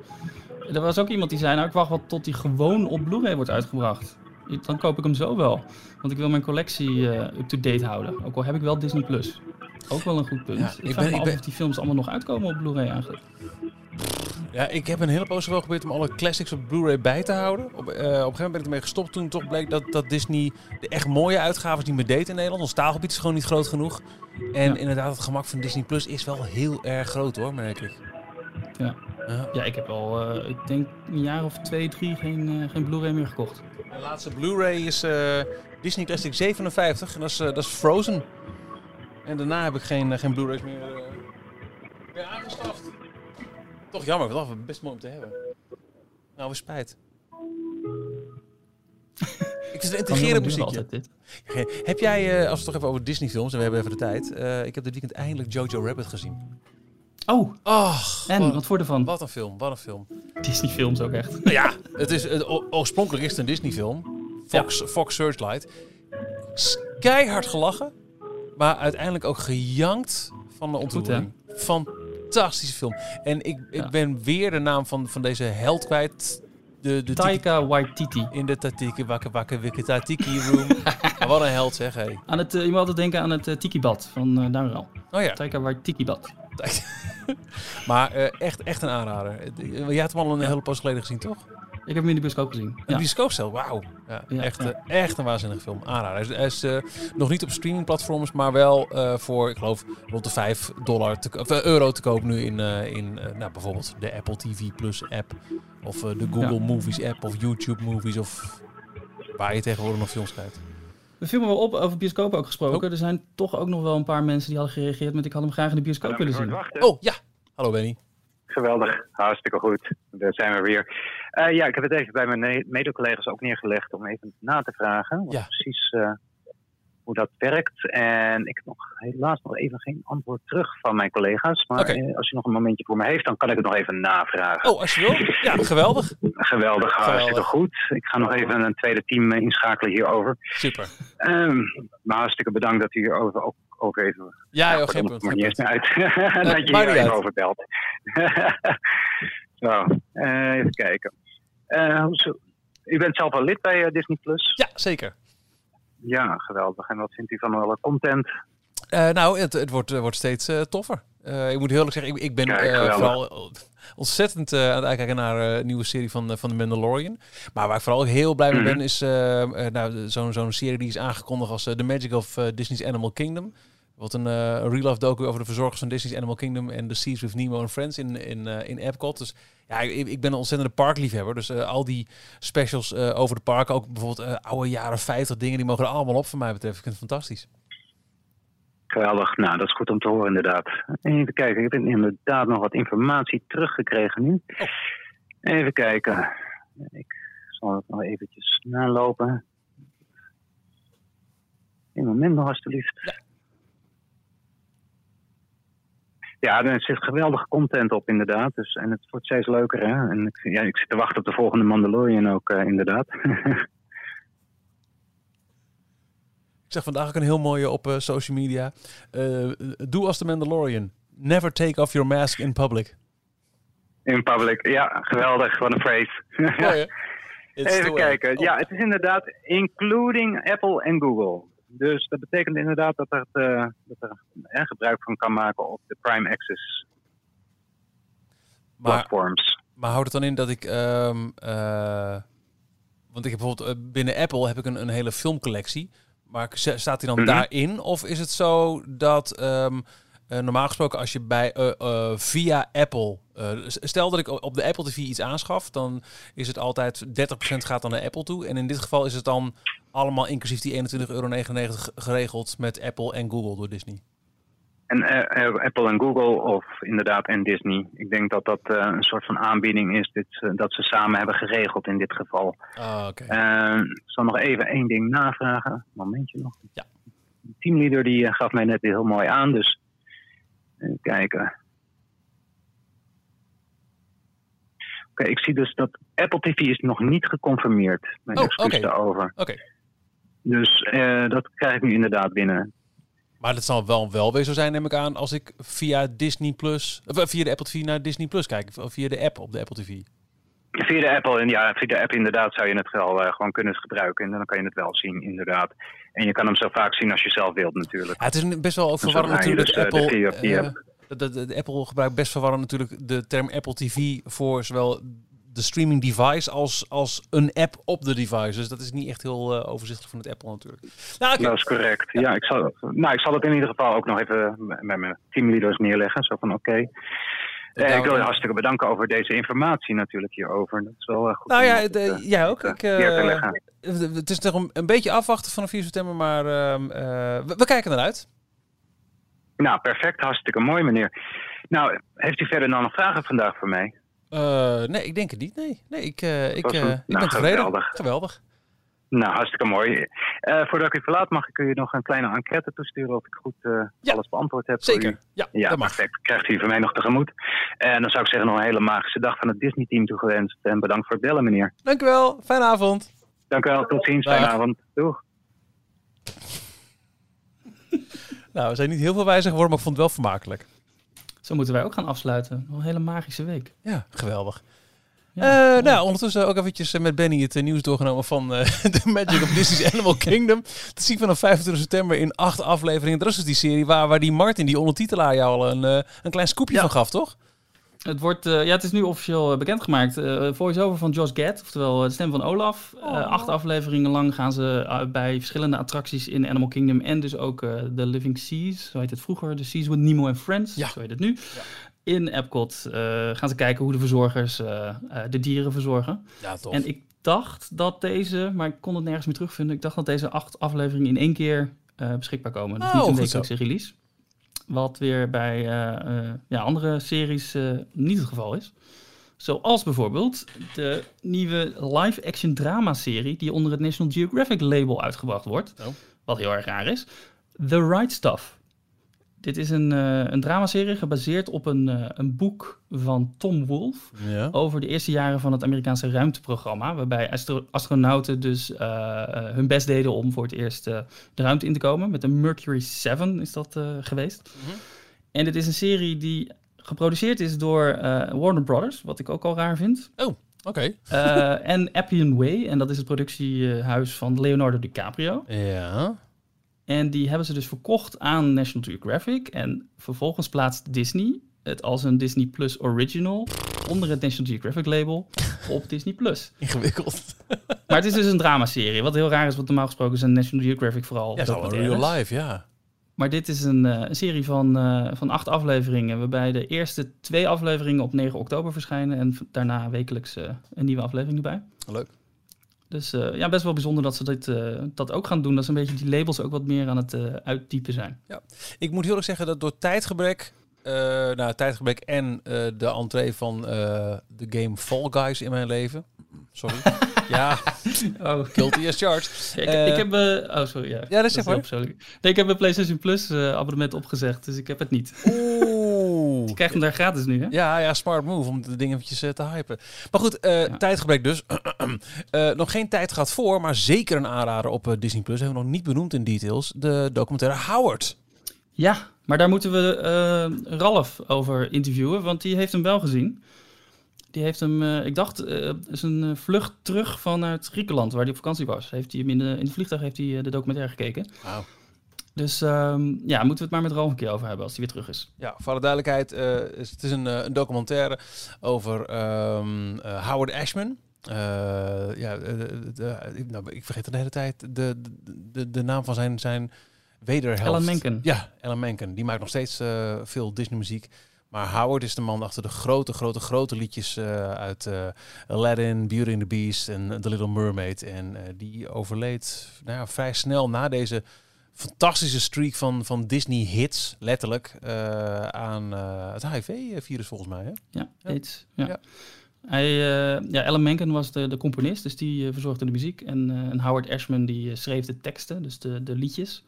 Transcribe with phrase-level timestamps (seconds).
[0.74, 3.36] Er was ook iemand die zei, nou ik wacht wel tot die gewoon op Blu-ray
[3.36, 4.18] wordt uitgebracht.
[4.66, 5.64] Dan koop ik hem zo wel.
[6.02, 8.26] Want ik wil mijn collectie eh, up-to-date houden.
[8.26, 9.04] Ook al heb ik wel Disney+.
[9.04, 9.42] Plus.
[9.90, 10.60] Ook wel een goed punt.
[10.60, 12.50] Ja, ik ik vraag ben- me ik af ben- of die films allemaal nog uitkomen
[12.50, 13.22] op Blu-ray eigenlijk.
[14.52, 17.32] ja, ik heb een hele poos wel geprobeerd om alle classics op Blu-ray bij te
[17.32, 17.66] houden.
[17.66, 20.10] Op, eh, op een gegeven moment ben ik ermee gestopt toen toch bleek dat, dat
[20.10, 22.62] Disney de echt mooie uitgaven niet meer deed in Nederland.
[22.62, 24.02] Ons taalgebied is gewoon niet groot genoeg.
[24.54, 24.78] En Ja.
[24.80, 27.98] inderdaad, het gemak van Disney Plus is wel heel erg groot hoor, merk ik.
[28.78, 28.96] Ja.
[29.28, 29.50] Ja.
[29.54, 32.86] Ja, ik heb al, eh, ik denk een jaar of twee, drie geen, eh, geen
[32.86, 33.62] Blu-ray meer gekocht.
[33.76, 35.42] De laatste Blu-ray is eh,
[35.82, 38.24] Disney Classic 57 en dat is, dat is Frozen.
[39.26, 40.80] En daarna heb ik geen, geen Blu-rays meer,
[42.14, 42.82] meer aangeschaft.
[43.90, 45.32] Toch jammer, want dat was best mooi om te hebben.
[46.36, 46.98] Nou, we spijt.
[49.74, 50.86] ik heel intrigerend duren muziekje.
[50.90, 51.10] dit.
[51.86, 53.98] Heb jij, als we het toch even over Disney films, en we hebben even de
[53.98, 54.32] tijd.
[54.68, 56.60] ik heb dit weekend eindelijk Jojo Rabbit gezien.
[57.26, 57.54] Oh,
[58.28, 59.06] en wat, wat voor ervan?
[59.06, 60.08] wat een film, wat een film.
[60.42, 61.32] Disney films ook echt.
[61.32, 64.04] Nou ja, het is, het, oorspronkelijk is het een Disney film.
[64.48, 65.68] Fox, Fox Searchlight.
[67.00, 67.92] Keihard gelachen.
[68.58, 71.32] Maar uiteindelijk ook gejankt van de ontroering.
[71.56, 72.94] Fantastische film.
[73.24, 73.90] En ik, ik Ja.
[73.90, 76.44] ben weer de naam van, van deze held kwijt.
[76.82, 78.28] De, de Taika Waititi.
[78.32, 80.68] in de Tatiki Wakke Wakke Wikke Tatiki Room.
[81.28, 82.14] Wat een held zeg, hé.
[82.26, 84.80] Aan het, eh, je moet altijd denken aan het eh, Tiki-bad van uh.
[85.12, 86.34] Oh ja, Taika Waititi-bad.
[87.88, 89.40] maar eh, echt, echt een aanrader.
[89.40, 91.38] Eh, Jij had hem al een hele poos geleden gezien, toch?
[91.86, 92.66] Ik heb hem in de bioscoop gezien.
[92.68, 92.98] Een Ja.
[92.98, 93.82] bioscoopstel, wauw.
[94.08, 94.72] Ja, Ja, echt, ja.
[94.88, 95.82] eh, echt een waanzinnige film.
[95.84, 96.36] Aanrader.
[96.38, 96.66] Hij is,
[97.16, 98.88] nog niet op streamingplatforms, maar wel
[99.18, 102.60] voor, ik geloof, rond de 5 dollar te, of, euro te koop nu in,
[102.96, 105.34] in nou, bijvoorbeeld de Apple TV Plus app.
[105.84, 106.60] Of de Google.
[106.60, 108.62] Movies app of YouTube Movies of
[109.38, 110.60] waar je tegenwoordig nog films kijkt.
[111.26, 112.84] We viel me wel op, over bioscoop ook gesproken.
[112.84, 112.92] Oh.
[112.92, 115.42] Er zijn toch ook nog wel een paar mensen die hadden gereageerd met ik had
[115.42, 116.50] hem graag in de bioscoop willen zien.
[116.50, 116.84] Wachten.
[116.84, 117.14] Oh, ja.
[117.56, 117.96] Hallo Benny.
[118.46, 119.96] Geweldig, hartstikke goed.
[120.12, 120.88] Daar zijn we weer.
[121.30, 124.72] Eh, ja, ik heb het even bij mijn mede-collega's ook neergelegd om even na te
[124.72, 125.24] vragen.
[125.26, 125.42] wat Ja.
[125.42, 126.12] Precies eh,
[127.06, 127.92] hoe dat werkt.
[127.92, 131.66] En ik heb nog helaas nog even geen antwoord terug van mijn collega's.
[131.68, 133.76] Maar eh, als je nog een momentje voor me heeft, dan kan ik het nog
[133.76, 134.70] even navragen.
[134.70, 135.14] Oh, als je wil.
[135.42, 136.14] Ja, geweldig.
[136.52, 137.76] Geweldig, hartstikke goed.
[137.90, 140.36] Ik ga nog even een tweede team eh, inschakelen hierover.
[140.40, 140.88] Super.
[141.18, 141.58] Ehm,
[142.02, 145.22] maar hartstikke bedankt dat u hierover ook, ook even Ja, joh, geen punt.
[145.22, 145.82] niet eens uit.
[146.54, 147.66] dat je hier even over belt.
[149.56, 151.14] Zo, eh, even kijken.
[152.86, 154.54] U bent zelf al lid bij Disney Plus?
[154.56, 155.16] Ja, zeker.
[156.06, 156.90] Ja, geweldig.
[156.90, 158.28] En wat vindt u van alle content?
[158.90, 161.04] Eh, nou, het, het wordt, eh, wordt steeds eh, toffer.
[161.26, 163.52] Ik moet heel eerlijk zeggen, ik, ik ben Kijk, vooral
[163.96, 167.18] ontzettend aan het uitkijken naar een nieuwe serie van, van The Mandalorian.
[167.54, 168.74] Maar waar ik vooral heel blij mee Mhm.
[168.74, 169.00] ben, is
[169.72, 173.54] nou, zo'n zo'n serie die is aangekondigd als The Magic of Disney's Animal Kingdom.
[173.96, 176.94] Wat een eh een real-life docu over de verzorgers van Disney's Animal Kingdom en The
[176.94, 179.18] Seas with Nemo and Friends in, in, eh, in Epcot.
[179.18, 179.36] Dus
[179.68, 181.34] ja, ik, ik ben een ontzettende parkliefhebber.
[181.34, 182.08] Dus eh, al die
[182.40, 186.26] specials over de parken, ook bijvoorbeeld oude jaren 50 dingen, die mogen er allemaal op
[186.26, 186.78] van mij betreft.
[186.78, 187.48] Ik vind het fantastisch.
[188.88, 189.38] Geweldig.
[189.38, 190.70] Nou, dat is goed om te horen inderdaad.
[191.02, 194.42] Even kijken, ik heb inderdaad nog wat informatie teruggekregen nu.
[194.48, 194.68] Oh.
[195.42, 196.30] Even kijken.
[196.92, 197.16] Ik
[197.50, 199.46] zal het nog eventjes nalopen.
[201.94, 203.00] Een moment nog alstublieft.
[203.02, 203.25] Ja.
[206.46, 208.56] Ja, er zit geweldige content op inderdaad.
[208.56, 209.80] Dus, en het wordt steeds leuker.
[209.80, 210.10] Hè?
[210.10, 213.08] En ik, ja, ik zit te wachten op de volgende Mandalorian ook eh, inderdaad.
[216.66, 218.72] Ik zag vandaag ook een heel mooie op eh, social media.
[219.12, 219.52] Eh,
[219.90, 220.92] doe als de Mandalorian.
[221.16, 222.96] Never take off your mask in public.
[224.04, 224.68] In public.
[224.68, 225.60] Ja, geweldig.
[225.60, 226.24] Wat een phrase.
[226.38, 226.86] Mooi,
[227.76, 228.38] Even kijken.
[228.38, 228.44] Oh.
[228.44, 231.44] Ja, het is inderdaad including Apple en Google.
[231.78, 235.82] Dus dat betekent inderdaad dat er, eh, dat er eh, gebruik van kan maken op
[235.88, 236.86] de Prime Access
[238.76, 239.60] maar, platforms.
[239.74, 240.64] maar houdt het dan in dat ik...
[240.64, 242.22] ehm, eh,
[243.12, 245.90] want ik heb bijvoorbeeld binnen Apple heb ik een, een hele filmcollectie.
[246.24, 247.28] Maar staat die dan Mhm.
[247.28, 247.80] daarin?
[247.80, 249.82] Of is het zo dat ehm,
[250.28, 253.18] eh, normaal gesproken als je bij eh, eh, via Apple...
[253.68, 256.04] stel dat ik op de Apple TV iets aanschaf, dan
[256.36, 258.48] is het altijd 30% gaat dan naar Apple toe.
[258.48, 259.54] En in dit geval is het dan
[259.92, 261.30] allemaal inclusief die 21,99 euro
[261.96, 264.00] geregeld met Apple en Google door Disney.
[264.88, 265.04] En
[265.64, 267.88] Apple en Google of inderdaad en Disney.
[267.94, 271.88] Ik denk dat dat een soort van aanbieding is dit, dat ze samen hebben geregeld
[271.88, 272.56] in dit geval.
[272.74, 273.24] Ah, oké.
[273.24, 275.86] Ik zal nog even één ding navragen.
[275.94, 276.56] Momentje nog.
[276.74, 276.84] Ja.
[277.42, 279.80] De teamleader die gaf mij net heel mooi aan, dus
[280.86, 281.56] even kijken.
[285.12, 288.18] Oké, ik zie dus dat Apple TV is nog niet geconfirmeerd.
[288.24, 289.32] Mijn Oh, excuus daarover.
[289.36, 289.56] Oké.
[290.42, 292.74] Dus eh, dat krijg ik nu inderdaad binnen.
[293.40, 296.54] Maar dat zal wel wel weer zo zijn, neem ik aan, als ik via Disney
[296.54, 299.40] Plus, of eh, via de Apple TV naar Disney Plus kijk, of via de app
[299.40, 300.02] op de Apple TV.
[300.78, 303.52] Via de Apple, en ja, via de app inderdaad zou je het wel eh, gewoon
[303.52, 304.26] kunnen gebruiken.
[304.26, 305.74] En dan kan je het wel zien, inderdaad.
[306.14, 308.20] En je kan hem zo vaak zien als je zelf wilt natuurlijk.
[308.20, 310.40] Ja, het is best wel verwarrend natuurlijk dat dus, eh, de Apple.
[310.40, 310.74] via-
[311.10, 315.02] eh, de Apple gebruikt best verwarrend natuurlijk de term Apple TV voor zowel
[315.54, 318.60] de streaming device als, als een app op de device.
[318.60, 320.84] Dus dat is niet echt heel overzichtelijk van het Apple natuurlijk.
[321.20, 321.42] Nou.
[321.42, 322.12] Dat is correct.
[322.12, 325.18] Ja, ik zal, nou, ik zal het in ieder geval ook nog even met mijn
[325.30, 326.24] teamleaders neerleggen.
[326.24, 326.88] Zo van, oké.
[327.76, 330.84] Nou, ik wil je eh, hartstikke bedanken over deze informatie natuurlijk hierover.
[330.84, 331.52] Dat is wel eh, goed.
[331.52, 332.64] nou ja, eh, jij ook.
[332.64, 336.92] eh, Ik, eh, het is nog een, een beetje afwachten vanaf 4 september, maar ehm,
[336.92, 337.00] eh,
[337.46, 338.28] we, we kijken eruit.
[339.58, 340.22] Nou, perfect.
[340.22, 341.12] Hartstikke mooi, meneer.
[341.70, 343.94] Nou, heeft u verder nou nog vragen vandaag voor mij?
[344.30, 345.56] Eh, nee, ik denk het niet.
[345.56, 347.58] Nee, nee ik, eh, ik, eh, ik nou, ben tevreden.
[347.58, 347.88] geweldig.
[347.94, 348.42] geweldig.
[349.10, 350.06] Nou, hartstikke mooi.
[350.40, 353.36] Eh, voordat ik u verlaat, mag ik u nog een kleine enquête toesturen of ik
[353.42, 355.12] goed eh, Ja, alles beantwoord heb voor Zeker.
[355.12, 355.18] u.
[355.34, 355.88] Ja, Ja, dat mag.
[355.88, 356.20] perfect.
[356.22, 357.32] Krijgt u van mij nog tegemoet.
[357.78, 360.58] En dan zou ik zeggen nog een hele magische dag van het Disney-team toegewenst.
[360.62, 361.74] En bedankt voor het bellen, meneer.
[361.84, 362.40] Dank u wel.
[362.44, 363.14] Fijne avond.
[363.48, 363.86] Dank u wel.
[363.86, 364.26] Tot ziens.
[364.26, 364.36] Dag.
[364.36, 364.78] Fijne avond.
[364.94, 365.24] Doeg.
[368.54, 370.66] Nou, we zijn niet heel veel wijzer geworden, maar ik vond het wel vermakelijk.
[371.42, 372.68] Zo moeten wij ook gaan afsluiten.
[372.72, 373.74] Een hele magische week.
[373.82, 374.64] Ja, geweldig.
[375.36, 378.66] Ja, Eh, nou, ondertussen ook eventjes eh, met Benny het eh, nieuws doorgenomen van eh
[379.02, 380.62] The Magic of Disney's Animal Kingdom.
[380.94, 383.20] Te zien vanaf 25 september in acht afleveringen.
[383.20, 386.32] Dat is dus die serie waar, waar die Martin, die ondertitelaar, jou al een, een
[386.32, 386.82] klein scoopje Ja.
[386.82, 387.36] van gaf, toch?
[388.02, 390.18] Het, wordt, eh, ja, het is nu officieel bekendgemaakt.
[390.18, 392.94] Eh voice-over van Josh Gad, oftewel de stem van Olaf.
[393.02, 393.32] Eh, Oh.
[393.32, 397.70] acht afleveringen lang gaan ze bij verschillende attracties in Animal Kingdom en dus ook eh
[397.96, 400.88] The Living Seas, zo heet het vroeger, The Seas with Nemo and Friends, Ja.
[400.90, 401.38] zo heet het nu.
[402.06, 404.96] In Epcot eh, gaan ze kijken hoe de verzorgers eh, eh,
[405.30, 406.26] de dieren verzorgen.
[406.42, 406.58] Ja.
[406.72, 410.06] En ik dacht dat deze, maar ik kon het nergens meer terugvinden, ik dacht dat
[410.06, 412.80] deze acht afleveringen in één keer beschikbaar komen.
[412.80, 413.94] Dus Oh, niet een wekelijkse release.
[414.68, 415.62] Wat weer bij
[416.48, 417.56] ja, andere series
[417.92, 418.74] niet het geval is.
[419.38, 425.74] Zoals bijvoorbeeld de nieuwe live-action drama-serie die onder het National Geographic label uitgebracht wordt.
[425.80, 425.88] Oh.
[426.24, 427.06] Wat heel erg raar is.
[427.68, 428.58] The Right Stuff.
[429.46, 434.00] Dit is een, eh een dramaserie gebaseerd op een, eh, een boek van Tom Wolfe
[434.30, 434.50] Ja.
[434.52, 436.96] over de eerste jaren van het Amerikaanse ruimteprogramma.
[436.96, 439.24] Waarbij astro- astronauten dus eh,
[439.54, 441.04] hun best deden om voor het eerst de
[441.36, 442.10] ruimte in te komen.
[442.10, 444.50] Met de Mercury 7 is dat geweest.
[444.64, 444.78] Mhm.
[445.32, 447.86] En dit is een serie die geproduceerd is door
[448.34, 450.12] Warner Brothers, wat ik ook al raar vind.
[450.64, 450.94] Oké.
[451.08, 455.44] Eh, en Appian Way, en dat is het productiehuis van Leonardo DiCaprio.
[455.74, 456.16] Ja.
[456.86, 459.48] En die hebben ze dus verkocht aan National Geographic.
[459.48, 463.48] En vervolgens plaatst Disney het als een Disney Plus Original
[463.90, 465.28] onder het National Geographic label
[465.70, 466.52] op Disney Plus.
[466.58, 467.24] Ingewikkeld.
[467.88, 469.02] Maar het is dus een dramaserie.
[469.02, 472.00] Wat heel raar is, want normaal gesproken zijn National Geographic vooral Ja, is een documentaires.
[472.00, 472.66] real life, ja.
[473.14, 477.20] Maar dit is een, eh, een serie van, eh, van acht afleveringen, waarbij de eerste
[477.20, 481.62] twee afleveringen op 9 oktober verschijnen en daarna wekelijks eh, een nieuwe aflevering erbij.
[481.92, 482.08] Leuk.
[482.88, 485.56] Dus uh, ja, best wel bijzonder dat ze dit, uh, dat ook gaan doen.
[485.56, 488.20] Dat ze een beetje die labels ook wat meer aan het uh, uittypen zijn.
[488.28, 488.42] Ja,
[488.78, 492.40] ik moet heel erg zeggen dat door tijdgebrek, nou, tijdgebrek en
[492.78, 496.06] de entree van de game Fall Guys in mijn leven.
[496.52, 496.76] Sorry.
[497.30, 497.60] ja,
[498.22, 498.46] oh.
[498.46, 499.54] guilty as charged.
[499.56, 500.14] ik, ik, heb...
[500.50, 500.90] oh, sorry.
[500.90, 501.66] Ja, ja dat is maar.
[501.72, 505.14] Nee, ik heb een PlayStation Plus abonnement opgezegd, dus ik heb het niet.
[505.26, 505.75] Oeh.
[506.58, 507.48] Je krijgt hem daar gratis nu, hè?
[507.50, 509.78] Ja, ja, smart move om de dingetjes te hypen.
[510.12, 510.78] Maar goed, ja.
[510.78, 511.44] tijdgebrek dus.
[512.56, 515.40] nog geen tijd gehad voor, maar zeker een aanrader op Disney Plus.
[515.40, 516.74] Hebben we nog niet benoemd in details.
[516.76, 518.18] De documentaire Howard.
[518.72, 520.00] Ja, maar daar moeten we
[520.68, 523.44] uh, Ralf over interviewen, want die heeft hem wel gezien.
[524.32, 528.30] Die heeft hem, uh, ik dacht, uh, is een vlucht terug vanuit Griekenland, waar hij
[528.30, 528.90] op vakantie was.
[528.90, 531.28] Heeft hij hem in de, in de vliegtuig heeft hij de documentaire gekeken.
[532.36, 534.86] Dus um, ja, moeten we het maar met Ralf een keer over hebben als hij
[534.86, 535.34] weer terug is.
[535.38, 536.32] Ja, voor de duidelijkheid,
[536.78, 538.20] is, het is een, een documentaire
[538.60, 539.00] over
[539.58, 540.98] um, Howard Ashman.
[542.16, 545.02] ja, de, de, nou, ik vergeet de hele tijd de,
[545.52, 546.72] de, de naam van zijn, zijn
[547.20, 547.70] wederhelft.
[547.70, 548.20] Alan Menken.
[548.22, 549.14] Ja, Alan Menken.
[549.14, 549.82] Die maakt nog steeds
[550.24, 551.08] veel Disney-muziek.
[551.50, 555.08] Maar Howard is de man achter de grote, grote, grote liedjes uh, uit uh,
[555.48, 558.04] Aladdin, Beauty and the Beast en The Little Mermaid.
[558.04, 561.24] En die overleed nou ja, vrij snel na deze
[561.76, 564.76] fantastische streak van, van Disney-hits, letterlijk,
[565.52, 565.92] aan
[566.34, 567.64] het HIV-virus volgens mij.
[567.64, 567.72] Hè?
[567.92, 568.66] Ja, AIDS.
[568.76, 568.88] Ja.
[568.88, 569.00] ja.
[569.68, 569.92] Hij,
[570.52, 573.22] ja, Alan Menken was de, de componist, dus die verzorgde de muziek.
[573.22, 576.64] En, en Howard Ashman die schreef de teksten, dus de, de liedjes.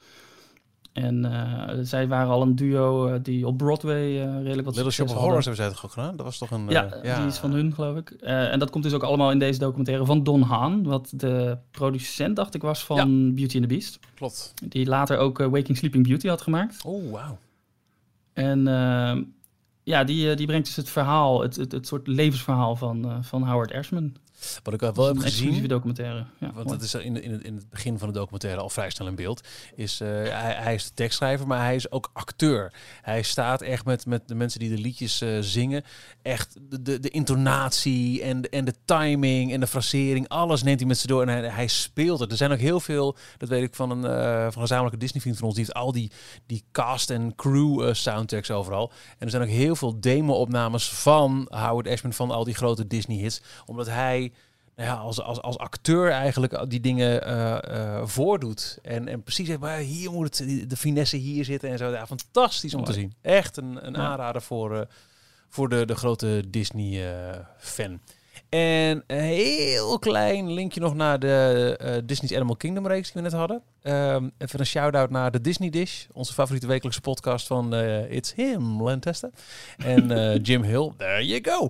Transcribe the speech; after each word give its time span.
En 0.98 1.26
uh, 1.26 1.64
zij 1.82 2.08
waren 2.08 2.32
al 2.32 2.42
een 2.42 2.56
duo 2.56 3.08
uh, 3.08 3.16
die 3.22 3.48
op 3.48 3.58
Broadway 3.58 4.26
uh, 4.26 4.42
redelijk 4.42 4.66
wat 4.66 4.76
Little 4.76 4.92
Shop 4.92 5.10
of 5.10 5.14
Horrors 5.14 5.46
hebben 5.46 5.64
zij 5.64 5.74
toch 5.74 5.86
ook 5.86 5.92
gedaan? 5.92 6.16
Dat 6.16 6.26
was 6.26 6.38
toch 6.38 6.52
een... 6.52 6.70
Ja, 6.70 7.00
ja, 7.04 7.18
die 7.18 7.28
is 7.28 7.38
van 7.38 7.52
hun, 7.52 7.74
geloof 7.74 7.98
ik. 7.98 8.10
en 8.10 8.60
dat 8.60 8.70
komt 8.70 8.84
dus 8.84 8.94
ook 8.94 9.04
allemaal 9.04 9.32
in 9.32 9.40
deze 9.40 9.60
documentaire 9.60 10.06
van 10.06 10.24
Don 10.24 10.42
Haan, 10.42 10.84
wat 10.84 11.12
de 11.16 11.58
producent, 11.72 12.36
dacht 12.36 12.56
ik, 12.56 12.62
was 12.62 12.84
van 12.84 12.98
ja. 12.98 13.34
Beauty 13.34 13.58
and 13.58 13.68
the 13.68 13.74
Beast. 13.76 14.00
Klopt. 14.14 14.54
Die 14.66 14.86
later 14.86 15.18
ook 15.18 15.38
Waking 15.38 15.78
Sleeping 15.78 16.08
Beauty 16.08 16.28
had 16.28 16.42
gemaakt. 16.42 16.82
Oh, 16.86 17.12
wauw. 17.12 17.38
En 18.34 18.64
ja, 19.84 20.04
die, 20.04 20.36
die 20.36 20.46
brengt 20.46 20.66
dus 20.66 20.76
het 20.76 20.90
verhaal, 20.90 21.42
het, 21.42 21.56
het, 21.56 21.72
het 21.72 21.88
soort 21.88 22.08
levensverhaal 22.08 22.76
van, 22.76 23.24
van 23.24 23.48
Howard 23.48 23.74
Ashman. 23.74 24.16
Wat 24.64 24.74
ik 24.74 24.80
wel 24.80 25.08
heb 25.08 25.18
gezien, 25.18 25.68
documentaire. 25.68 26.26
Ja, 26.40 26.52
want 26.54 26.70
dat 26.70 26.82
is 26.82 26.94
in, 26.94 27.24
in, 27.24 27.44
in 27.44 27.56
het 27.56 27.70
begin 27.70 28.00
van 28.00 28.08
de 28.08 28.14
documentaire 28.14 28.62
al 28.62 28.70
vrij 28.70 28.90
snel 28.90 29.08
in 29.08 29.16
beeld. 29.16 29.48
Is, 29.76 30.02
uh, 30.02 30.08
hij, 30.08 30.54
hij, 30.54 30.74
is 30.74 30.84
de 30.84 30.94
tekstschrijver, 30.94 31.48
maar 31.48 31.64
hij 31.64 31.76
is 31.76 31.92
ook 31.92 32.10
acteur. 32.14 32.74
Hij 33.02 33.22
staat 33.22 33.62
echt 33.62 33.86
met, 33.86 34.06
met 34.06 34.28
de 34.28 34.36
mensen 34.36 34.60
die 34.60 34.70
de 34.70 34.78
liedjes 34.78 35.22
uh, 35.22 35.38
zingen. 35.42 35.84
Echt 36.22 36.58
de, 36.70 36.82
de, 36.82 37.00
de 37.00 37.10
intonatie 37.10 38.22
en 38.22 38.42
de, 38.42 38.50
en 38.50 38.66
de 38.66 38.74
timing 38.86 39.54
en 39.54 39.60
de 39.60 39.68
frasering. 39.68 40.28
Alles 40.28 40.64
neemt 40.64 40.80
hij 40.80 40.88
met 40.88 40.98
ze 40.98 41.08
door 41.08 41.22
en 41.22 41.28
hij, 41.28 41.50
hij 41.50 41.68
speelt 41.68 42.20
het. 42.20 42.32
Er 42.32 42.38
zijn 42.38 42.52
ook 42.52 42.60
heel 42.60 42.80
veel, 42.80 43.18
dat 43.38 43.50
weet 43.50 43.64
ik 43.64 43.76
van 43.76 43.92
een, 43.92 44.04
uh, 44.04 44.42
van 44.42 44.46
een 44.46 44.62
gezamenlijke 44.62 45.00
Disney-vriend 45.00 45.38
van 45.38 45.46
ons. 45.48 45.56
Die 45.56 45.66
heeft 45.66 45.78
al 45.78 45.92
die, 45.92 46.12
die 46.46 46.64
cast 46.72 47.10
en 47.10 47.36
crew 47.36 47.94
soundtracks 47.94 48.52
overal. 48.52 48.92
En 49.18 49.26
er 49.26 49.30
zijn 49.30 49.44
ook 49.44 49.50
heel 49.50 49.76
veel 49.76 50.00
demo-opnames 50.00 50.90
van 50.90 51.48
Howard 51.50 51.88
Ashman 51.88 52.14
van 52.14 52.32
al 52.32 52.44
die 52.44 52.56
grote 52.56 52.88
Disney-hits. 52.88 53.42
Omdat 53.66 53.88
hij 53.88 54.27
ja, 54.86 54.94
als, 54.94 55.22
als, 55.22 55.42
als 55.42 55.58
acteur 55.58 56.12
eigenlijk 56.12 56.70
die 56.70 56.80
dingen 56.80 57.30
uh, 57.30 57.58
uh, 57.70 58.06
voordoet. 58.06 58.80
En, 58.82 59.08
en 59.08 59.24
precies, 59.24 59.58
maar 59.58 59.78
hier 59.78 60.12
moet 60.12 60.38
het, 60.38 60.70
de 60.70 60.78
finesse 60.78 61.18
hier 61.18 61.46
zitten 61.46 61.70
en 61.70 61.78
zo. 61.78 61.90
Ja, 61.90 62.08
fantastisch 62.08 62.74
om 62.74 62.84
te 62.84 62.94
zien. 62.94 63.14
Echt 63.22 63.58
een, 63.58 63.88
een 63.88 63.98
aanrader 63.98 64.42
voor, 64.42 64.76
uh, 64.76 64.82
voor 65.50 65.70
de, 65.70 65.86
de 65.86 65.96
grote 65.96 66.44
Disney-fan. 66.48 68.00
En 68.50 69.04
een 69.08 69.20
heel 69.20 70.00
klein 70.00 70.52
linkje 70.52 70.80
nog 70.80 70.96
naar 70.96 71.20
de 71.20 71.80
uh, 71.84 71.96
Disney's 72.06 72.34
Animal 72.36 72.56
Kingdom 72.56 72.88
reeks 72.88 73.12
die 73.12 73.22
we 73.22 73.30
net 73.30 73.38
hadden. 73.38 73.62
Um, 73.84 74.32
even 74.38 74.60
een 74.60 74.66
shout-out 74.66 75.10
naar 75.10 75.32
de 75.32 75.42
Disney 75.42 75.70
Dish, 75.70 76.06
onze 76.14 76.34
favoriete 76.34 76.68
wekelijkse 76.68 77.02
podcast 77.02 77.48
van 77.48 77.74
uh, 77.74 78.12
It's 78.12 78.34
Him, 78.34 78.82
Lancaster. 78.84 79.30
En 79.78 80.12
uh, 80.12 80.38
Jim 80.48 80.64
Hill, 80.64 80.92
there 80.98 81.26
you 81.26 81.42
go. 81.44 81.70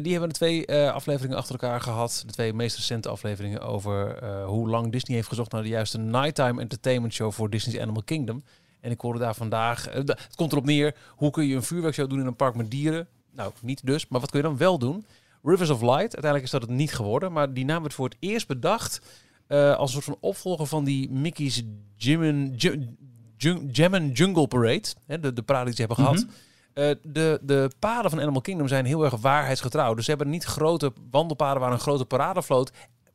die 0.00 0.12
hebben 0.12 0.28
de 0.28 0.34
twee 0.34 0.72
afleveringen 0.72 1.36
achter 1.36 1.52
elkaar 1.60 1.80
gehad. 1.80 2.22
De 2.26 2.32
twee 2.32 2.52
meest 2.52 2.76
recente 2.76 3.08
afleveringen 3.08 3.60
over 3.60 4.24
hoe 4.44 4.68
lang 4.68 4.92
Disney 4.92 5.16
heeft 5.16 5.28
gezocht 5.28 5.52
naar 5.52 5.62
de 5.62 5.68
juiste 5.68 5.98
nighttime 5.98 6.60
entertainment 6.60 7.12
show 7.12 7.32
voor 7.32 7.50
Disney's 7.50 7.80
Animal 7.80 8.02
Kingdom. 8.02 8.44
En 8.80 8.90
ik 8.90 9.00
hoorde 9.00 9.18
daar 9.18 9.34
vandaag, 9.34 9.88
het 9.92 10.34
komt 10.34 10.52
erop 10.52 10.64
neer, 10.64 10.94
hoe 11.08 11.30
kun 11.30 11.46
je 11.46 11.54
een 11.54 11.62
vuurwerkshow 11.62 12.08
doen 12.08 12.20
in 12.20 12.26
een 12.26 12.36
park 12.36 12.54
met 12.54 12.70
dieren? 12.70 13.08
Nou, 13.30 13.52
niet 13.60 13.86
dus, 13.86 14.08
maar 14.08 14.20
wat 14.20 14.30
kun 14.30 14.40
je 14.40 14.46
dan 14.46 14.56
wel 14.56 14.78
doen? 14.78 15.04
Rivers 15.44 15.70
of 15.70 15.80
Light. 15.80 16.00
Uiteindelijk 16.00 16.44
is 16.44 16.50
dat 16.50 16.62
het 16.62 16.70
niet 16.70 16.94
geworden, 16.94 17.32
maar 17.32 17.54
die 17.54 17.64
naam 17.64 17.82
werd 17.82 17.94
voor 17.94 18.08
het 18.08 18.16
eerst 18.20 18.46
bedacht 18.46 19.00
uh, 19.48 19.76
als 19.76 19.94
een 19.94 20.02
soort 20.02 20.18
van 20.18 20.28
opvolger 20.28 20.66
van 20.66 20.84
die 20.84 21.10
Mickey's 21.10 21.62
Jammin' 21.96 22.54
Jung, 23.36 24.16
Jungle 24.18 24.46
Parade. 24.46 24.88
Hè, 25.06 25.20
de, 25.20 25.32
de 25.32 25.42
parade 25.42 25.64
die 25.64 25.74
ze 25.74 25.80
hebben 25.80 26.04
gehad. 26.04 26.26
Uh, 26.74 26.90
de, 27.02 27.40
de 27.42 27.70
paden 27.78 28.10
van 28.10 28.20
Animal 28.20 28.40
Kingdom 28.40 28.68
zijn 28.68 28.84
heel 28.84 29.04
erg 29.04 29.16
waarheidsgetrouw. 29.16 29.94
Dus 29.94 30.04
ze 30.04 30.10
hebben 30.10 30.30
niet 30.30 30.44
grote 30.44 30.92
wandelpaden 31.10 31.60
waar 31.60 31.72
een 31.72 31.78
grote 31.78 32.04
paradevloot 32.04 32.72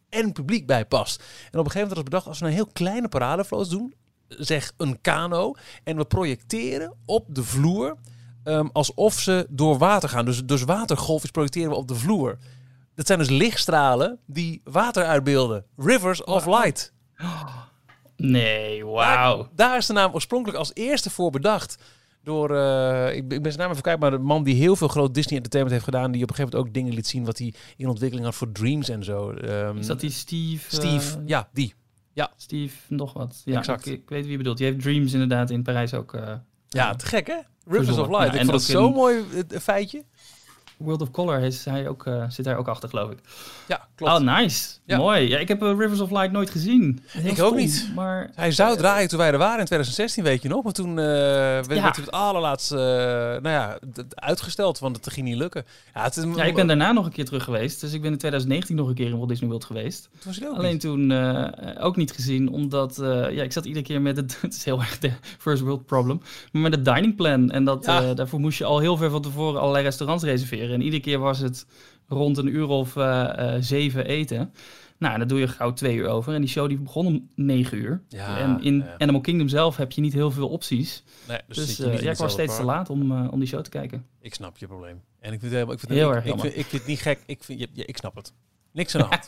en 0.10 0.32
publiek 0.32 0.68
bij 0.68 0.86
past. 0.86 1.20
En 1.52 1.60
op 1.60 1.66
een 1.66 1.72
gegeven 1.72 1.80
moment 1.80 1.96
was 1.96 2.04
bedacht, 2.04 2.28
als 2.28 2.40
we 2.40 2.46
een 2.46 2.52
heel 2.52 2.70
kleine 2.74 3.08
paradevloot 3.08 3.70
doen, 3.70 3.94
zeg 4.28 4.74
een 4.78 5.02
kano, 5.02 5.54
en 5.84 5.98
we 5.98 6.06
projecteren 6.06 6.94
op 7.06 7.26
de 7.30 7.44
vloer 7.44 7.98
um, 8.50 8.70
alsof 8.74 9.14
ze 9.14 9.48
door 9.50 9.78
water 9.78 10.10
gaan. 10.10 10.26
Dus, 10.26 10.46
dus 10.46 10.64
watergolfjes 10.64 11.32
projecteren 11.32 11.70
we 11.70 11.76
op 11.76 11.88
de 11.88 11.96
vloer. 11.96 12.38
Dat 12.96 13.08
zijn 13.08 13.20
dus 13.20 13.30
lichtstralen 13.30 14.20
die 14.26 14.62
water 14.64 15.06
uitbeelden. 15.06 15.66
Rivers 15.78 16.24
of 16.24 16.46
Light. 16.46 16.94
Nee, 18.16 18.86
wauw. 18.86 19.38
Daar, 19.38 19.48
daar, 19.56 19.78
is 19.78 19.86
de 19.86 19.94
naam 19.94 20.14
oorspronkelijk 20.14 20.58
als 20.58 20.72
eerste 20.74 21.10
voor 21.10 21.32
bedacht. 21.32 21.78
Door, 22.24 22.52
uh, 22.52 23.16
ik, 23.16 23.16
ik, 23.16 23.28
ben 23.42 23.42
zijn 23.44 23.58
naam 23.58 23.70
even 23.70 23.82
kwijt, 23.82 24.00
maar 24.00 24.12
de 24.12 24.18
man 24.18 24.44
die 24.44 24.56
heel 24.56 24.76
veel 24.76 24.88
groot 24.88 25.14
Disney 25.14 25.36
Entertainment 25.36 25.76
heeft 25.76 25.94
gedaan, 25.94 26.12
die 26.12 26.24
op 26.24 26.30
een 26.30 26.36
gegeven 26.36 26.58
moment 26.58 26.70
ook 26.70 26.82
dingen 26.82 26.94
liet 26.94 27.08
zien 27.08 27.26
wat 27.26 27.38
hij 27.38 27.54
in 27.78 27.88
ontwikkeling 27.88 28.28
had 28.28 28.36
voor 28.36 28.52
Dreams 28.52 28.90
en 28.90 29.04
zo. 29.04 29.30
Um, 29.30 29.78
is 29.78 29.86
dat 29.86 30.00
die 30.00 30.10
Steve? 30.10 30.76
Steve, 30.76 31.20
uh, 31.20 31.28
ja, 31.28 31.50
die. 31.54 31.74
Ja. 32.14 32.32
Steve, 32.36 32.76
nog 32.88 33.14
wat. 33.14 33.42
Ja, 33.46 33.58
exact. 33.58 33.86
Ik, 33.86 33.94
ik, 33.94 34.10
weet 34.10 34.22
wie 34.22 34.32
je 34.32 34.38
bedoelt. 34.38 34.58
Die 34.58 34.66
heeft 34.66 34.82
Dreams 34.82 35.14
inderdaad 35.14 35.50
in 35.50 35.64
Parijs 35.64 35.94
ook. 35.94 36.14
Uh, 36.14 36.34
ja, 36.70 36.96
te 36.96 37.06
gek 37.06 37.28
hè? 37.28 37.38
Rivers 37.70 37.98
of 37.98 38.08
Light. 38.08 38.34
Ja, 38.34 38.40
ik 38.40 38.46
vond 38.46 38.52
het 38.52 38.62
zo'n 38.62 38.94
mooi 38.94 39.24
feitje. 39.62 40.04
World 40.80 41.02
of 41.02 41.12
Color 41.12 41.40
is 41.40 41.66
hij 41.66 41.88
ook, 41.88 42.06
uh, 42.06 42.24
zit 42.28 42.46
daar 42.46 42.58
ook 42.58 42.68
achter, 42.68 42.90
geloof 42.90 43.12
ik. 43.12 43.18
Ja, 43.68 43.88
klopt. 43.96 44.14
Oh, 44.14 44.20
nice. 44.20 44.70
Ja. 44.86 44.98
Mooi. 44.98 45.28
Ja, 45.28 45.38
ik 45.38 45.48
heb 45.48 45.64
uh, 45.64 45.78
Rivers 45.78 46.00
of 46.00 46.10
Light 46.12 46.32
nooit 46.32 46.50
gezien. 46.50 47.04
ik 47.24 47.42
ook 47.42 47.56
niet. 47.56 47.92
Maar, 47.96 48.32
hij 48.36 48.52
zou 48.52 48.78
draaien 48.78 49.10
toen 49.10 49.18
wij 49.18 49.32
er 49.32 49.38
waren 49.38 49.60
in 49.60 49.66
2016, 49.66 50.24
weet 50.24 50.42
je 50.42 50.50
nog. 50.50 50.64
Maar 50.64 50.74
toen 50.74 50.90
uh, 50.90 50.96
werd, 50.96 51.74
ja. 51.74 51.82
werd 51.82 51.96
het 51.96 52.12
allerlaatst 52.12 52.72
nou 52.72 53.50
ja, 53.50 53.80
uitgesteld, 54.10 54.80
want 54.80 54.96
het 54.96 55.14
ging 55.14 55.28
niet 55.28 55.38
lukken. 55.38 55.66
Ja, 55.94 56.04
het, 56.04 56.28
ja, 56.36 56.44
ik 56.44 56.56
ben 56.56 56.68
daarna 56.68 56.92
nog 56.92 57.06
een 57.06 57.12
keer 57.12 57.26
terug 57.26 57.44
geweest. 57.44 57.82
Dus 57.82 57.94
ik 57.94 58.02
ben 58.02 58.12
in 58.12 58.18
2019 58.18 58.76
nog 58.76 58.88
een 58.88 58.96
keer 58.96 59.08
in 59.08 59.18
Walt 59.18 59.30
Disney 59.30 59.50
World 59.50 59.66
geweest. 59.66 60.10
Toen 60.20 60.34
was 60.40 60.58
Alleen 60.58 60.72
niet. 60.72 60.82
toen 60.82 61.12
ook 61.78 61.96
niet 61.96 62.12
gezien, 62.12 62.50
omdat 62.50 62.96
ja, 63.06 63.44
ik 63.44 63.52
zat 63.52 63.66
iedere 63.66 63.86
keer 63.86 64.02
met 64.02 64.16
het... 64.16 64.38
Het 64.50 64.54
is 64.54 64.64
heel 64.64 64.80
erg 64.80 65.00
de 65.00 65.12
first 65.38 65.62
world 65.62 65.86
problem. 65.86 66.22
Maar 66.52 66.62
met 66.62 66.76
het 66.76 66.86
dining 66.86 67.16
plan. 67.16 67.52
En 67.52 67.64
dat, 67.64 67.84
daarvoor 67.86 68.40
moest 68.40 68.58
je 68.58 68.66
al 68.66 68.80
heel 68.80 68.98
ver 68.98 69.10
van 69.10 69.22
tevoren 69.22 69.60
allerlei 69.60 69.84
restaurants 69.84 70.24
reserveren. 70.24 70.69
En 70.74 70.82
iedere 70.82 71.02
keer 71.02 71.20
was 71.20 71.40
het 71.40 71.66
rond 72.08 72.38
een 72.38 72.48
uur 72.56 72.68
of 72.68 72.96
uh, 72.96 73.54
zeven 73.60 74.06
eten. 74.06 74.54
Nou, 74.98 75.14
en 75.14 75.20
daar 75.20 75.28
doe 75.28 75.40
je 75.40 75.48
gauw 75.48 75.74
twee 75.74 75.96
uur 75.96 76.08
over. 76.08 76.34
En 76.34 76.42
die 76.42 76.50
show 76.50 76.68
die 76.68 76.78
begon 76.78 77.06
om 77.06 77.30
negen 77.36 77.78
uur. 77.78 78.02
Ja, 78.08 78.38
en 78.38 78.62
in 78.64 78.76
ja. 78.78 78.96
Animal 78.98 79.22
Kingdom 79.22 79.48
zelf 79.48 79.78
heb 79.78 79.92
je 79.92 80.02
niet 80.02 80.14
heel 80.14 80.32
veel 80.32 80.50
opties. 80.50 81.04
Nee, 81.28 81.40
dus 81.48 81.58
dus 81.58 81.80
uh, 81.80 82.02
ja, 82.02 82.12
ik 82.12 82.18
was 82.18 82.32
steeds 82.32 82.56
te 82.56 82.64
laat 82.64 82.90
om, 82.90 83.12
uh, 83.12 83.32
om 83.32 83.40
die 83.40 83.48
show 83.48 83.62
te 83.62 83.70
kijken. 83.70 84.06
Ik 84.22 84.34
snap 84.34 84.58
je 84.58 84.68
probleem. 84.68 85.02
En 85.20 85.34
ik 85.34 85.40
vind 85.40 85.52
het, 85.54 85.70
ik 85.72 85.80
vind 85.80 85.92
heel 85.92 86.10
ik, 86.10 86.16
erg 86.16 86.26
ik, 86.26 86.34
ik, 86.34 86.40
vind, 86.40 86.56
ik 86.56 86.66
vind 86.66 86.72
het 86.82 86.86
niet 86.86 87.00
gek. 87.00 87.20
Ik, 87.26 87.44
vind, 87.44 87.60
ja, 87.60 87.84
ik 87.86 87.98
snap 87.98 88.16
het. 88.16 88.34
Niks 88.72 88.96
aan 88.96 89.02
de 89.02 89.08
hand. 89.08 89.26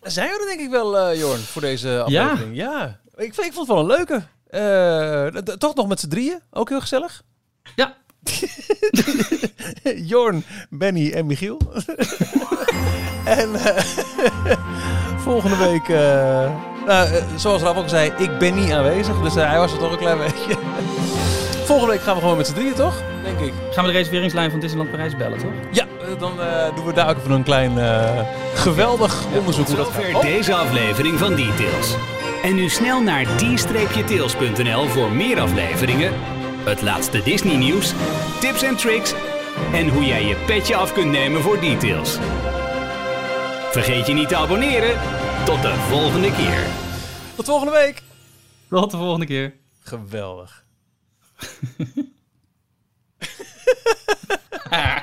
Zijn 0.00 0.28
we 0.28 0.38
er 0.40 0.46
denk 0.46 0.60
ik 0.60 0.70
wel, 0.70 0.98
eh, 0.98 1.18
Jorn, 1.18 1.38
voor 1.38 1.62
deze 1.62 2.02
aflevering? 2.02 2.56
Ja. 2.56 3.00
Ik, 3.14 3.34
vind- 3.34 3.46
ik 3.46 3.52
vond 3.52 3.68
het 3.68 3.76
wel 3.76 3.78
een 3.78 3.96
leuke. 3.96 4.22
Eh, 4.46 5.54
toch 5.56 5.74
nog 5.74 5.88
met 5.88 6.00
z'n 6.00 6.08
drieën. 6.08 6.40
Ook 6.50 6.68
heel 6.68 6.80
gezellig. 6.80 7.22
Ja. 7.76 7.96
Jorn, 10.10 10.44
Benny 10.70 11.12
en 11.12 11.26
Michiel. 11.26 11.58
en 13.24 13.54
eh, 13.54 13.84
volgende 15.26 15.56
week, 15.56 15.88
eh, 15.88 16.50
nou, 16.86 17.08
eh, 17.08 17.22
zoals 17.36 17.62
Raf 17.62 17.76
ook 17.76 17.88
zei, 17.88 18.12
ik 18.18 18.38
ben 18.38 18.54
niet 18.54 18.70
aanwezig. 18.70 19.20
Dus 19.20 19.34
hij 19.34 19.58
was 19.58 19.72
er 19.72 19.78
toch 19.78 19.92
een 19.92 19.98
klein 19.98 20.18
beetje. 20.18 20.58
volgende 21.64 21.92
week 21.92 22.02
gaan 22.02 22.14
we 22.14 22.20
gewoon 22.20 22.36
met 22.36 22.46
z'n 22.46 22.54
drieën, 22.54 22.74
toch? 22.74 23.02
Denk 23.22 23.40
ik. 23.40 23.52
Gaan 23.70 23.84
we 23.84 23.90
de 23.90 23.96
reserveringslijn 23.96 24.50
van 24.50 24.60
Disneyland 24.60 24.90
Parijs 24.90 25.16
bellen, 25.16 25.38
toch? 25.38 25.50
Ja, 25.70 25.86
dan 26.18 26.32
doen 26.74 26.84
we 26.84 26.92
daar 26.92 27.08
ook 27.08 27.16
even 27.16 27.30
een 27.30 27.42
klein 27.42 27.72
geweldig 28.54 29.24
onderzoek 29.38 29.68
gaat. 29.68 29.76
Zover 29.76 30.20
deze 30.20 30.54
aflevering 30.54 31.18
van 31.18 31.34
Details. 31.34 31.96
En 32.42 32.54
nu 32.54 32.68
snel 32.68 33.02
naar 33.02 33.24
d-tails.nl 33.24 34.88
voor 34.88 35.12
meer 35.12 35.40
afleveringen, 35.40 36.12
het 36.64 36.82
laatste 36.82 37.22
Disney 37.22 37.56
nieuws, 37.56 37.92
tips 38.40 38.62
en 38.62 38.76
tricks 38.76 39.14
en 39.72 39.88
hoe 39.88 40.04
jij 40.04 40.24
je 40.24 40.36
petje 40.46 40.76
af 40.76 40.92
kunt 40.92 41.10
nemen 41.10 41.40
voor 41.40 41.60
Details. 41.60 42.18
Vergeet 43.70 44.06
je 44.06 44.12
niet 44.12 44.28
te 44.28 44.36
abonneren. 44.36 44.98
Tot 45.44 45.62
de 45.62 45.74
volgende 45.74 46.32
keer. 46.32 46.66
tot 47.36 47.44
volgende 47.44 47.72
week. 47.72 48.02
Tot 48.68 48.90
de 48.90 48.96
volgende 48.96 49.26
keer. 49.26 49.54
Geweldig. 49.80 50.64